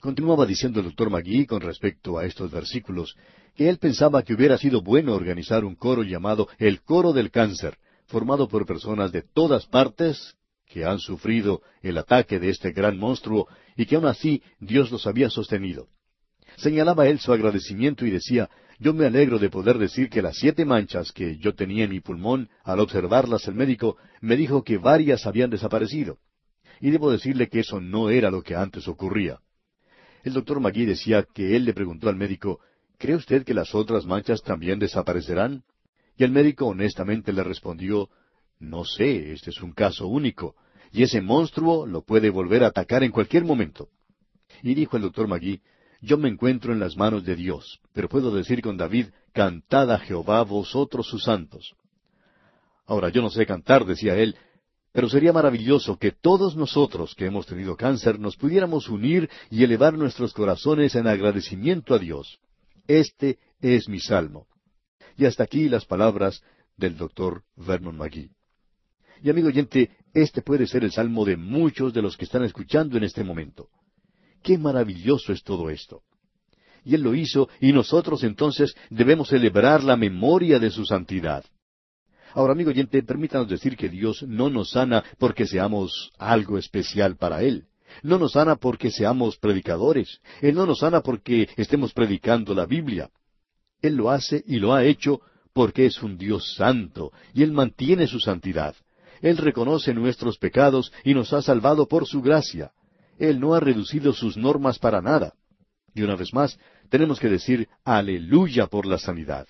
Continuaba 0.00 0.46
diciendo 0.46 0.80
el 0.80 0.86
doctor 0.86 1.10
Magui 1.10 1.44
con 1.44 1.60
respecto 1.60 2.16
a 2.16 2.24
estos 2.24 2.50
versículos 2.50 3.14
que 3.54 3.68
él 3.68 3.76
pensaba 3.76 4.22
que 4.22 4.32
hubiera 4.32 4.56
sido 4.56 4.80
bueno 4.80 5.14
organizar 5.14 5.62
un 5.62 5.74
coro 5.74 6.02
llamado 6.02 6.48
el 6.58 6.80
Coro 6.80 7.12
del 7.12 7.30
Cáncer, 7.30 7.76
formado 8.06 8.48
por 8.48 8.64
personas 8.64 9.12
de 9.12 9.20
todas 9.20 9.66
partes 9.66 10.36
que 10.66 10.86
han 10.86 11.00
sufrido 11.00 11.60
el 11.82 11.98
ataque 11.98 12.40
de 12.40 12.48
este 12.48 12.72
gran 12.72 12.96
monstruo 12.96 13.46
y 13.76 13.84
que 13.84 13.96
aun 13.96 14.06
así 14.06 14.42
Dios 14.58 14.90
los 14.90 15.06
había 15.06 15.28
sostenido. 15.28 15.88
Señalaba 16.56 17.06
él 17.06 17.18
su 17.18 17.34
agradecimiento 17.34 18.06
y 18.06 18.10
decía, 18.10 18.48
yo 18.78 18.94
me 18.94 19.04
alegro 19.04 19.38
de 19.38 19.50
poder 19.50 19.76
decir 19.76 20.08
que 20.08 20.22
las 20.22 20.38
siete 20.38 20.64
manchas 20.64 21.12
que 21.12 21.36
yo 21.36 21.54
tenía 21.54 21.84
en 21.84 21.90
mi 21.90 22.00
pulmón, 22.00 22.48
al 22.64 22.80
observarlas 22.80 23.46
el 23.48 23.54
médico 23.54 23.98
me 24.22 24.36
dijo 24.36 24.64
que 24.64 24.78
varias 24.78 25.26
habían 25.26 25.50
desaparecido. 25.50 26.16
Y 26.80 26.90
debo 26.90 27.10
decirle 27.10 27.50
que 27.50 27.60
eso 27.60 27.82
no 27.82 28.08
era 28.08 28.30
lo 28.30 28.40
que 28.40 28.54
antes 28.54 28.88
ocurría. 28.88 29.40
El 30.22 30.34
doctor 30.34 30.60
Magui 30.60 30.84
decía 30.84 31.24
que 31.34 31.56
él 31.56 31.64
le 31.64 31.72
preguntó 31.72 32.08
al 32.08 32.16
médico, 32.16 32.60
¿cree 32.98 33.16
usted 33.16 33.44
que 33.44 33.54
las 33.54 33.74
otras 33.74 34.04
manchas 34.04 34.42
también 34.42 34.78
desaparecerán? 34.78 35.62
Y 36.16 36.24
el 36.24 36.30
médico 36.30 36.66
honestamente 36.66 37.32
le 37.32 37.42
respondió, 37.42 38.10
no 38.58 38.84
sé, 38.84 39.32
este 39.32 39.50
es 39.50 39.62
un 39.62 39.72
caso 39.72 40.06
único, 40.06 40.54
y 40.92 41.02
ese 41.02 41.22
monstruo 41.22 41.86
lo 41.86 42.02
puede 42.02 42.28
volver 42.28 42.64
a 42.64 42.68
atacar 42.68 43.02
en 43.02 43.12
cualquier 43.12 43.44
momento. 43.44 43.88
Y 44.62 44.74
dijo 44.74 44.96
el 44.96 45.04
doctor 45.04 45.28
Magui, 45.28 45.62
yo 46.02 46.18
me 46.18 46.28
encuentro 46.28 46.72
en 46.72 46.80
las 46.80 46.96
manos 46.96 47.24
de 47.24 47.36
Dios, 47.36 47.80
pero 47.92 48.08
puedo 48.08 48.34
decir 48.34 48.60
con 48.60 48.76
David, 48.76 49.06
cantad 49.32 49.90
a 49.90 49.98
Jehová 49.98 50.42
vosotros 50.42 51.06
sus 51.06 51.24
santos. 51.24 51.74
Ahora 52.86 53.08
yo 53.10 53.22
no 53.22 53.30
sé 53.30 53.46
cantar, 53.46 53.86
decía 53.86 54.16
él, 54.16 54.36
pero 54.92 55.08
sería 55.08 55.32
maravilloso 55.32 55.98
que 55.98 56.12
todos 56.12 56.56
nosotros 56.56 57.14
que 57.14 57.26
hemos 57.26 57.46
tenido 57.46 57.76
cáncer 57.76 58.18
nos 58.18 58.36
pudiéramos 58.36 58.88
unir 58.88 59.30
y 59.50 59.62
elevar 59.62 59.96
nuestros 59.96 60.32
corazones 60.32 60.94
en 60.96 61.06
agradecimiento 61.06 61.94
a 61.94 61.98
Dios. 61.98 62.40
Este 62.88 63.38
es 63.60 63.88
mi 63.88 64.00
salmo. 64.00 64.46
Y 65.16 65.26
hasta 65.26 65.44
aquí 65.44 65.68
las 65.68 65.84
palabras 65.84 66.42
del 66.76 66.96
doctor 66.96 67.44
Vernon 67.56 67.96
McGee. 67.96 68.30
Y 69.22 69.30
amigo 69.30 69.48
oyente, 69.48 69.90
este 70.14 70.42
puede 70.42 70.66
ser 70.66 70.82
el 70.82 70.92
salmo 70.92 71.24
de 71.24 71.36
muchos 71.36 71.92
de 71.92 72.02
los 72.02 72.16
que 72.16 72.24
están 72.24 72.42
escuchando 72.42 72.96
en 72.96 73.04
este 73.04 73.22
momento. 73.22 73.68
Qué 74.42 74.56
maravilloso 74.58 75.32
es 75.32 75.42
todo 75.42 75.70
esto. 75.70 76.02
Y 76.84 76.94
Él 76.94 77.02
lo 77.02 77.14
hizo, 77.14 77.48
y 77.60 77.72
nosotros 77.72 78.24
entonces 78.24 78.74
debemos 78.88 79.28
celebrar 79.28 79.84
la 79.84 79.96
memoria 79.96 80.58
de 80.58 80.70
su 80.70 80.86
santidad. 80.86 81.44
Ahora, 82.34 82.52
amigo 82.52 82.70
oyente, 82.70 83.02
permítanos 83.02 83.48
decir 83.48 83.76
que 83.76 83.88
Dios 83.88 84.22
no 84.22 84.50
nos 84.50 84.70
sana 84.70 85.04
porque 85.18 85.46
seamos 85.46 86.12
algo 86.18 86.58
especial 86.58 87.16
para 87.16 87.42
Él. 87.42 87.64
No 88.02 88.18
nos 88.18 88.32
sana 88.32 88.56
porque 88.56 88.90
seamos 88.90 89.36
predicadores. 89.36 90.20
Él 90.40 90.54
no 90.54 90.66
nos 90.66 90.80
sana 90.80 91.00
porque 91.00 91.48
estemos 91.56 91.92
predicando 91.92 92.54
la 92.54 92.66
Biblia. 92.66 93.10
Él 93.82 93.96
lo 93.96 94.10
hace 94.10 94.44
y 94.46 94.58
lo 94.58 94.74
ha 94.74 94.84
hecho 94.84 95.20
porque 95.52 95.86
es 95.86 96.02
un 96.02 96.16
Dios 96.16 96.54
santo 96.54 97.12
y 97.34 97.42
Él 97.42 97.52
mantiene 97.52 98.06
su 98.06 98.20
santidad. 98.20 98.74
Él 99.20 99.36
reconoce 99.36 99.92
nuestros 99.92 100.38
pecados 100.38 100.92
y 101.04 101.14
nos 101.14 101.32
ha 101.32 101.42
salvado 101.42 101.86
por 101.86 102.06
su 102.06 102.22
gracia. 102.22 102.72
Él 103.18 103.38
no 103.38 103.54
ha 103.54 103.60
reducido 103.60 104.12
sus 104.12 104.36
normas 104.36 104.78
para 104.78 105.02
nada. 105.02 105.34
Y 105.94 106.02
una 106.02 106.16
vez 106.16 106.32
más, 106.32 106.58
tenemos 106.88 107.18
que 107.18 107.28
decir 107.28 107.68
aleluya 107.84 108.66
por 108.66 108.86
la 108.86 108.98
sanidad. 108.98 109.46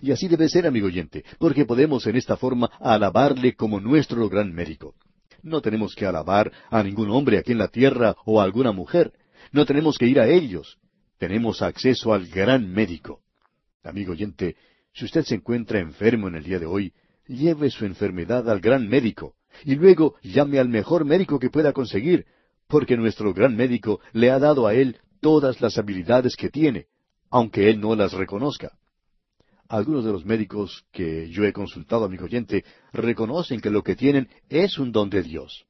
Y 0.00 0.12
así 0.12 0.28
debe 0.28 0.48
ser, 0.48 0.66
amigo 0.66 0.86
oyente, 0.86 1.24
porque 1.38 1.64
podemos 1.64 2.06
en 2.06 2.16
esta 2.16 2.36
forma 2.36 2.70
alabarle 2.80 3.54
como 3.54 3.80
nuestro 3.80 4.28
gran 4.28 4.52
médico. 4.52 4.94
No 5.42 5.60
tenemos 5.60 5.94
que 5.94 6.06
alabar 6.06 6.52
a 6.70 6.82
ningún 6.82 7.10
hombre 7.10 7.38
aquí 7.38 7.52
en 7.52 7.58
la 7.58 7.68
tierra 7.68 8.16
o 8.24 8.40
a 8.40 8.44
alguna 8.44 8.72
mujer. 8.72 9.12
No 9.52 9.64
tenemos 9.64 9.98
que 9.98 10.06
ir 10.06 10.20
a 10.20 10.28
ellos. 10.28 10.78
Tenemos 11.18 11.62
acceso 11.62 12.12
al 12.12 12.26
gran 12.26 12.70
médico. 12.72 13.20
Amigo 13.82 14.12
oyente, 14.12 14.56
si 14.92 15.04
usted 15.04 15.24
se 15.24 15.36
encuentra 15.36 15.80
enfermo 15.80 16.28
en 16.28 16.34
el 16.34 16.44
día 16.44 16.58
de 16.58 16.66
hoy, 16.66 16.92
lleve 17.26 17.70
su 17.70 17.84
enfermedad 17.84 18.48
al 18.50 18.60
gran 18.60 18.88
médico 18.88 19.34
y 19.64 19.74
luego 19.74 20.16
llame 20.22 20.58
al 20.58 20.68
mejor 20.68 21.04
médico 21.04 21.38
que 21.38 21.50
pueda 21.50 21.72
conseguir, 21.72 22.26
porque 22.68 22.96
nuestro 22.96 23.32
gran 23.34 23.56
médico 23.56 24.00
le 24.12 24.30
ha 24.30 24.38
dado 24.38 24.66
a 24.66 24.74
él 24.74 24.98
todas 25.20 25.60
las 25.60 25.76
habilidades 25.78 26.36
que 26.36 26.50
tiene, 26.50 26.86
aunque 27.30 27.70
él 27.70 27.80
no 27.80 27.94
las 27.94 28.12
reconozca. 28.12 28.72
Algunos 29.70 30.04
de 30.04 30.10
los 30.10 30.24
médicos 30.24 30.84
que 30.90 31.30
yo 31.30 31.44
he 31.44 31.52
consultado, 31.52 32.04
amigo 32.04 32.24
oyente, 32.24 32.64
reconocen 32.92 33.60
que 33.60 33.70
lo 33.70 33.84
que 33.84 33.94
tienen 33.94 34.28
es 34.48 34.78
un 34.80 34.90
don 34.90 35.08
de 35.08 35.22
Dios. 35.22 35.64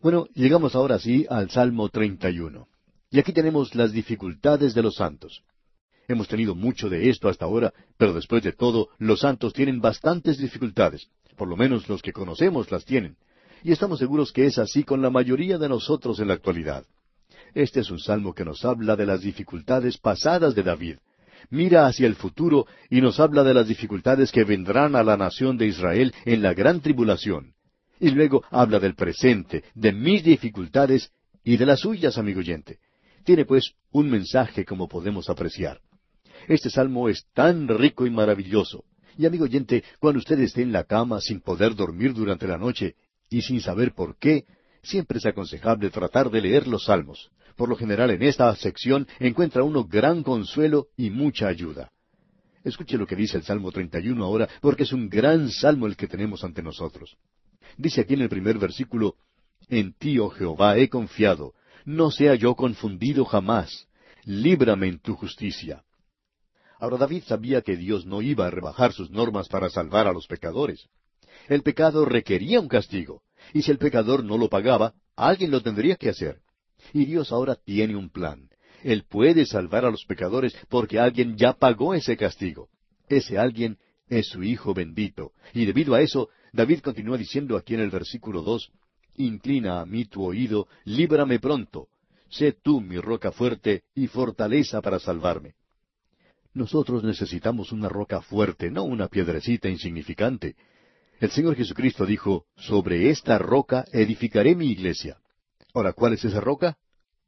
Bueno, 0.00 0.26
llegamos 0.34 0.74
ahora 0.74 0.98
sí 0.98 1.24
al 1.30 1.48
Salmo 1.48 1.88
31. 1.88 2.66
Y 3.12 3.20
aquí 3.20 3.32
tenemos 3.32 3.76
las 3.76 3.92
dificultades 3.92 4.74
de 4.74 4.82
los 4.82 4.96
santos. 4.96 5.44
Hemos 6.08 6.26
tenido 6.26 6.56
mucho 6.56 6.88
de 6.88 7.08
esto 7.08 7.28
hasta 7.28 7.44
ahora, 7.44 7.72
pero 7.96 8.12
después 8.12 8.42
de 8.42 8.50
todo, 8.50 8.88
los 8.98 9.20
santos 9.20 9.52
tienen 9.52 9.80
bastantes 9.80 10.38
dificultades. 10.38 11.06
Por 11.36 11.46
lo 11.46 11.56
menos 11.56 11.88
los 11.88 12.02
que 12.02 12.12
conocemos 12.12 12.72
las 12.72 12.84
tienen. 12.84 13.18
Y 13.62 13.70
estamos 13.70 14.00
seguros 14.00 14.32
que 14.32 14.46
es 14.46 14.58
así 14.58 14.82
con 14.82 15.00
la 15.00 15.10
mayoría 15.10 15.58
de 15.58 15.68
nosotros 15.68 16.18
en 16.18 16.26
la 16.26 16.34
actualidad. 16.34 16.84
Este 17.54 17.78
es 17.78 17.90
un 17.92 18.00
salmo 18.00 18.34
que 18.34 18.44
nos 18.44 18.64
habla 18.64 18.96
de 18.96 19.06
las 19.06 19.20
dificultades 19.20 19.96
pasadas 19.96 20.56
de 20.56 20.64
David 20.64 20.96
mira 21.50 21.86
hacia 21.86 22.06
el 22.06 22.14
futuro 22.14 22.66
y 22.90 23.00
nos 23.00 23.20
habla 23.20 23.42
de 23.44 23.54
las 23.54 23.68
dificultades 23.68 24.32
que 24.32 24.44
vendrán 24.44 24.96
a 24.96 25.02
la 25.02 25.16
nación 25.16 25.56
de 25.56 25.66
Israel 25.66 26.14
en 26.24 26.42
la 26.42 26.54
gran 26.54 26.80
tribulación. 26.80 27.54
Y 27.98 28.10
luego 28.10 28.44
habla 28.50 28.78
del 28.78 28.94
presente, 28.94 29.64
de 29.74 29.92
mis 29.92 30.22
dificultades 30.22 31.12
y 31.42 31.56
de 31.56 31.66
las 31.66 31.80
suyas, 31.80 32.18
amigo 32.18 32.40
oyente. 32.40 32.78
Tiene 33.24 33.44
pues 33.44 33.72
un 33.92 34.10
mensaje 34.10 34.64
como 34.64 34.88
podemos 34.88 35.30
apreciar. 35.30 35.80
Este 36.48 36.70
salmo 36.70 37.08
es 37.08 37.26
tan 37.32 37.66
rico 37.68 38.06
y 38.06 38.10
maravilloso. 38.10 38.84
Y 39.18 39.26
amigo 39.26 39.44
oyente, 39.44 39.82
cuando 39.98 40.18
usted 40.18 40.38
esté 40.40 40.62
en 40.62 40.72
la 40.72 40.84
cama 40.84 41.20
sin 41.20 41.40
poder 41.40 41.74
dormir 41.74 42.12
durante 42.12 42.46
la 42.46 42.58
noche 42.58 42.94
y 43.30 43.42
sin 43.42 43.60
saber 43.60 43.92
por 43.94 44.18
qué, 44.18 44.44
siempre 44.82 45.18
es 45.18 45.26
aconsejable 45.26 45.90
tratar 45.90 46.30
de 46.30 46.42
leer 46.42 46.68
los 46.68 46.84
salmos. 46.84 47.30
Por 47.56 47.68
lo 47.70 47.76
general 47.76 48.10
en 48.10 48.22
esta 48.22 48.54
sección 48.54 49.08
encuentra 49.18 49.62
uno 49.62 49.84
gran 49.84 50.22
consuelo 50.22 50.88
y 50.96 51.10
mucha 51.10 51.48
ayuda. 51.48 51.90
Escuche 52.62 52.98
lo 52.98 53.06
que 53.06 53.16
dice 53.16 53.38
el 53.38 53.44
Salmo 53.44 53.72
31 53.72 54.22
ahora, 54.22 54.48
porque 54.60 54.82
es 54.82 54.92
un 54.92 55.08
gran 55.08 55.50
salmo 55.50 55.86
el 55.86 55.96
que 55.96 56.08
tenemos 56.08 56.44
ante 56.44 56.62
nosotros. 56.62 57.16
Dice 57.78 58.02
aquí 58.02 58.14
en 58.14 58.22
el 58.22 58.28
primer 58.28 58.58
versículo, 58.58 59.14
En 59.68 59.94
ti, 59.94 60.18
oh 60.18 60.30
Jehová, 60.30 60.76
he 60.76 60.88
confiado, 60.88 61.54
no 61.84 62.10
sea 62.10 62.34
yo 62.34 62.54
confundido 62.54 63.24
jamás, 63.24 63.86
líbrame 64.24 64.88
en 64.88 64.98
tu 64.98 65.14
justicia. 65.14 65.84
Ahora 66.78 66.98
David 66.98 67.22
sabía 67.26 67.62
que 67.62 67.76
Dios 67.76 68.04
no 68.04 68.20
iba 68.20 68.46
a 68.46 68.50
rebajar 68.50 68.92
sus 68.92 69.10
normas 69.10 69.48
para 69.48 69.70
salvar 69.70 70.06
a 70.06 70.12
los 70.12 70.26
pecadores. 70.26 70.88
El 71.48 71.62
pecado 71.62 72.04
requería 72.04 72.60
un 72.60 72.68
castigo, 72.68 73.22
y 73.54 73.62
si 73.62 73.70
el 73.70 73.78
pecador 73.78 74.24
no 74.24 74.36
lo 74.36 74.48
pagaba, 74.48 74.94
alguien 75.14 75.50
lo 75.50 75.62
tendría 75.62 75.96
que 75.96 76.10
hacer. 76.10 76.40
Y 76.92 77.04
Dios 77.04 77.32
ahora 77.32 77.54
tiene 77.56 77.96
un 77.96 78.10
plan. 78.10 78.48
Él 78.82 79.04
puede 79.08 79.46
salvar 79.46 79.84
a 79.84 79.90
los 79.90 80.04
pecadores 80.04 80.54
porque 80.68 80.98
alguien 80.98 81.36
ya 81.36 81.54
pagó 81.54 81.94
ese 81.94 82.16
castigo. 82.16 82.68
Ese 83.08 83.38
alguien 83.38 83.78
es 84.08 84.28
su 84.28 84.42
Hijo 84.42 84.74
bendito. 84.74 85.32
Y 85.54 85.64
debido 85.64 85.94
a 85.94 86.00
eso, 86.00 86.28
David 86.52 86.80
continúa 86.80 87.18
diciendo 87.18 87.56
aquí 87.56 87.74
en 87.74 87.80
el 87.80 87.90
versículo 87.90 88.42
dos, 88.42 88.70
Inclina 89.16 89.80
a 89.80 89.86
mí 89.86 90.04
tu 90.04 90.24
oído, 90.24 90.68
líbrame 90.84 91.38
pronto. 91.38 91.88
Sé 92.28 92.52
tú 92.52 92.80
mi 92.80 92.98
roca 92.98 93.32
fuerte 93.32 93.84
y 93.94 94.08
fortaleza 94.08 94.82
para 94.82 94.98
salvarme. 94.98 95.54
Nosotros 96.52 97.02
necesitamos 97.02 97.72
una 97.72 97.88
roca 97.88 98.20
fuerte, 98.20 98.70
no 98.70 98.84
una 98.84 99.08
piedrecita 99.08 99.68
insignificante. 99.68 100.56
El 101.20 101.30
Señor 101.30 101.56
Jesucristo 101.56 102.04
dijo, 102.04 102.46
Sobre 102.56 103.10
esta 103.10 103.38
roca 103.38 103.84
edificaré 103.92 104.54
mi 104.54 104.66
iglesia. 104.68 105.18
Ahora, 105.76 105.92
¿cuál 105.92 106.14
es 106.14 106.24
esa 106.24 106.40
roca? 106.40 106.78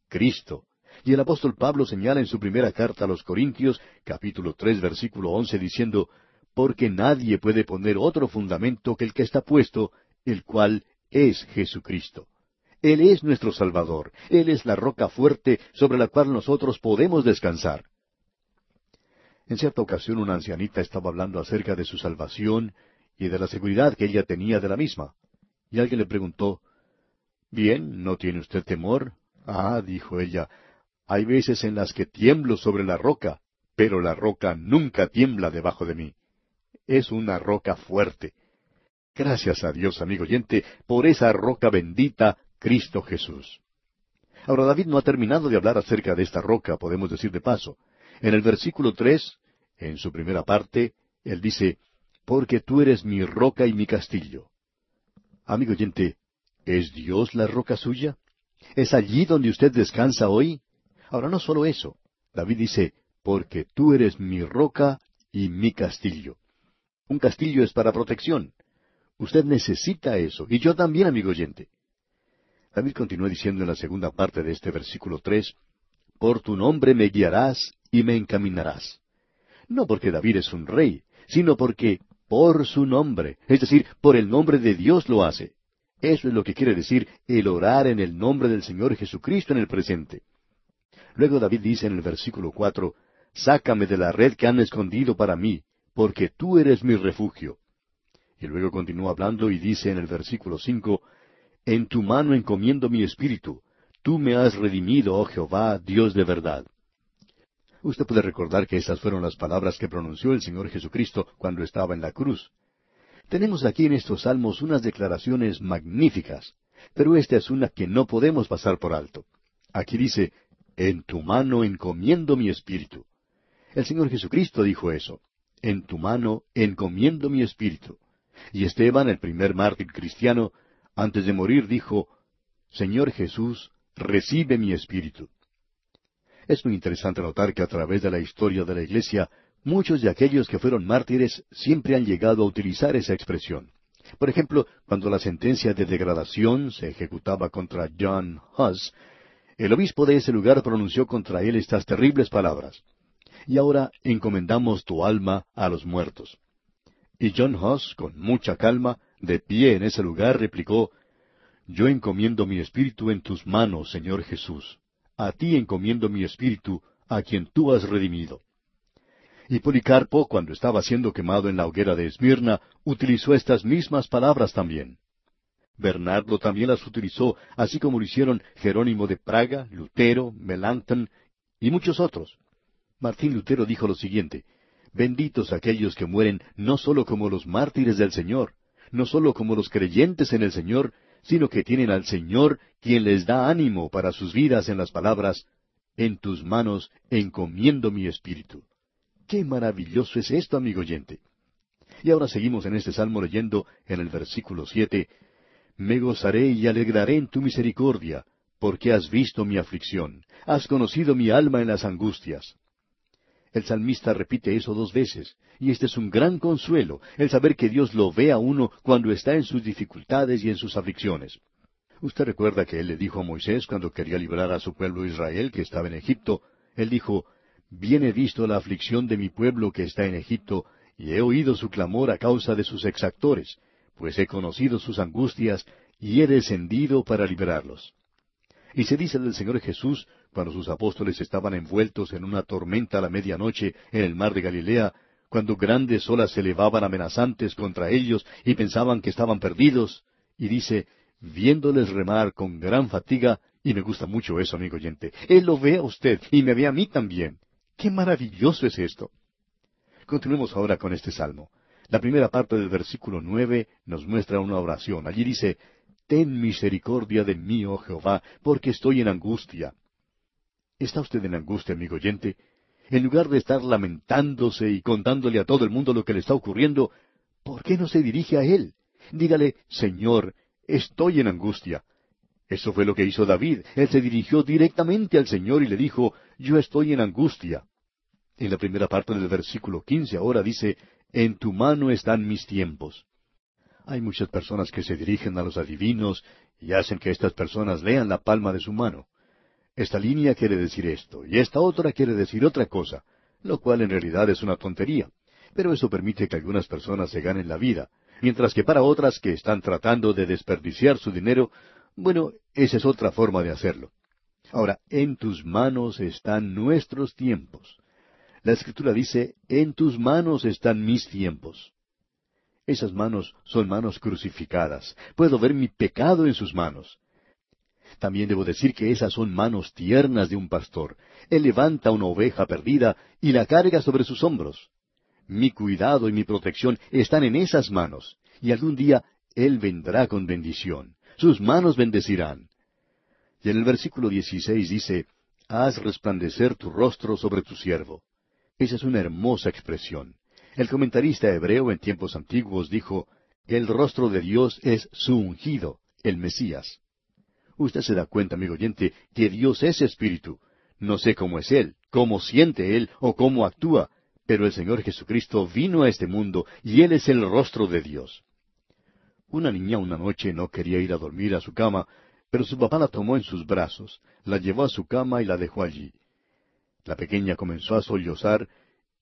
Cristo. 0.08 0.64
Y 1.04 1.12
el 1.12 1.20
apóstol 1.20 1.54
Pablo 1.54 1.84
señala 1.84 2.20
en 2.20 2.26
su 2.26 2.40
primera 2.40 2.72
carta 2.72 3.04
a 3.04 3.06
los 3.06 3.22
Corintios, 3.22 3.78
capítulo 4.04 4.54
tres, 4.54 4.80
versículo 4.80 5.32
once, 5.32 5.58
diciendo, 5.58 6.08
Porque 6.54 6.88
nadie 6.88 7.36
puede 7.36 7.64
poner 7.64 7.98
otro 7.98 8.26
fundamento 8.26 8.96
que 8.96 9.04
el 9.04 9.12
que 9.12 9.22
está 9.22 9.42
puesto, 9.42 9.92
el 10.24 10.44
cual 10.44 10.82
es 11.10 11.44
Jesucristo. 11.52 12.26
Él 12.80 13.02
es 13.02 13.22
nuestro 13.22 13.52
Salvador. 13.52 14.12
Él 14.30 14.48
es 14.48 14.64
la 14.64 14.76
roca 14.76 15.10
fuerte 15.10 15.60
sobre 15.74 15.98
la 15.98 16.08
cual 16.08 16.32
nosotros 16.32 16.78
podemos 16.78 17.26
descansar. 17.26 17.84
En 19.46 19.58
cierta 19.58 19.82
ocasión 19.82 20.16
una 20.16 20.32
ancianita 20.32 20.80
estaba 20.80 21.10
hablando 21.10 21.38
acerca 21.38 21.74
de 21.74 21.84
su 21.84 21.98
salvación 21.98 22.72
y 23.18 23.28
de 23.28 23.38
la 23.38 23.46
seguridad 23.46 23.94
que 23.94 24.06
ella 24.06 24.22
tenía 24.22 24.58
de 24.58 24.70
la 24.70 24.78
misma. 24.78 25.12
Y 25.70 25.80
alguien 25.80 25.98
le 25.98 26.06
preguntó, 26.06 26.62
Bien, 27.50 28.02
¿no 28.04 28.16
tiene 28.16 28.40
usted 28.40 28.62
temor? 28.64 29.12
Ah, 29.46 29.80
dijo 29.84 30.20
ella, 30.20 30.48
hay 31.06 31.24
veces 31.24 31.64
en 31.64 31.74
las 31.74 31.92
que 31.94 32.04
tiemblo 32.04 32.56
sobre 32.56 32.84
la 32.84 32.98
roca, 32.98 33.40
pero 33.74 34.00
la 34.00 34.14
roca 34.14 34.54
nunca 34.54 35.06
tiembla 35.06 35.50
debajo 35.50 35.86
de 35.86 35.94
mí. 35.94 36.14
Es 36.86 37.10
una 37.10 37.38
roca 37.38 37.76
fuerte. 37.76 38.34
Gracias 39.14 39.64
a 39.64 39.72
Dios, 39.72 40.02
amigo 40.02 40.24
oyente, 40.24 40.64
por 40.86 41.06
esa 41.06 41.32
roca 41.32 41.70
bendita, 41.70 42.36
Cristo 42.58 43.02
Jesús. 43.02 43.60
Ahora 44.46 44.64
David 44.64 44.86
no 44.86 44.98
ha 44.98 45.02
terminado 45.02 45.48
de 45.48 45.56
hablar 45.56 45.78
acerca 45.78 46.14
de 46.14 46.22
esta 46.22 46.40
roca, 46.40 46.76
podemos 46.76 47.10
decir 47.10 47.30
de 47.30 47.40
paso. 47.40 47.78
En 48.20 48.34
el 48.34 48.42
versículo 48.42 48.92
tres, 48.92 49.38
en 49.78 49.96
su 49.96 50.12
primera 50.12 50.42
parte, 50.42 50.92
él 51.24 51.40
dice, 51.40 51.78
Porque 52.24 52.60
tú 52.60 52.80
eres 52.82 53.04
mi 53.04 53.24
roca 53.24 53.66
y 53.66 53.72
mi 53.72 53.86
castillo. 53.86 54.50
Amigo 55.46 55.72
oyente, 55.72 56.16
¿Es 56.68 56.92
Dios 56.92 57.34
la 57.34 57.46
roca 57.46 57.78
suya? 57.78 58.18
¿Es 58.76 58.92
allí 58.92 59.24
donde 59.24 59.48
usted 59.48 59.72
descansa 59.72 60.28
hoy? 60.28 60.60
Ahora 61.08 61.30
no 61.30 61.40
solo 61.40 61.64
eso. 61.64 61.96
David 62.34 62.58
dice, 62.58 62.92
porque 63.22 63.64
tú 63.74 63.94
eres 63.94 64.20
mi 64.20 64.42
roca 64.42 64.98
y 65.32 65.48
mi 65.48 65.72
castillo. 65.72 66.36
Un 67.08 67.20
castillo 67.20 67.64
es 67.64 67.72
para 67.72 67.90
protección. 67.90 68.52
Usted 69.16 69.46
necesita 69.46 70.18
eso, 70.18 70.46
y 70.50 70.58
yo 70.58 70.74
también, 70.74 71.06
amigo 71.06 71.30
oyente. 71.30 71.70
David 72.74 72.92
continúa 72.92 73.30
diciendo 73.30 73.62
en 73.62 73.68
la 73.68 73.74
segunda 73.74 74.10
parte 74.10 74.42
de 74.42 74.52
este 74.52 74.70
versículo 74.70 75.20
tres, 75.20 75.54
Por 76.18 76.40
tu 76.40 76.54
nombre 76.54 76.94
me 76.94 77.08
guiarás 77.08 77.72
y 77.90 78.02
me 78.02 78.14
encaminarás. 78.14 79.00
No 79.68 79.86
porque 79.86 80.10
David 80.10 80.36
es 80.36 80.52
un 80.52 80.66
rey, 80.66 81.02
sino 81.28 81.56
porque 81.56 82.00
por 82.28 82.66
su 82.66 82.84
nombre, 82.84 83.38
es 83.48 83.60
decir, 83.60 83.86
por 84.02 84.16
el 84.16 84.28
nombre 84.28 84.58
de 84.58 84.74
Dios 84.74 85.08
lo 85.08 85.24
hace. 85.24 85.56
Eso 86.00 86.28
es 86.28 86.34
lo 86.34 86.44
que 86.44 86.54
quiere 86.54 86.74
decir 86.74 87.08
el 87.26 87.48
orar 87.48 87.86
en 87.86 87.98
el 87.98 88.16
nombre 88.16 88.48
del 88.48 88.62
Señor 88.62 88.94
Jesucristo 88.96 89.52
en 89.52 89.58
el 89.58 89.66
presente. 89.66 90.22
Luego 91.14 91.40
David 91.40 91.60
dice 91.60 91.86
en 91.86 91.94
el 91.94 92.02
versículo 92.02 92.52
cuatro, 92.52 92.94
Sácame 93.32 93.86
de 93.86 93.96
la 93.96 94.12
red 94.12 94.34
que 94.34 94.46
han 94.46 94.60
escondido 94.60 95.16
para 95.16 95.36
mí, 95.36 95.62
porque 95.94 96.30
tú 96.36 96.58
eres 96.58 96.84
mi 96.84 96.94
refugio. 96.94 97.58
Y 98.40 98.46
luego 98.46 98.70
continúa 98.70 99.10
hablando 99.10 99.50
y 99.50 99.58
dice 99.58 99.90
en 99.90 99.98
el 99.98 100.06
versículo 100.06 100.58
cinco, 100.58 101.02
En 101.66 101.86
tu 101.86 102.02
mano 102.02 102.34
encomiendo 102.34 102.88
mi 102.88 103.02
espíritu, 103.02 103.62
tú 104.02 104.18
me 104.18 104.36
has 104.36 104.54
redimido, 104.54 105.16
oh 105.16 105.24
Jehová, 105.24 105.78
Dios 105.78 106.14
de 106.14 106.24
verdad. 106.24 106.64
Usted 107.82 108.06
puede 108.06 108.22
recordar 108.22 108.66
que 108.66 108.76
esas 108.76 109.00
fueron 109.00 109.22
las 109.22 109.36
palabras 109.36 109.78
que 109.78 109.88
pronunció 109.88 110.32
el 110.32 110.42
Señor 110.42 110.68
Jesucristo 110.68 111.26
cuando 111.38 111.62
estaba 111.62 111.94
en 111.94 112.00
la 112.00 112.12
cruz. 112.12 112.50
Tenemos 113.28 113.64
aquí 113.64 113.86
en 113.86 113.92
estos 113.92 114.22
salmos 114.22 114.62
unas 114.62 114.82
declaraciones 114.82 115.60
magníficas, 115.60 116.54
pero 116.94 117.16
esta 117.16 117.36
es 117.36 117.50
una 117.50 117.68
que 117.68 117.86
no 117.86 118.06
podemos 118.06 118.48
pasar 118.48 118.78
por 118.78 118.94
alto. 118.94 119.26
Aquí 119.72 119.98
dice, 119.98 120.32
En 120.76 121.02
tu 121.02 121.22
mano 121.22 121.64
encomiendo 121.64 122.36
mi 122.36 122.48
espíritu. 122.48 123.04
El 123.74 123.84
Señor 123.84 124.08
Jesucristo 124.08 124.62
dijo 124.62 124.92
eso. 124.92 125.20
En 125.60 125.82
tu 125.84 125.98
mano 125.98 126.44
encomiendo 126.54 127.28
mi 127.28 127.42
espíritu. 127.42 127.98
Y 128.52 128.64
Esteban, 128.64 129.08
el 129.08 129.18
primer 129.18 129.54
mártir 129.54 129.88
cristiano, 129.88 130.52
antes 130.94 131.26
de 131.26 131.32
morir 131.32 131.66
dijo, 131.66 132.08
Señor 132.70 133.10
Jesús, 133.10 133.72
recibe 133.96 134.56
mi 134.56 134.72
espíritu. 134.72 135.28
Es 136.46 136.64
muy 136.64 136.74
interesante 136.74 137.20
notar 137.20 137.52
que 137.52 137.62
a 137.62 137.66
través 137.66 138.02
de 138.02 138.10
la 138.10 138.20
historia 138.20 138.64
de 138.64 138.74
la 138.74 138.82
Iglesia 138.82 139.28
Muchos 139.68 140.00
de 140.00 140.08
aquellos 140.08 140.48
que 140.48 140.58
fueron 140.58 140.86
mártires 140.86 141.44
siempre 141.50 141.94
han 141.94 142.06
llegado 142.06 142.42
a 142.42 142.46
utilizar 142.46 142.96
esa 142.96 143.12
expresión. 143.12 143.70
Por 144.18 144.30
ejemplo, 144.30 144.66
cuando 144.86 145.10
la 145.10 145.18
sentencia 145.18 145.74
de 145.74 145.84
degradación 145.84 146.70
se 146.70 146.88
ejecutaba 146.88 147.50
contra 147.50 147.90
John 148.00 148.40
Huss, 148.56 148.94
el 149.58 149.70
obispo 149.74 150.06
de 150.06 150.16
ese 150.16 150.32
lugar 150.32 150.62
pronunció 150.62 151.06
contra 151.06 151.42
él 151.42 151.54
estas 151.54 151.84
terribles 151.84 152.30
palabras. 152.30 152.82
Y 153.46 153.58
ahora 153.58 153.90
encomendamos 154.04 154.86
tu 154.86 155.04
alma 155.04 155.44
a 155.54 155.68
los 155.68 155.84
muertos. 155.84 156.38
Y 157.18 157.34
John 157.36 157.54
Huss, 157.54 157.94
con 157.94 158.18
mucha 158.18 158.56
calma, 158.56 158.96
de 159.20 159.38
pie 159.38 159.74
en 159.74 159.82
ese 159.82 160.02
lugar, 160.02 160.40
replicó, 160.40 160.92
Yo 161.66 161.88
encomiendo 161.88 162.46
mi 162.46 162.58
espíritu 162.58 163.10
en 163.10 163.20
tus 163.20 163.46
manos, 163.46 163.90
Señor 163.90 164.22
Jesús. 164.22 164.78
A 165.18 165.30
ti 165.32 165.56
encomiendo 165.56 166.08
mi 166.08 166.24
espíritu, 166.24 166.80
a 167.06 167.20
quien 167.20 167.50
tú 167.52 167.70
has 167.70 167.86
redimido. 167.86 168.40
Y 169.48 169.60
Policarpo, 169.60 170.28
cuando 170.28 170.52
estaba 170.52 170.82
siendo 170.82 171.12
quemado 171.12 171.48
en 171.48 171.56
la 171.56 171.66
hoguera 171.66 171.96
de 171.96 172.06
Esmirna, 172.06 172.60
utilizó 172.84 173.32
estas 173.32 173.64
mismas 173.64 174.06
palabras 174.06 174.52
también. 174.52 174.98
Bernardo 175.78 176.38
también 176.38 176.68
las 176.68 176.86
utilizó, 176.86 177.36
así 177.56 177.78
como 177.78 177.98
lo 177.98 178.04
hicieron 178.04 178.42
Jerónimo 178.56 179.06
de 179.06 179.16
Praga, 179.16 179.66
Lutero, 179.70 180.32
Melanchthon 180.32 181.08
y 181.60 181.70
muchos 181.70 181.98
otros. 181.98 182.36
Martín 183.00 183.32
Lutero 183.32 183.64
dijo 183.64 183.88
lo 183.88 183.94
siguiente, 183.94 184.44
Benditos 184.92 185.52
aquellos 185.52 185.94
que 185.94 186.04
mueren 186.04 186.42
no 186.56 186.76
sólo 186.76 187.06
como 187.06 187.30
los 187.30 187.46
mártires 187.46 187.96
del 187.96 188.12
Señor, 188.12 188.52
no 188.90 189.06
sólo 189.06 189.32
como 189.32 189.54
los 189.54 189.70
creyentes 189.70 190.32
en 190.32 190.42
el 190.42 190.52
Señor, 190.52 190.92
sino 191.22 191.48
que 191.48 191.64
tienen 191.64 191.90
al 191.90 192.04
Señor 192.04 192.58
quien 192.80 193.04
les 193.04 193.24
da 193.24 193.48
ánimo 193.48 193.88
para 193.88 194.12
sus 194.12 194.34
vidas 194.34 194.68
en 194.68 194.76
las 194.76 194.90
palabras, 194.90 195.46
En 195.96 196.18
tus 196.18 196.44
manos 196.44 196.90
encomiendo 197.10 197.90
mi 197.90 198.06
espíritu. 198.06 198.62
Qué 199.28 199.44
maravilloso 199.44 200.18
es 200.18 200.30
esto, 200.30 200.56
amigo 200.56 200.80
oyente. 200.80 201.20
Y 202.02 202.10
ahora 202.10 202.28
seguimos 202.28 202.64
en 202.64 202.74
este 202.74 202.92
salmo 202.92 203.20
leyendo 203.20 203.66
en 203.86 204.00
el 204.00 204.08
versículo 204.08 204.64
siete, 204.64 205.08
Me 205.76 206.00
gozaré 206.00 206.48
y 206.48 206.66
alegraré 206.66 207.16
en 207.16 207.28
tu 207.28 207.42
misericordia, 207.42 208.24
porque 208.58 208.90
has 208.90 209.10
visto 209.10 209.44
mi 209.44 209.58
aflicción, 209.58 210.24
has 210.46 210.66
conocido 210.66 211.14
mi 211.14 211.28
alma 211.28 211.60
en 211.60 211.68
las 211.68 211.84
angustias. 211.84 212.56
El 213.52 213.64
salmista 213.64 214.14
repite 214.14 214.56
eso 214.56 214.72
dos 214.72 214.94
veces, 214.94 215.36
y 215.60 215.70
este 215.72 215.86
es 215.86 215.98
un 215.98 216.08
gran 216.08 216.38
consuelo, 216.38 217.02
el 217.18 217.28
saber 217.28 217.54
que 217.54 217.68
Dios 217.68 217.94
lo 217.94 218.10
ve 218.10 218.32
a 218.32 218.38
uno 218.38 218.72
cuando 218.82 219.12
está 219.12 219.34
en 219.34 219.44
sus 219.44 219.62
dificultades 219.62 220.42
y 220.42 220.48
en 220.48 220.56
sus 220.56 220.74
aflicciones. 220.76 221.38
Usted 222.00 222.24
recuerda 222.24 222.64
que 222.64 222.80
él 222.80 222.86
le 222.86 222.96
dijo 222.96 223.20
a 223.20 223.24
Moisés 223.24 223.66
cuando 223.66 223.92
quería 223.92 224.16
librar 224.16 224.50
a 224.52 224.60
su 224.60 224.72
pueblo 224.72 225.04
Israel 225.04 225.52
que 225.52 225.62
estaba 225.62 225.86
en 225.86 225.94
Egipto, 225.94 226.40
él 226.76 226.88
dijo, 226.88 227.26
Bien 227.70 228.02
he 228.02 228.12
visto 228.12 228.46
la 228.46 228.56
aflicción 228.56 229.06
de 229.06 229.16
mi 229.16 229.28
pueblo 229.28 229.72
que 229.72 229.82
está 229.82 230.06
en 230.06 230.14
Egipto, 230.14 230.64
y 230.96 231.12
he 231.12 231.20
oído 231.20 231.54
su 231.54 231.68
clamor 231.68 232.10
a 232.10 232.18
causa 232.18 232.54
de 232.54 232.64
sus 232.64 232.84
exactores, 232.84 233.58
pues 233.96 234.18
he 234.18 234.26
conocido 234.26 234.78
sus 234.78 234.98
angustias, 234.98 235.66
y 236.00 236.22
he 236.22 236.26
descendido 236.26 237.04
para 237.04 237.26
liberarlos. 237.26 237.92
Y 238.74 238.84
se 238.84 238.96
dice 238.96 239.18
del 239.18 239.34
Señor 239.34 239.60
Jesús, 239.60 240.06
cuando 240.32 240.52
sus 240.52 240.68
apóstoles 240.68 241.20
estaban 241.20 241.54
envueltos 241.54 242.12
en 242.12 242.24
una 242.24 242.42
tormenta 242.42 242.98
a 242.98 243.00
la 243.00 243.10
medianoche 243.10 243.74
en 243.92 244.02
el 244.02 244.14
mar 244.14 244.34
de 244.34 244.40
Galilea, 244.40 244.92
cuando 245.28 245.56
grandes 245.56 246.08
olas 246.08 246.30
se 246.30 246.40
elevaban 246.40 246.84
amenazantes 246.84 247.54
contra 247.54 247.90
ellos 247.90 248.24
y 248.44 248.54
pensaban 248.54 249.00
que 249.00 249.10
estaban 249.10 249.40
perdidos, 249.40 250.04
y 250.38 250.48
dice, 250.48 250.86
viéndoles 251.20 251.90
remar 251.90 252.32
con 252.32 252.60
gran 252.60 252.88
fatiga, 252.88 253.40
y 253.62 253.74
me 253.74 253.80
gusta 253.82 254.06
mucho 254.06 254.40
eso, 254.40 254.56
amigo 254.56 254.76
oyente, 254.76 255.12
Él 255.28 255.44
lo 255.44 255.58
ve 255.58 255.76
a 255.76 255.82
usted 255.82 256.20
y 256.30 256.42
me 256.42 256.54
ve 256.54 256.66
a 256.66 256.72
mí 256.72 256.86
también. 256.86 257.38
¡Qué 257.78 257.92
maravilloso 257.92 258.66
es 258.66 258.76
esto! 258.80 259.12
Continuemos 260.04 260.54
ahora 260.56 260.76
con 260.76 260.92
este 260.92 261.12
salmo. 261.12 261.48
La 261.86 262.00
primera 262.00 262.28
parte 262.28 262.56
del 262.56 262.68
versículo 262.68 263.20
nueve 263.22 263.68
nos 263.86 264.04
muestra 264.04 264.40
una 264.40 264.58
oración. 264.58 265.06
Allí 265.06 265.22
dice, 265.22 265.58
Ten 266.08 266.40
misericordia 266.40 267.22
de 267.22 267.36
mí, 267.36 267.64
oh 267.64 267.78
Jehová, 267.78 268.20
porque 268.42 268.70
estoy 268.70 269.00
en 269.00 269.06
angustia. 269.06 269.74
¿Está 270.76 271.02
usted 271.02 271.24
en 271.24 271.36
angustia, 271.36 271.76
amigo 271.76 271.94
oyente? 271.94 272.36
En 272.90 273.04
lugar 273.04 273.28
de 273.28 273.38
estar 273.38 273.62
lamentándose 273.62 274.68
y 274.68 274.82
contándole 274.82 275.38
a 275.38 275.44
todo 275.44 275.64
el 275.64 275.70
mundo 275.70 275.94
lo 275.94 276.04
que 276.04 276.14
le 276.14 276.18
está 276.18 276.34
ocurriendo, 276.34 276.90
¿por 277.44 277.62
qué 277.62 277.78
no 277.78 277.86
se 277.86 278.02
dirige 278.02 278.38
a 278.38 278.42
Él? 278.42 278.74
Dígale, 279.12 279.54
Señor, 279.68 280.34
estoy 280.66 281.20
en 281.20 281.28
angustia. 281.28 281.84
Eso 282.48 282.72
fue 282.72 282.84
lo 282.84 282.94
que 282.94 283.04
hizo 283.04 283.24
David. 283.24 283.60
Él 283.76 283.88
se 283.88 284.00
dirigió 284.00 284.42
directamente 284.42 285.16
al 285.16 285.28
Señor 285.28 285.62
y 285.62 285.68
le 285.68 285.76
dijo, 285.76 286.14
Yo 286.38 286.58
estoy 286.58 286.92
en 286.92 287.00
angustia. 287.00 287.67
En 288.38 288.52
la 288.52 288.56
primera 288.56 288.86
parte 288.86 289.14
del 289.14 289.26
versículo 289.26 289.82
quince 289.82 290.16
ahora 290.16 290.42
dice, 290.42 290.78
En 291.12 291.38
tu 291.38 291.52
mano 291.52 291.90
están 291.90 292.26
mis 292.26 292.46
tiempos. 292.46 293.04
Hay 293.84 294.00
muchas 294.00 294.28
personas 294.28 294.70
que 294.70 294.84
se 294.84 294.96
dirigen 294.96 295.36
a 295.38 295.42
los 295.42 295.56
adivinos 295.56 296.22
y 296.60 296.72
hacen 296.72 297.00
que 297.00 297.10
estas 297.10 297.32
personas 297.32 297.82
lean 297.82 298.08
la 298.08 298.18
palma 298.18 298.52
de 298.52 298.60
su 298.60 298.72
mano. 298.72 299.06
Esta 299.74 299.98
línea 299.98 300.36
quiere 300.36 300.56
decir 300.56 300.86
esto, 300.86 301.24
y 301.26 301.38
esta 301.38 301.60
otra 301.60 301.92
quiere 301.92 302.14
decir 302.14 302.44
otra 302.44 302.66
cosa, 302.66 303.02
lo 303.42 303.58
cual 303.58 303.80
en 303.80 303.90
realidad 303.90 304.30
es 304.30 304.42
una 304.42 304.56
tontería. 304.56 305.08
Pero 305.54 305.72
eso 305.72 305.90
permite 305.90 306.28
que 306.28 306.36
algunas 306.36 306.68
personas 306.68 307.10
se 307.10 307.20
ganen 307.20 307.48
la 307.48 307.56
vida, 307.56 307.88
mientras 308.22 308.54
que 308.54 308.62
para 308.62 308.82
otras 308.82 309.18
que 309.18 309.32
están 309.32 309.60
tratando 309.62 310.12
de 310.12 310.26
desperdiciar 310.26 310.98
su 310.98 311.10
dinero, 311.10 311.50
bueno, 311.96 312.32
esa 312.54 312.76
es 312.76 312.84
otra 312.84 313.10
forma 313.10 313.42
de 313.42 313.50
hacerlo. 313.50 313.90
Ahora, 314.52 314.78
en 314.90 315.16
tus 315.16 315.44
manos 315.44 315.98
están 315.98 316.54
nuestros 316.54 317.14
tiempos. 317.14 317.78
La 318.42 318.52
escritura 318.52 318.92
dice, 318.92 319.34
en 319.48 319.74
tus 319.74 319.98
manos 319.98 320.44
están 320.44 320.84
mis 320.84 321.08
tiempos. 321.08 321.72
Esas 322.66 322.92
manos 322.92 323.34
son 323.44 323.68
manos 323.68 323.98
crucificadas. 323.98 324.94
Puedo 325.16 325.38
ver 325.38 325.54
mi 325.54 325.68
pecado 325.68 326.26
en 326.26 326.34
sus 326.34 326.54
manos. 326.54 326.98
También 327.98 328.28
debo 328.28 328.44
decir 328.44 328.74
que 328.74 328.90
esas 328.90 329.14
son 329.14 329.32
manos 329.34 329.72
tiernas 329.72 330.28
de 330.28 330.36
un 330.36 330.48
pastor. 330.48 330.96
Él 331.30 331.42
levanta 331.42 331.90
una 331.90 332.04
oveja 332.04 332.46
perdida 332.46 332.96
y 333.20 333.32
la 333.32 333.46
carga 333.46 333.80
sobre 333.80 334.04
sus 334.04 334.22
hombros. 334.22 334.68
Mi 335.26 335.50
cuidado 335.50 336.08
y 336.08 336.12
mi 336.12 336.24
protección 336.24 336.78
están 336.90 337.24
en 337.24 337.36
esas 337.36 337.70
manos, 337.70 338.18
y 338.40 338.52
algún 338.52 338.76
día 338.76 339.02
Él 339.34 339.58
vendrá 339.58 340.06
con 340.06 340.26
bendición. 340.26 340.94
Sus 341.16 341.40
manos 341.40 341.76
bendecirán. 341.76 342.48
Y 343.42 343.50
en 343.50 343.56
el 343.56 343.64
versículo 343.64 344.08
16 344.08 344.68
dice, 344.68 345.06
Haz 345.48 345.78
resplandecer 345.78 346.54
tu 346.54 346.70
rostro 346.70 347.16
sobre 347.16 347.42
tu 347.42 347.56
siervo. 347.56 348.02
Esa 348.58 348.74
es 348.74 348.82
una 348.82 348.98
hermosa 348.98 349.48
expresión. 349.48 350.16
El 350.56 350.68
comentarista 350.68 351.32
hebreo 351.32 351.70
en 351.70 351.78
tiempos 351.78 352.16
antiguos 352.16 352.68
dijo, 352.68 353.06
el 353.46 353.68
rostro 353.68 354.08
de 354.08 354.20
Dios 354.20 354.58
es 354.64 354.88
su 354.92 355.16
ungido, 355.16 355.78
el 356.02 356.16
Mesías. 356.16 356.80
Usted 357.56 357.82
se 357.82 357.94
da 357.94 358.06
cuenta, 358.06 358.34
amigo 358.34 358.54
oyente, 358.54 358.92
que 359.14 359.30
Dios 359.30 359.62
es 359.62 359.80
espíritu. 359.80 360.40
No 360.80 360.98
sé 360.98 361.14
cómo 361.14 361.38
es 361.38 361.52
Él, 361.52 361.76
cómo 361.90 362.18
siente 362.18 362.76
Él 362.76 362.90
o 362.98 363.14
cómo 363.14 363.46
actúa, 363.46 363.90
pero 364.26 364.44
el 364.44 364.52
Señor 364.52 364.82
Jesucristo 364.82 365.46
vino 365.46 365.82
a 365.82 365.88
este 365.88 366.08
mundo 366.08 366.44
y 366.64 366.82
Él 366.82 366.92
es 366.92 367.08
el 367.08 367.22
rostro 367.22 367.68
de 367.68 367.80
Dios. 367.80 368.24
Una 369.28 369.52
niña 369.52 369.78
una 369.78 369.96
noche 369.96 370.32
no 370.32 370.48
quería 370.48 370.80
ir 370.80 370.92
a 370.92 370.98
dormir 370.98 371.34
a 371.34 371.40
su 371.40 371.52
cama, 371.52 371.86
pero 372.30 372.44
su 372.44 372.58
papá 372.58 372.78
la 372.78 372.88
tomó 372.88 373.16
en 373.16 373.22
sus 373.22 373.46
brazos, 373.46 374.00
la 374.24 374.38
llevó 374.38 374.64
a 374.64 374.68
su 374.68 374.84
cama 374.84 375.22
y 375.22 375.26
la 375.26 375.36
dejó 375.36 375.62
allí. 375.62 375.92
La 376.88 376.96
pequeña 376.96 377.36
comenzó 377.36 377.74
a 377.74 377.82
sollozar 377.82 378.48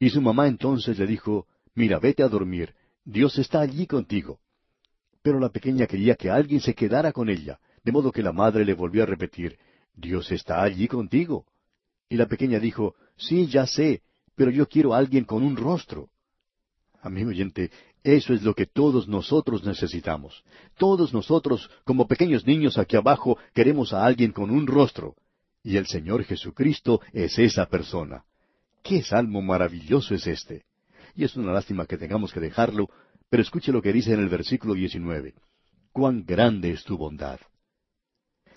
y 0.01 0.11
su 0.11 0.21
mamá 0.21 0.49
entonces 0.49 0.99
le 0.99 1.07
dijo, 1.07 1.47
Mira, 1.77 2.01
vete 2.01 2.25
a 2.25 2.29
dormir, 2.29 2.75
Dios 3.05 3.39
está 3.39 3.61
allí 3.61 3.87
contigo. 3.87 4.41
Pero 5.23 5.39
la 5.39 5.51
pequeña 5.51 5.87
quería 5.87 6.17
que 6.17 6.29
alguien 6.29 6.59
se 6.61 6.75
quedara 6.75 7.13
con 7.13 7.29
ella, 7.29 7.61
de 7.85 7.93
modo 7.93 8.11
que 8.11 8.25
la 8.25 8.33
madre 8.33 8.65
le 8.65 8.75
volvió 8.75 9.05
a 9.05 9.07
repetir, 9.07 9.57
Dios 9.95 10.33
está 10.33 10.65
allí 10.65 10.89
contigo. 10.89 11.47
Y 12.09 12.17
la 12.17 12.27
pequeña 12.27 12.59
dijo, 12.59 12.97
Sí, 13.17 13.47
ya 13.47 13.69
sé, 13.69 14.03
pero 14.35 14.51
yo 14.51 14.69
quiero 14.69 14.93
a 14.93 14.99
alguien 14.99 15.25
con 15.25 15.45
un 15.45 15.57
rostro. 15.57 16.11
Amigo 17.03 17.31
oyente, 17.31 17.71
eso 18.03 18.35
es 18.35 18.43
lo 18.43 18.53
que 18.57 18.67
todos 18.67 19.07
nosotros 19.07 19.63
necesitamos. 19.63 20.43
Todos 20.77 21.15
nosotros, 21.15 21.71
como 21.85 22.09
pequeños 22.09 22.45
niños 22.49 22.79
aquí 22.79 22.97
abajo, 22.97 23.39
queremos 23.55 23.93
a 23.93 24.05
alguien 24.05 24.33
con 24.33 24.51
un 24.51 24.67
rostro. 24.67 25.15
Y 25.67 25.79
el 25.79 25.87
Señor 25.89 26.23
Jesucristo 26.23 27.01
es 27.13 27.41
esa 27.41 27.67
persona. 27.67 28.25
¡Qué 28.85 29.03
salmo 29.03 29.43
maravilloso 29.43 30.15
es 30.15 30.29
este! 30.29 30.63
Y 31.17 31.25
es 31.25 31.35
una 31.35 31.53
lástima 31.53 31.87
que 31.87 31.99
tengamos 31.99 32.33
que 32.33 32.39
dejarlo, 32.39 32.89
pero 33.29 33.43
escuche 33.43 33.73
lo 33.73 33.83
que 33.83 33.93
dice 33.93 34.15
en 34.15 34.21
el 34.21 34.29
versículo 34.29 34.75
19. 34.75 35.35
¡Cuán 35.91 36.25
grande 36.25 36.71
es 36.71 36.85
tu 36.85 36.97
bondad! 36.97 37.41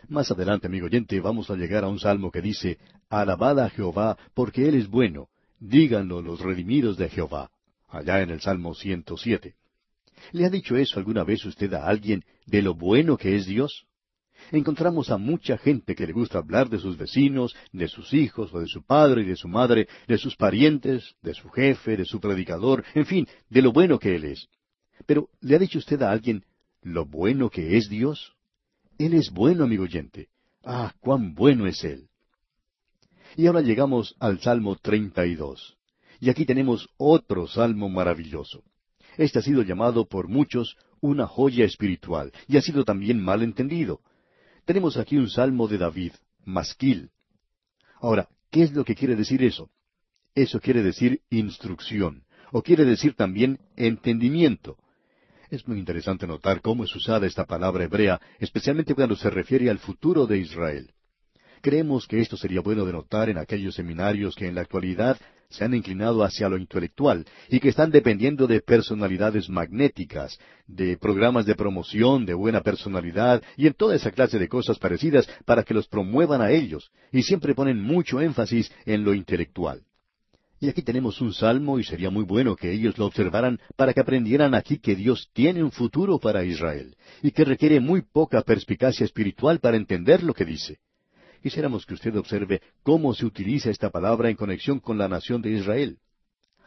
Más 0.07 0.29
adelante, 0.29 0.67
amigo 0.67 0.85
oyente, 0.85 1.19
vamos 1.19 1.49
a 1.49 1.55
llegar 1.55 1.83
a 1.83 1.87
un 1.87 1.97
salmo 1.97 2.29
que 2.29 2.43
dice, 2.43 2.77
Alabad 3.09 3.59
a 3.59 3.71
Jehová, 3.71 4.15
porque 4.35 4.69
Él 4.69 4.75
es 4.75 4.87
bueno, 4.87 5.29
díganlo 5.59 6.21
los 6.21 6.41
redimidos 6.41 6.95
de 6.95 7.09
Jehová, 7.09 7.49
allá 7.87 8.21
en 8.21 8.29
el 8.29 8.39
Salmo 8.39 8.75
107. 8.75 9.55
¿Le 10.33 10.45
ha 10.45 10.49
dicho 10.51 10.77
eso 10.77 10.99
alguna 10.99 11.23
vez 11.23 11.43
usted 11.43 11.73
a 11.73 11.87
alguien 11.87 12.23
de 12.45 12.61
lo 12.61 12.75
bueno 12.75 13.17
que 13.17 13.35
es 13.35 13.47
Dios? 13.47 13.87
Encontramos 14.57 15.11
a 15.11 15.17
mucha 15.17 15.57
gente 15.57 15.95
que 15.95 16.07
le 16.07 16.13
gusta 16.13 16.39
hablar 16.39 16.69
de 16.69 16.79
sus 16.79 16.97
vecinos, 16.97 17.55
de 17.71 17.87
sus 17.87 18.13
hijos, 18.13 18.53
o 18.53 18.59
de 18.59 18.67
su 18.67 18.83
padre 18.83 19.21
y 19.21 19.25
de 19.25 19.35
su 19.35 19.47
madre, 19.47 19.87
de 20.07 20.17
sus 20.17 20.35
parientes, 20.35 21.15
de 21.21 21.33
su 21.33 21.49
jefe, 21.49 21.97
de 21.97 22.05
su 22.05 22.19
predicador, 22.19 22.83
en 22.95 23.05
fin, 23.05 23.27
de 23.49 23.61
lo 23.61 23.71
bueno 23.71 23.99
que 23.99 24.15
Él 24.15 24.25
es. 24.25 24.47
Pero, 25.05 25.29
¿le 25.41 25.55
ha 25.55 25.59
dicho 25.59 25.79
usted 25.79 26.01
a 26.01 26.11
alguien 26.11 26.43
lo 26.81 27.05
bueno 27.05 27.49
que 27.49 27.77
es 27.77 27.89
Dios? 27.89 28.33
Él 28.97 29.13
es 29.13 29.31
bueno, 29.31 29.63
amigo 29.63 29.83
oyente. 29.83 30.29
Ah, 30.63 30.93
cuán 30.99 31.33
bueno 31.33 31.67
es 31.67 31.83
Él. 31.83 32.09
Y 33.35 33.47
ahora 33.47 33.61
llegamos 33.61 34.15
al 34.19 34.39
Salmo 34.41 34.75
32. 34.75 35.77
Y 36.19 36.29
aquí 36.29 36.45
tenemos 36.45 36.89
otro 36.97 37.47
salmo 37.47 37.87
maravilloso. 37.87 38.63
Este 39.17 39.39
ha 39.39 39.41
sido 39.41 39.63
llamado 39.63 40.05
por 40.05 40.27
muchos 40.27 40.75
una 41.01 41.27
joya 41.27 41.65
espiritual, 41.65 42.31
y 42.47 42.57
ha 42.57 42.61
sido 42.61 42.83
también 42.83 43.21
mal 43.21 43.41
entendido. 43.41 44.01
Tenemos 44.69 44.97
aquí 44.97 45.17
un 45.17 45.31
salmo 45.31 45.67
de 45.67 45.79
David, 45.79 46.11
masquil. 46.45 47.09
Ahora, 48.01 48.29
¿qué 48.51 48.61
es 48.61 48.71
lo 48.71 48.85
que 48.85 48.93
quiere 48.93 49.15
decir 49.15 49.43
eso? 49.43 49.71
Eso 50.35 50.59
quiere 50.59 50.83
decir 50.83 51.21
instrucción, 51.31 52.23
o 52.51 52.61
quiere 52.61 52.85
decir 52.85 53.15
también 53.15 53.57
entendimiento. 53.75 54.77
Es 55.49 55.67
muy 55.67 55.79
interesante 55.79 56.27
notar 56.27 56.61
cómo 56.61 56.83
es 56.83 56.95
usada 56.95 57.25
esta 57.25 57.45
palabra 57.45 57.85
hebrea, 57.85 58.21
especialmente 58.37 58.93
cuando 58.93 59.15
se 59.15 59.31
refiere 59.31 59.71
al 59.71 59.79
futuro 59.79 60.27
de 60.27 60.37
Israel. 60.37 60.93
Creemos 61.61 62.07
que 62.07 62.21
esto 62.21 62.37
sería 62.37 62.61
bueno 62.61 62.85
de 62.85 62.93
notar 62.93 63.29
en 63.29 63.37
aquellos 63.37 63.75
seminarios 63.75 64.33
que 64.35 64.47
en 64.47 64.55
la 64.55 64.61
actualidad 64.61 65.17
se 65.49 65.65
han 65.65 65.73
inclinado 65.73 66.23
hacia 66.23 66.47
lo 66.47 66.57
intelectual 66.57 67.25
y 67.49 67.59
que 67.59 67.69
están 67.69 67.91
dependiendo 67.91 68.47
de 68.47 68.61
personalidades 68.61 69.49
magnéticas, 69.49 70.39
de 70.67 70.95
programas 70.95 71.45
de 71.45 71.55
promoción, 71.55 72.25
de 72.25 72.33
buena 72.33 72.61
personalidad 72.61 73.41
y 73.57 73.67
en 73.67 73.73
toda 73.73 73.95
esa 73.95 74.11
clase 74.11 74.39
de 74.39 74.47
cosas 74.47 74.79
parecidas 74.79 75.27
para 75.45 75.63
que 75.63 75.73
los 75.73 75.87
promuevan 75.87 76.41
a 76.41 76.51
ellos 76.51 76.91
y 77.11 77.23
siempre 77.23 77.55
ponen 77.55 77.81
mucho 77.81 78.21
énfasis 78.21 78.71
en 78.85 79.03
lo 79.03 79.13
intelectual. 79.13 79.81
Y 80.61 80.69
aquí 80.69 80.81
tenemos 80.81 81.19
un 81.19 81.33
salmo 81.33 81.79
y 81.79 81.83
sería 81.83 82.09
muy 82.09 82.23
bueno 82.23 82.55
que 82.55 82.71
ellos 82.71 82.97
lo 82.97 83.05
observaran 83.05 83.59
para 83.75 83.93
que 83.93 84.01
aprendieran 84.01 84.53
aquí 84.53 84.77
que 84.77 84.95
Dios 84.95 85.29
tiene 85.33 85.63
un 85.63 85.71
futuro 85.71 86.19
para 86.19 86.43
Israel 86.45 86.95
y 87.21 87.31
que 87.31 87.43
requiere 87.43 87.79
muy 87.79 88.01
poca 88.01 88.41
perspicacia 88.43 89.05
espiritual 89.05 89.59
para 89.59 89.77
entender 89.77 90.23
lo 90.23 90.33
que 90.33 90.45
dice 90.45 90.79
Quisiéramos 91.41 91.85
que 91.85 91.93
usted 91.93 92.15
observe 92.17 92.61
cómo 92.83 93.13
se 93.13 93.25
utiliza 93.25 93.69
esta 93.69 93.89
palabra 93.89 94.29
en 94.29 94.35
conexión 94.35 94.79
con 94.79 94.97
la 94.97 95.07
nación 95.07 95.41
de 95.41 95.51
Israel. 95.51 95.97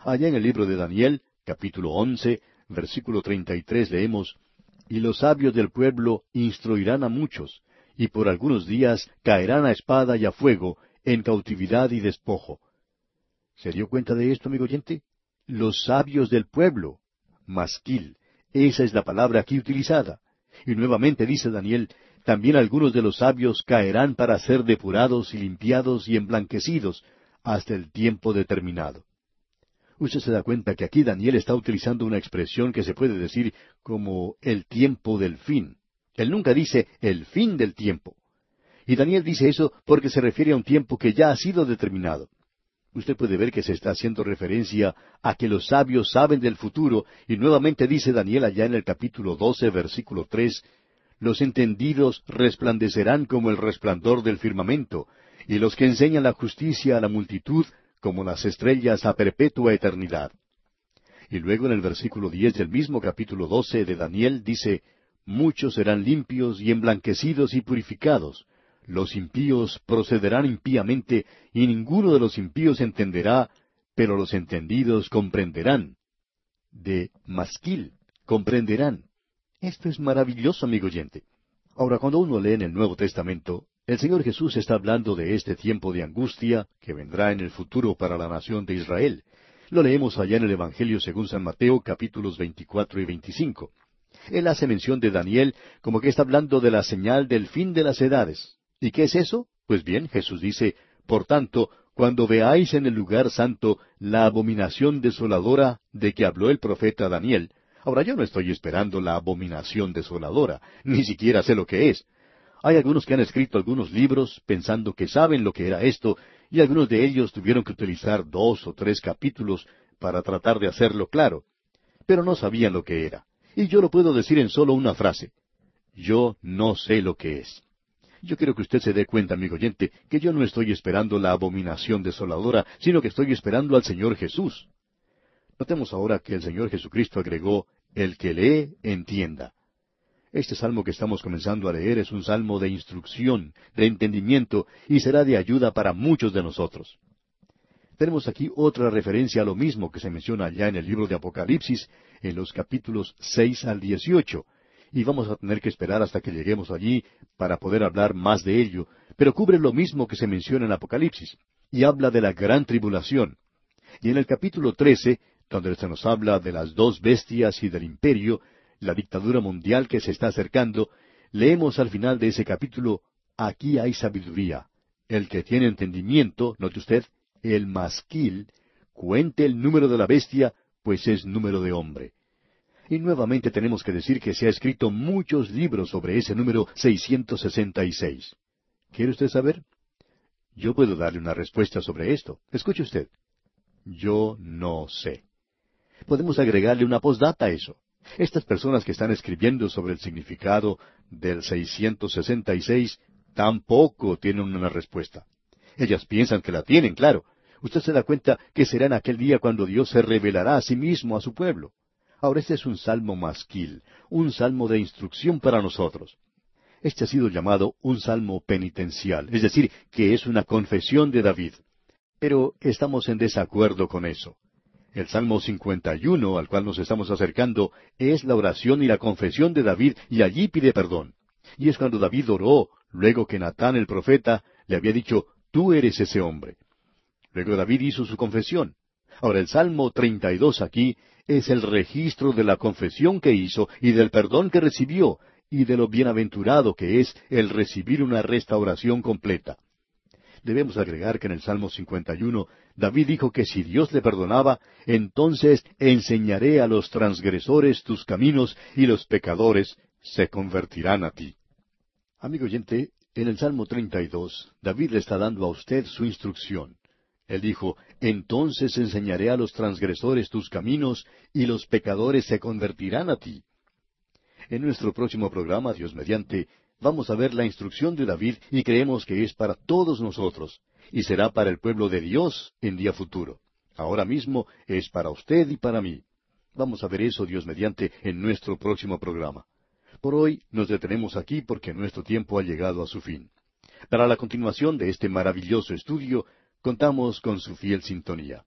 Allá 0.01 0.29
en 0.29 0.35
el 0.35 0.43
libro 0.43 0.67
de 0.67 0.77
Daniel, 0.77 1.23
capítulo 1.45 1.91
once, 1.91 2.41
versículo 2.69 3.21
treinta 3.21 3.55
y 3.55 3.63
tres, 3.63 3.91
leemos 3.91 4.37
Y 4.89 5.01
los 5.01 5.19
sabios 5.19 5.55
del 5.55 5.71
pueblo 5.71 6.25
instruirán 6.33 7.05
a 7.05 7.09
muchos, 7.09 7.63
y 7.97 8.09
por 8.09 8.29
algunos 8.29 8.67
días 8.67 9.11
caerán 9.23 9.67
a 9.67 9.73
espada 9.73 10.17
y 10.17 10.25
a 10.25 10.33
fuego, 10.33 10.79
en 11.05 11.23
cautividad 11.23 11.91
y 11.91 12.01
despojo. 12.01 12.61
¿Se 13.57 13.71
dio 13.71 13.89
cuenta 13.89 14.15
de 14.15 14.33
esto, 14.33 14.49
amigo 14.49 14.65
oyente? 14.65 15.03
Los 15.47 15.85
sabios 15.85 16.31
del 16.31 16.47
pueblo. 16.47 17.01
Masquil. 17.47 18.17
Esa 18.53 18.85
es 18.85 18.95
la 18.95 19.03
palabra 19.03 19.41
aquí 19.41 19.59
utilizada. 19.59 20.21
Y 20.67 20.75
nuevamente 20.75 21.27
dice 21.27 21.51
Daniel, 21.51 21.89
también 22.25 22.57
algunos 22.57 22.93
de 22.93 23.03
los 23.03 23.17
sabios 23.17 23.63
caerán 23.63 24.15
para 24.15 24.39
ser 24.39 24.65
depurados 24.65 25.35
y 25.35 25.39
limpiados 25.39 26.09
y 26.09 26.17
emblanquecidos 26.17 27.03
hasta 27.43 27.75
el 27.75 27.91
tiempo 27.91 28.33
determinado. 28.33 29.05
Usted 29.99 30.21
se 30.21 30.33
da 30.33 30.43
cuenta 30.43 30.75
que 30.75 30.85
aquí 30.85 31.03
Daniel 31.03 31.37
está 31.37 31.55
utilizando 31.55 32.05
una 32.05 32.19
expresión 32.19 32.73
que 32.73 32.83
se 32.83 32.95
puede 32.95 33.19
decir 33.19 33.55
como 33.83 34.37
el 34.41 34.67
tiempo 34.67 35.19
del 35.19 35.39
fin. 35.39 35.77
Él 36.15 36.31
nunca 36.31 36.55
dice 36.55 36.89
el 37.01 37.25
fin 37.27 37.57
del 37.57 37.75
tiempo. 37.75 38.17
Y 38.87 38.97
Daniel 38.97 39.23
dice 39.23 39.49
eso 39.49 39.73
porque 39.85 40.11
se 40.11 40.21
refiere 40.21 40.53
a 40.53 40.57
un 40.57 40.65
tiempo 40.65 40.99
que 40.99 41.13
ya 41.13 41.31
ha 41.31 41.37
sido 41.37 41.65
determinado. 41.65 42.29
Usted 42.95 43.17
puede 43.17 43.37
ver 43.37 43.51
que 43.51 43.63
se 43.63 43.73
está 43.73 43.91
haciendo 43.91 44.23
referencia 44.23 44.95
a 45.23 45.35
que 45.35 45.49
los 45.49 45.69
sabios 45.69 46.11
saben 46.11 46.41
del 46.41 46.57
futuro, 46.57 47.07
y 47.27 47.37
nuevamente 47.37 47.87
dice 47.87 48.13
Daniel 48.13 48.45
allá 48.45 48.67
en 48.67 48.75
el 48.75 48.85
capítulo 48.85 49.37
doce, 49.37 49.71
versículo 49.71 50.27
tres, 50.29 50.63
los 51.23 51.41
entendidos 51.41 52.25
resplandecerán 52.27 53.27
como 53.27 53.51
el 53.51 53.57
resplandor 53.57 54.25
del 54.25 54.39
firmamento, 54.39 55.07
y 55.47 55.61
los 55.61 55.77
que 55.77 55.87
enseñan 55.87 56.25
la 56.25 56.33
justicia 56.33 56.97
a 56.97 57.01
la 57.01 57.09
multitud 57.09 57.65
como 58.01 58.25
las 58.25 58.45
estrellas 58.45 59.07
a 59.07 59.15
perpetua 59.15 59.73
eternidad. 59.73 60.33
Y 61.31 61.39
luego 61.39 61.67
en 61.67 61.73
el 61.75 61.81
versículo 61.81 62.29
diez 62.29 62.55
del 62.55 62.69
mismo 62.69 63.01
capítulo 63.01 63.47
doce 63.47 63.85
de 63.85 63.95
Daniel 63.95 64.43
dice, 64.43 64.83
Muchos 65.25 65.75
serán 65.75 66.03
limpios 66.03 66.61
y 66.61 66.73
emblanquecidos 66.73 67.55
y 67.55 67.61
purificados, 67.61 68.45
los 68.85 69.15
impíos 69.15 69.81
procederán 69.87 70.45
impíamente, 70.45 71.25
y 71.53 71.69
ninguno 71.69 72.13
de 72.13 72.19
los 72.19 72.37
impíos 72.37 72.81
entenderá, 72.81 73.49
pero 73.95 74.17
los 74.17 74.35
entendidos 74.35 75.09
comprenderán. 75.09 75.95
De 76.73 77.13
masquil, 77.25 77.93
comprenderán. 78.27 79.05
Esto 79.63 79.89
es 79.89 80.01
maravilloso, 80.01 80.67
amigo 80.67 80.89
oyente. 80.89 81.23
Ahora, 81.77 81.99
cuando 81.99 82.19
uno 82.19 82.41
lee 82.41 82.55
en 82.55 82.63
el 82.63 82.73
Nuevo 82.73 82.97
Testamento, 82.97 83.67
el 83.87 83.97
Señor 84.01 84.25
Jesús 84.25 84.57
está 84.57 84.75
hablando 84.75 85.15
de 85.15 85.37
este 85.37 85.55
tiempo 85.55 85.93
de 85.93 86.03
angustia 86.03 86.67
que 86.81 86.93
vendrá 86.93 87.31
en 87.31 87.39
el 87.39 87.51
futuro 87.51 87.95
para 87.95 88.19
la 88.19 88.27
nación 88.27 88.67
de 88.67 88.75
Israel. 88.75 89.23
Lo 89.71 89.85
leemos 89.85 90.19
allá 90.19 90.39
en 90.39 90.43
el 90.43 90.51
Evangelio 90.51 90.99
según 90.99 91.29
San 91.29 91.45
Mateo 91.45 91.81
capítulos 91.81 92.39
24 92.39 93.03
y 93.03 93.05
25. 93.05 93.71
Él 94.33 94.49
hace 94.49 94.67
mención 94.67 94.99
de 94.99 95.13
Daniel 95.13 95.55
como 95.81 96.01
que 96.01 96.09
está 96.09 96.23
hablando 96.23 96.59
de 96.59 96.73
la 96.73 96.83
señal 96.83 97.29
del 97.29 97.47
fin 97.47 97.73
de 97.73 97.85
las 97.85 98.01
edades. 98.01 98.57
¿Y 98.81 98.91
qué 98.91 99.05
es 99.05 99.15
eso? 99.15 99.47
Pues 99.69 99.85
bien, 99.85 100.09
Jesús 100.09 100.41
dice, 100.41 100.75
Por 101.07 101.25
tanto, 101.25 101.71
cuando 101.95 102.27
veáis 102.27 102.75
en 102.75 102.87
el 102.87 102.95
lugar 102.95 103.31
santo 103.31 103.79
la 104.01 104.27
abominación 104.27 105.01
desoladora 105.01 105.79
de 105.93 106.15
que 106.15 106.25
habló 106.25 106.51
el 106.51 106.59
profeta 106.59 107.09
Daniel, 107.09 107.53
ahora 107.83 108.03
yo 108.03 108.17
no 108.17 108.23
estoy 108.23 108.51
esperando 108.51 109.01
la 109.01 109.17
abominación 109.17 109.93
desoladora, 109.93 110.61
ni 110.85 111.05
siquiera 111.05 111.43
sé 111.43 111.55
lo 111.55 111.67
que 111.67 111.91
es. 111.91 112.05
Hay 112.63 112.77
algunos 112.77 113.05
que 113.05 113.15
han 113.15 113.21
escrito 113.21 113.59
algunos 113.59 113.91
libros 113.91 114.41
pensando 114.47 114.93
que 114.93 115.09
saben 115.09 115.43
lo 115.43 115.53
que 115.53 115.67
era 115.67 115.83
esto, 115.83 116.17
y 116.51 116.61
algunos 116.61 116.89
de 116.89 117.05
ellos 117.05 117.33
tuvieron 117.33 117.65
que 117.65 117.73
utilizar 117.73 118.29
dos 118.29 118.67
o 118.67 118.73
tres 118.75 119.01
capítulos 119.01 119.67
para 119.99 120.23
tratar 120.23 120.59
de 120.59 120.69
hacerlo 120.69 121.09
claro, 121.09 121.45
pero 122.07 122.25
no 122.25 122.37
sabían 122.37 122.73
lo 122.73 122.85
que 122.85 123.07
era. 123.07 123.25
Y 123.57 123.67
yo 123.67 123.81
lo 123.81 123.91
puedo 123.91 124.13
decir 124.13 124.39
en 124.39 124.49
solo 124.49 124.73
una 124.73 124.95
frase. 124.95 125.33
Yo 125.95 126.37
no 126.41 126.75
sé 126.75 127.03
lo 127.03 127.17
que 127.17 127.39
es. 127.39 127.63
Yo 128.23 128.37
quiero 128.37 128.55
que 128.55 128.63
usted 128.63 128.81
se 128.81 128.93
dé 128.93 129.05
cuenta, 129.05 129.35
amigo 129.35 129.57
oyente, 129.57 129.91
que 130.09 130.21
yo 130.21 130.33
no 130.33 130.45
estoy 130.45 130.71
esperando 130.71 131.19
la 131.19 131.33
abominación 131.33 132.03
desoladora, 132.03 132.65
sino 132.79 133.03
que 133.03 133.09
estoy 133.09 133.33
esperando 133.33 133.77
al 133.77 133.83
Señor 133.83 134.17
Jesús. 134.17 134.69
Notemos 135.63 135.93
ahora 135.93 136.19
que 136.19 136.35
el 136.35 136.43
Señor 136.43 136.71
Jesucristo 136.71 137.21
agregó, 137.21 137.69
el 137.95 138.17
que 138.17 138.35
lee, 138.35 138.75
entienda. 138.83 139.55
Este 140.33 140.57
salmo 140.57 140.83
que 140.83 140.91
estamos 140.91 141.23
comenzando 141.23 141.69
a 141.69 141.73
leer 141.73 141.99
es 141.99 142.11
un 142.11 142.25
salmo 142.25 142.59
de 142.59 142.69
instrucción, 142.69 143.55
de 143.77 143.87
entendimiento, 143.87 144.67
y 144.89 144.99
será 144.99 145.23
de 145.23 145.37
ayuda 145.37 145.71
para 145.71 145.93
muchos 145.93 146.33
de 146.33 146.43
nosotros. 146.43 146.99
Tenemos 147.97 148.27
aquí 148.27 148.51
otra 148.57 148.91
referencia 148.91 149.43
a 149.43 149.45
lo 149.45 149.55
mismo 149.55 149.93
que 149.93 150.01
se 150.01 150.11
menciona 150.11 150.47
allá 150.47 150.67
en 150.67 150.75
el 150.75 150.85
libro 150.85 151.07
de 151.07 151.15
Apocalipsis, 151.15 151.89
en 152.23 152.35
los 152.35 152.53
capítulos 152.53 153.15
seis 153.21 153.65
al 153.65 153.79
dieciocho, 153.79 154.47
y 154.91 155.05
vamos 155.05 155.29
a 155.29 155.37
tener 155.37 155.61
que 155.61 155.69
esperar 155.69 156.03
hasta 156.03 156.21
que 156.21 156.33
lleguemos 156.33 156.73
allí 156.73 157.05
para 157.37 157.57
poder 157.57 157.85
hablar 157.85 158.15
más 158.15 158.43
de 158.43 158.61
ello, 158.61 158.89
pero 159.17 159.33
cubre 159.33 159.61
lo 159.61 159.73
mismo 159.73 160.09
que 160.09 160.17
se 160.17 160.27
menciona 160.27 160.67
en 160.67 160.73
Apocalipsis, 160.73 161.39
y 161.71 161.85
habla 161.85 162.11
de 162.11 162.21
la 162.21 162.33
gran 162.33 162.65
tribulación. 162.65 163.37
Y 164.01 164.11
en 164.11 164.17
el 164.17 164.27
capítulo 164.27 164.73
trece, 164.73 165.21
donde 165.49 165.75
se 165.75 165.89
nos 165.89 166.05
habla 166.07 166.39
de 166.39 166.53
las 166.53 166.75
dos 166.75 167.01
bestias 167.01 167.63
y 167.63 167.69
del 167.69 167.85
imperio, 167.85 168.41
la 168.81 168.95
dictadura 168.95 169.41
mundial 169.41 169.89
que 169.89 170.01
se 170.01 170.11
está 170.11 170.29
acercando, 170.29 170.91
leemos 171.31 171.79
al 171.79 171.91
final 171.91 172.19
de 172.19 172.29
ese 172.29 172.45
capítulo, 172.45 173.03
aquí 173.37 173.79
hay 173.79 173.95
sabiduría. 173.95 174.67
El 175.09 175.29
que 175.29 175.43
tiene 175.43 175.67
entendimiento, 175.67 176.55
note 176.59 176.79
usted, 176.79 177.05
el 177.43 177.67
masquil, 177.67 178.49
cuente 178.93 179.45
el 179.45 179.61
número 179.61 179.89
de 179.89 179.99
la 179.99 180.07
bestia, 180.07 180.55
pues 180.83 181.07
es 181.07 181.25
número 181.25 181.61
de 181.61 181.73
hombre. 181.73 182.13
Y 182.89 182.99
nuevamente 182.99 183.51
tenemos 183.51 183.83
que 183.83 183.93
decir 183.93 184.21
que 184.21 184.35
se 184.35 184.47
ha 184.47 184.51
escrito 184.51 184.91
muchos 184.91 185.51
libros 185.51 185.91
sobre 185.91 186.19
ese 186.19 186.35
número 186.35 186.67
666. 186.75 188.37
¿Quiere 188.91 189.13
usted 189.13 189.29
saber? 189.29 189.63
Yo 190.55 190.75
puedo 190.75 190.97
darle 190.97 191.19
una 191.19 191.35
respuesta 191.35 191.81
sobre 191.81 192.13
esto. 192.13 192.41
Escuche 192.51 192.83
usted. 192.83 193.09
Yo 193.85 194.37
no 194.39 194.87
sé. 194.89 195.25
Podemos 196.07 196.39
agregarle 196.39 196.85
una 196.85 197.01
postdata 197.01 197.47
a 197.47 197.51
eso. 197.51 197.77
Estas 198.19 198.45
personas 198.45 198.85
que 198.85 198.93
están 198.93 199.11
escribiendo 199.11 199.69
sobre 199.69 199.93
el 199.93 199.99
significado 199.99 200.79
del 201.11 201.43
666 201.43 202.99
tampoco 203.35 204.17
tienen 204.17 204.55
una 204.55 204.69
respuesta. 204.69 205.25
Ellas 205.77 206.05
piensan 206.07 206.43
que 206.43 206.53
la 206.53 206.63
tienen, 206.63 206.95
claro. 206.95 207.25
Usted 207.63 207.81
se 207.81 207.93
da 207.93 208.03
cuenta 208.03 208.39
que 208.53 208.67
será 208.67 208.87
en 208.87 208.93
aquel 208.93 209.17
día 209.17 209.39
cuando 209.39 209.67
Dios 209.67 209.89
se 209.89 210.03
revelará 210.03 210.57
a 210.57 210.63
sí 210.63 210.77
mismo 210.77 211.17
a 211.17 211.21
su 211.21 211.33
pueblo. 211.33 211.73
Ahora 212.21 212.41
este 212.41 212.55
es 212.55 212.67
un 212.67 212.77
salmo 212.77 213.17
masquil, 213.17 213.83
un 214.11 214.33
salmo 214.33 214.69
de 214.69 214.79
instrucción 214.79 215.41
para 215.41 215.63
nosotros. 215.63 216.17
Este 216.83 217.05
ha 217.05 217.07
sido 217.07 217.29
llamado 217.29 217.75
un 217.81 218.01
salmo 218.01 218.41
penitencial, 218.41 219.29
es 219.33 219.43
decir, 219.43 219.71
que 219.91 220.15
es 220.15 220.27
una 220.27 220.43
confesión 220.43 221.11
de 221.13 221.23
David. 221.23 221.55
Pero 222.19 222.55
estamos 222.61 223.09
en 223.09 223.19
desacuerdo 223.19 223.89
con 223.89 224.05
eso. 224.05 224.37
El 224.93 225.09
Salmo 225.09 225.41
51, 225.41 226.39
al 226.39 226.49
cual 226.49 226.65
nos 226.65 226.79
estamos 226.79 227.11
acercando, 227.11 227.73
es 227.99 228.25
la 228.25 228.37
oración 228.37 228.83
y 228.83 228.87
la 228.87 228.99
confesión 228.99 229.55
de 229.55 229.63
David, 229.63 229.95
y 230.11 230.23
allí 230.23 230.49
pide 230.49 230.73
perdón. 230.73 231.15
Y 231.57 231.69
es 231.69 231.79
cuando 231.79 231.99
David 231.99 232.31
oró, 232.31 232.69
luego 232.91 233.27
que 233.27 233.39
Natán 233.39 233.77
el 233.77 233.87
profeta 233.87 234.45
le 234.67 234.77
había 234.77 234.93
dicho, 234.93 235.27
Tú 235.53 235.75
eres 235.75 236.01
ese 236.01 236.21
hombre. 236.21 236.57
Luego 237.35 237.57
David 237.57 237.83
hizo 237.83 238.07
su 238.07 238.17
confesión. 238.17 238.75
Ahora 239.21 239.39
el 239.39 239.49
Salmo 239.49 239.91
32 239.91 240.63
aquí 240.63 240.97
es 241.27 241.51
el 241.51 241.61
registro 241.61 242.33
de 242.33 242.43
la 242.43 242.57
confesión 242.57 243.21
que 243.21 243.33
hizo 243.33 243.69
y 243.81 243.93
del 243.93 244.11
perdón 244.11 244.49
que 244.49 244.61
recibió 244.61 245.19
y 245.51 245.67
de 245.67 245.77
lo 245.77 245.89
bienaventurado 245.89 246.75
que 246.75 247.01
es 247.01 247.15
el 247.29 247.51
recibir 247.51 248.03
una 248.03 248.23
restauración 248.23 249.03
completa. 249.03 249.59
Debemos 250.43 250.77
agregar 250.77 251.21
que 251.21 251.29
en 251.29 251.35
el 251.35 251.43
Salmo 251.43 251.71
51 251.71 252.47
David 252.75 253.07
dijo 253.07 253.31
que 253.31 253.45
si 253.45 253.63
Dios 253.63 253.93
le 253.93 254.03
perdonaba, 254.03 254.59
entonces 254.87 255.63
enseñaré 255.79 256.61
a 256.61 256.67
los 256.67 256.91
transgresores 256.91 257.83
tus 257.85 258.05
caminos 258.05 258.57
y 258.75 258.87
los 258.87 259.07
pecadores 259.07 259.77
se 260.01 260.29
convertirán 260.29 261.05
a 261.05 261.11
ti. 261.11 261.37
Amigo 262.19 262.47
oyente, 262.47 262.91
en 263.15 263.29
el 263.29 263.39
Salmo 263.39 263.67
32, 263.67 264.53
David 264.61 264.93
le 264.93 264.99
está 264.99 265.19
dando 265.19 265.45
a 265.45 265.51
usted 265.51 265.85
su 265.87 266.05
instrucción. 266.05 266.77
Él 267.29 267.41
dijo, 267.41 267.77
entonces 268.01 268.77
enseñaré 268.79 269.31
a 269.31 269.37
los 269.37 269.53
transgresores 269.53 270.29
tus 270.29 270.49
caminos, 270.49 271.07
y 271.33 271.47
los 271.47 271.67
pecadores 271.67 272.27
se 272.27 272.39
convertirán 272.39 273.11
a 273.11 273.17
ti. 273.17 273.45
En 274.49 274.63
nuestro 274.63 274.93
próximo 274.93 275.31
programa, 275.31 275.73
Dios 275.73 275.95
mediante, 275.95 276.49
vamos 276.83 277.09
a 277.11 277.15
ver 277.15 277.33
la 277.33 277.47
instrucción 277.47 277.95
de 277.95 278.05
David 278.05 278.37
y 278.51 278.65
creemos 278.65 279.07
que 279.07 279.23
es 279.23 279.33
para 279.33 279.55
todos 279.55 280.01
nosotros, 280.01 280.61
y 280.91 281.05
será 281.05 281.31
para 281.31 281.49
el 281.49 281.59
pueblo 281.59 281.89
de 281.89 282.01
Dios 282.01 282.53
en 282.61 282.77
día 282.77 282.93
futuro. 282.93 283.39
Ahora 283.77 284.05
mismo 284.05 284.47
es 284.67 284.91
para 284.91 285.09
usted 285.11 285.49
y 285.49 285.57
para 285.57 285.81
mí. 285.81 286.03
Vamos 286.55 286.83
a 286.83 286.89
ver 286.89 287.03
eso, 287.03 287.25
Dios 287.25 287.47
mediante, 287.47 287.93
en 288.03 288.21
nuestro 288.21 288.59
próximo 288.59 288.99
programa. 288.99 289.47
Por 290.01 290.15
hoy 290.15 290.43
nos 290.51 290.69
detenemos 290.69 291.17
aquí 291.17 291.41
porque 291.41 291.73
nuestro 291.73 292.03
tiempo 292.03 292.39
ha 292.39 292.43
llegado 292.43 292.83
a 292.83 292.87
su 292.87 293.01
fin. 293.01 293.31
Para 293.89 294.07
la 294.07 294.17
continuación 294.17 294.77
de 294.77 294.91
este 294.91 295.09
maravilloso 295.09 295.75
estudio, 295.75 296.27
contamos 296.61 297.21
con 297.21 297.39
su 297.41 297.57
fiel 297.57 297.83
sintonía. 297.83 298.45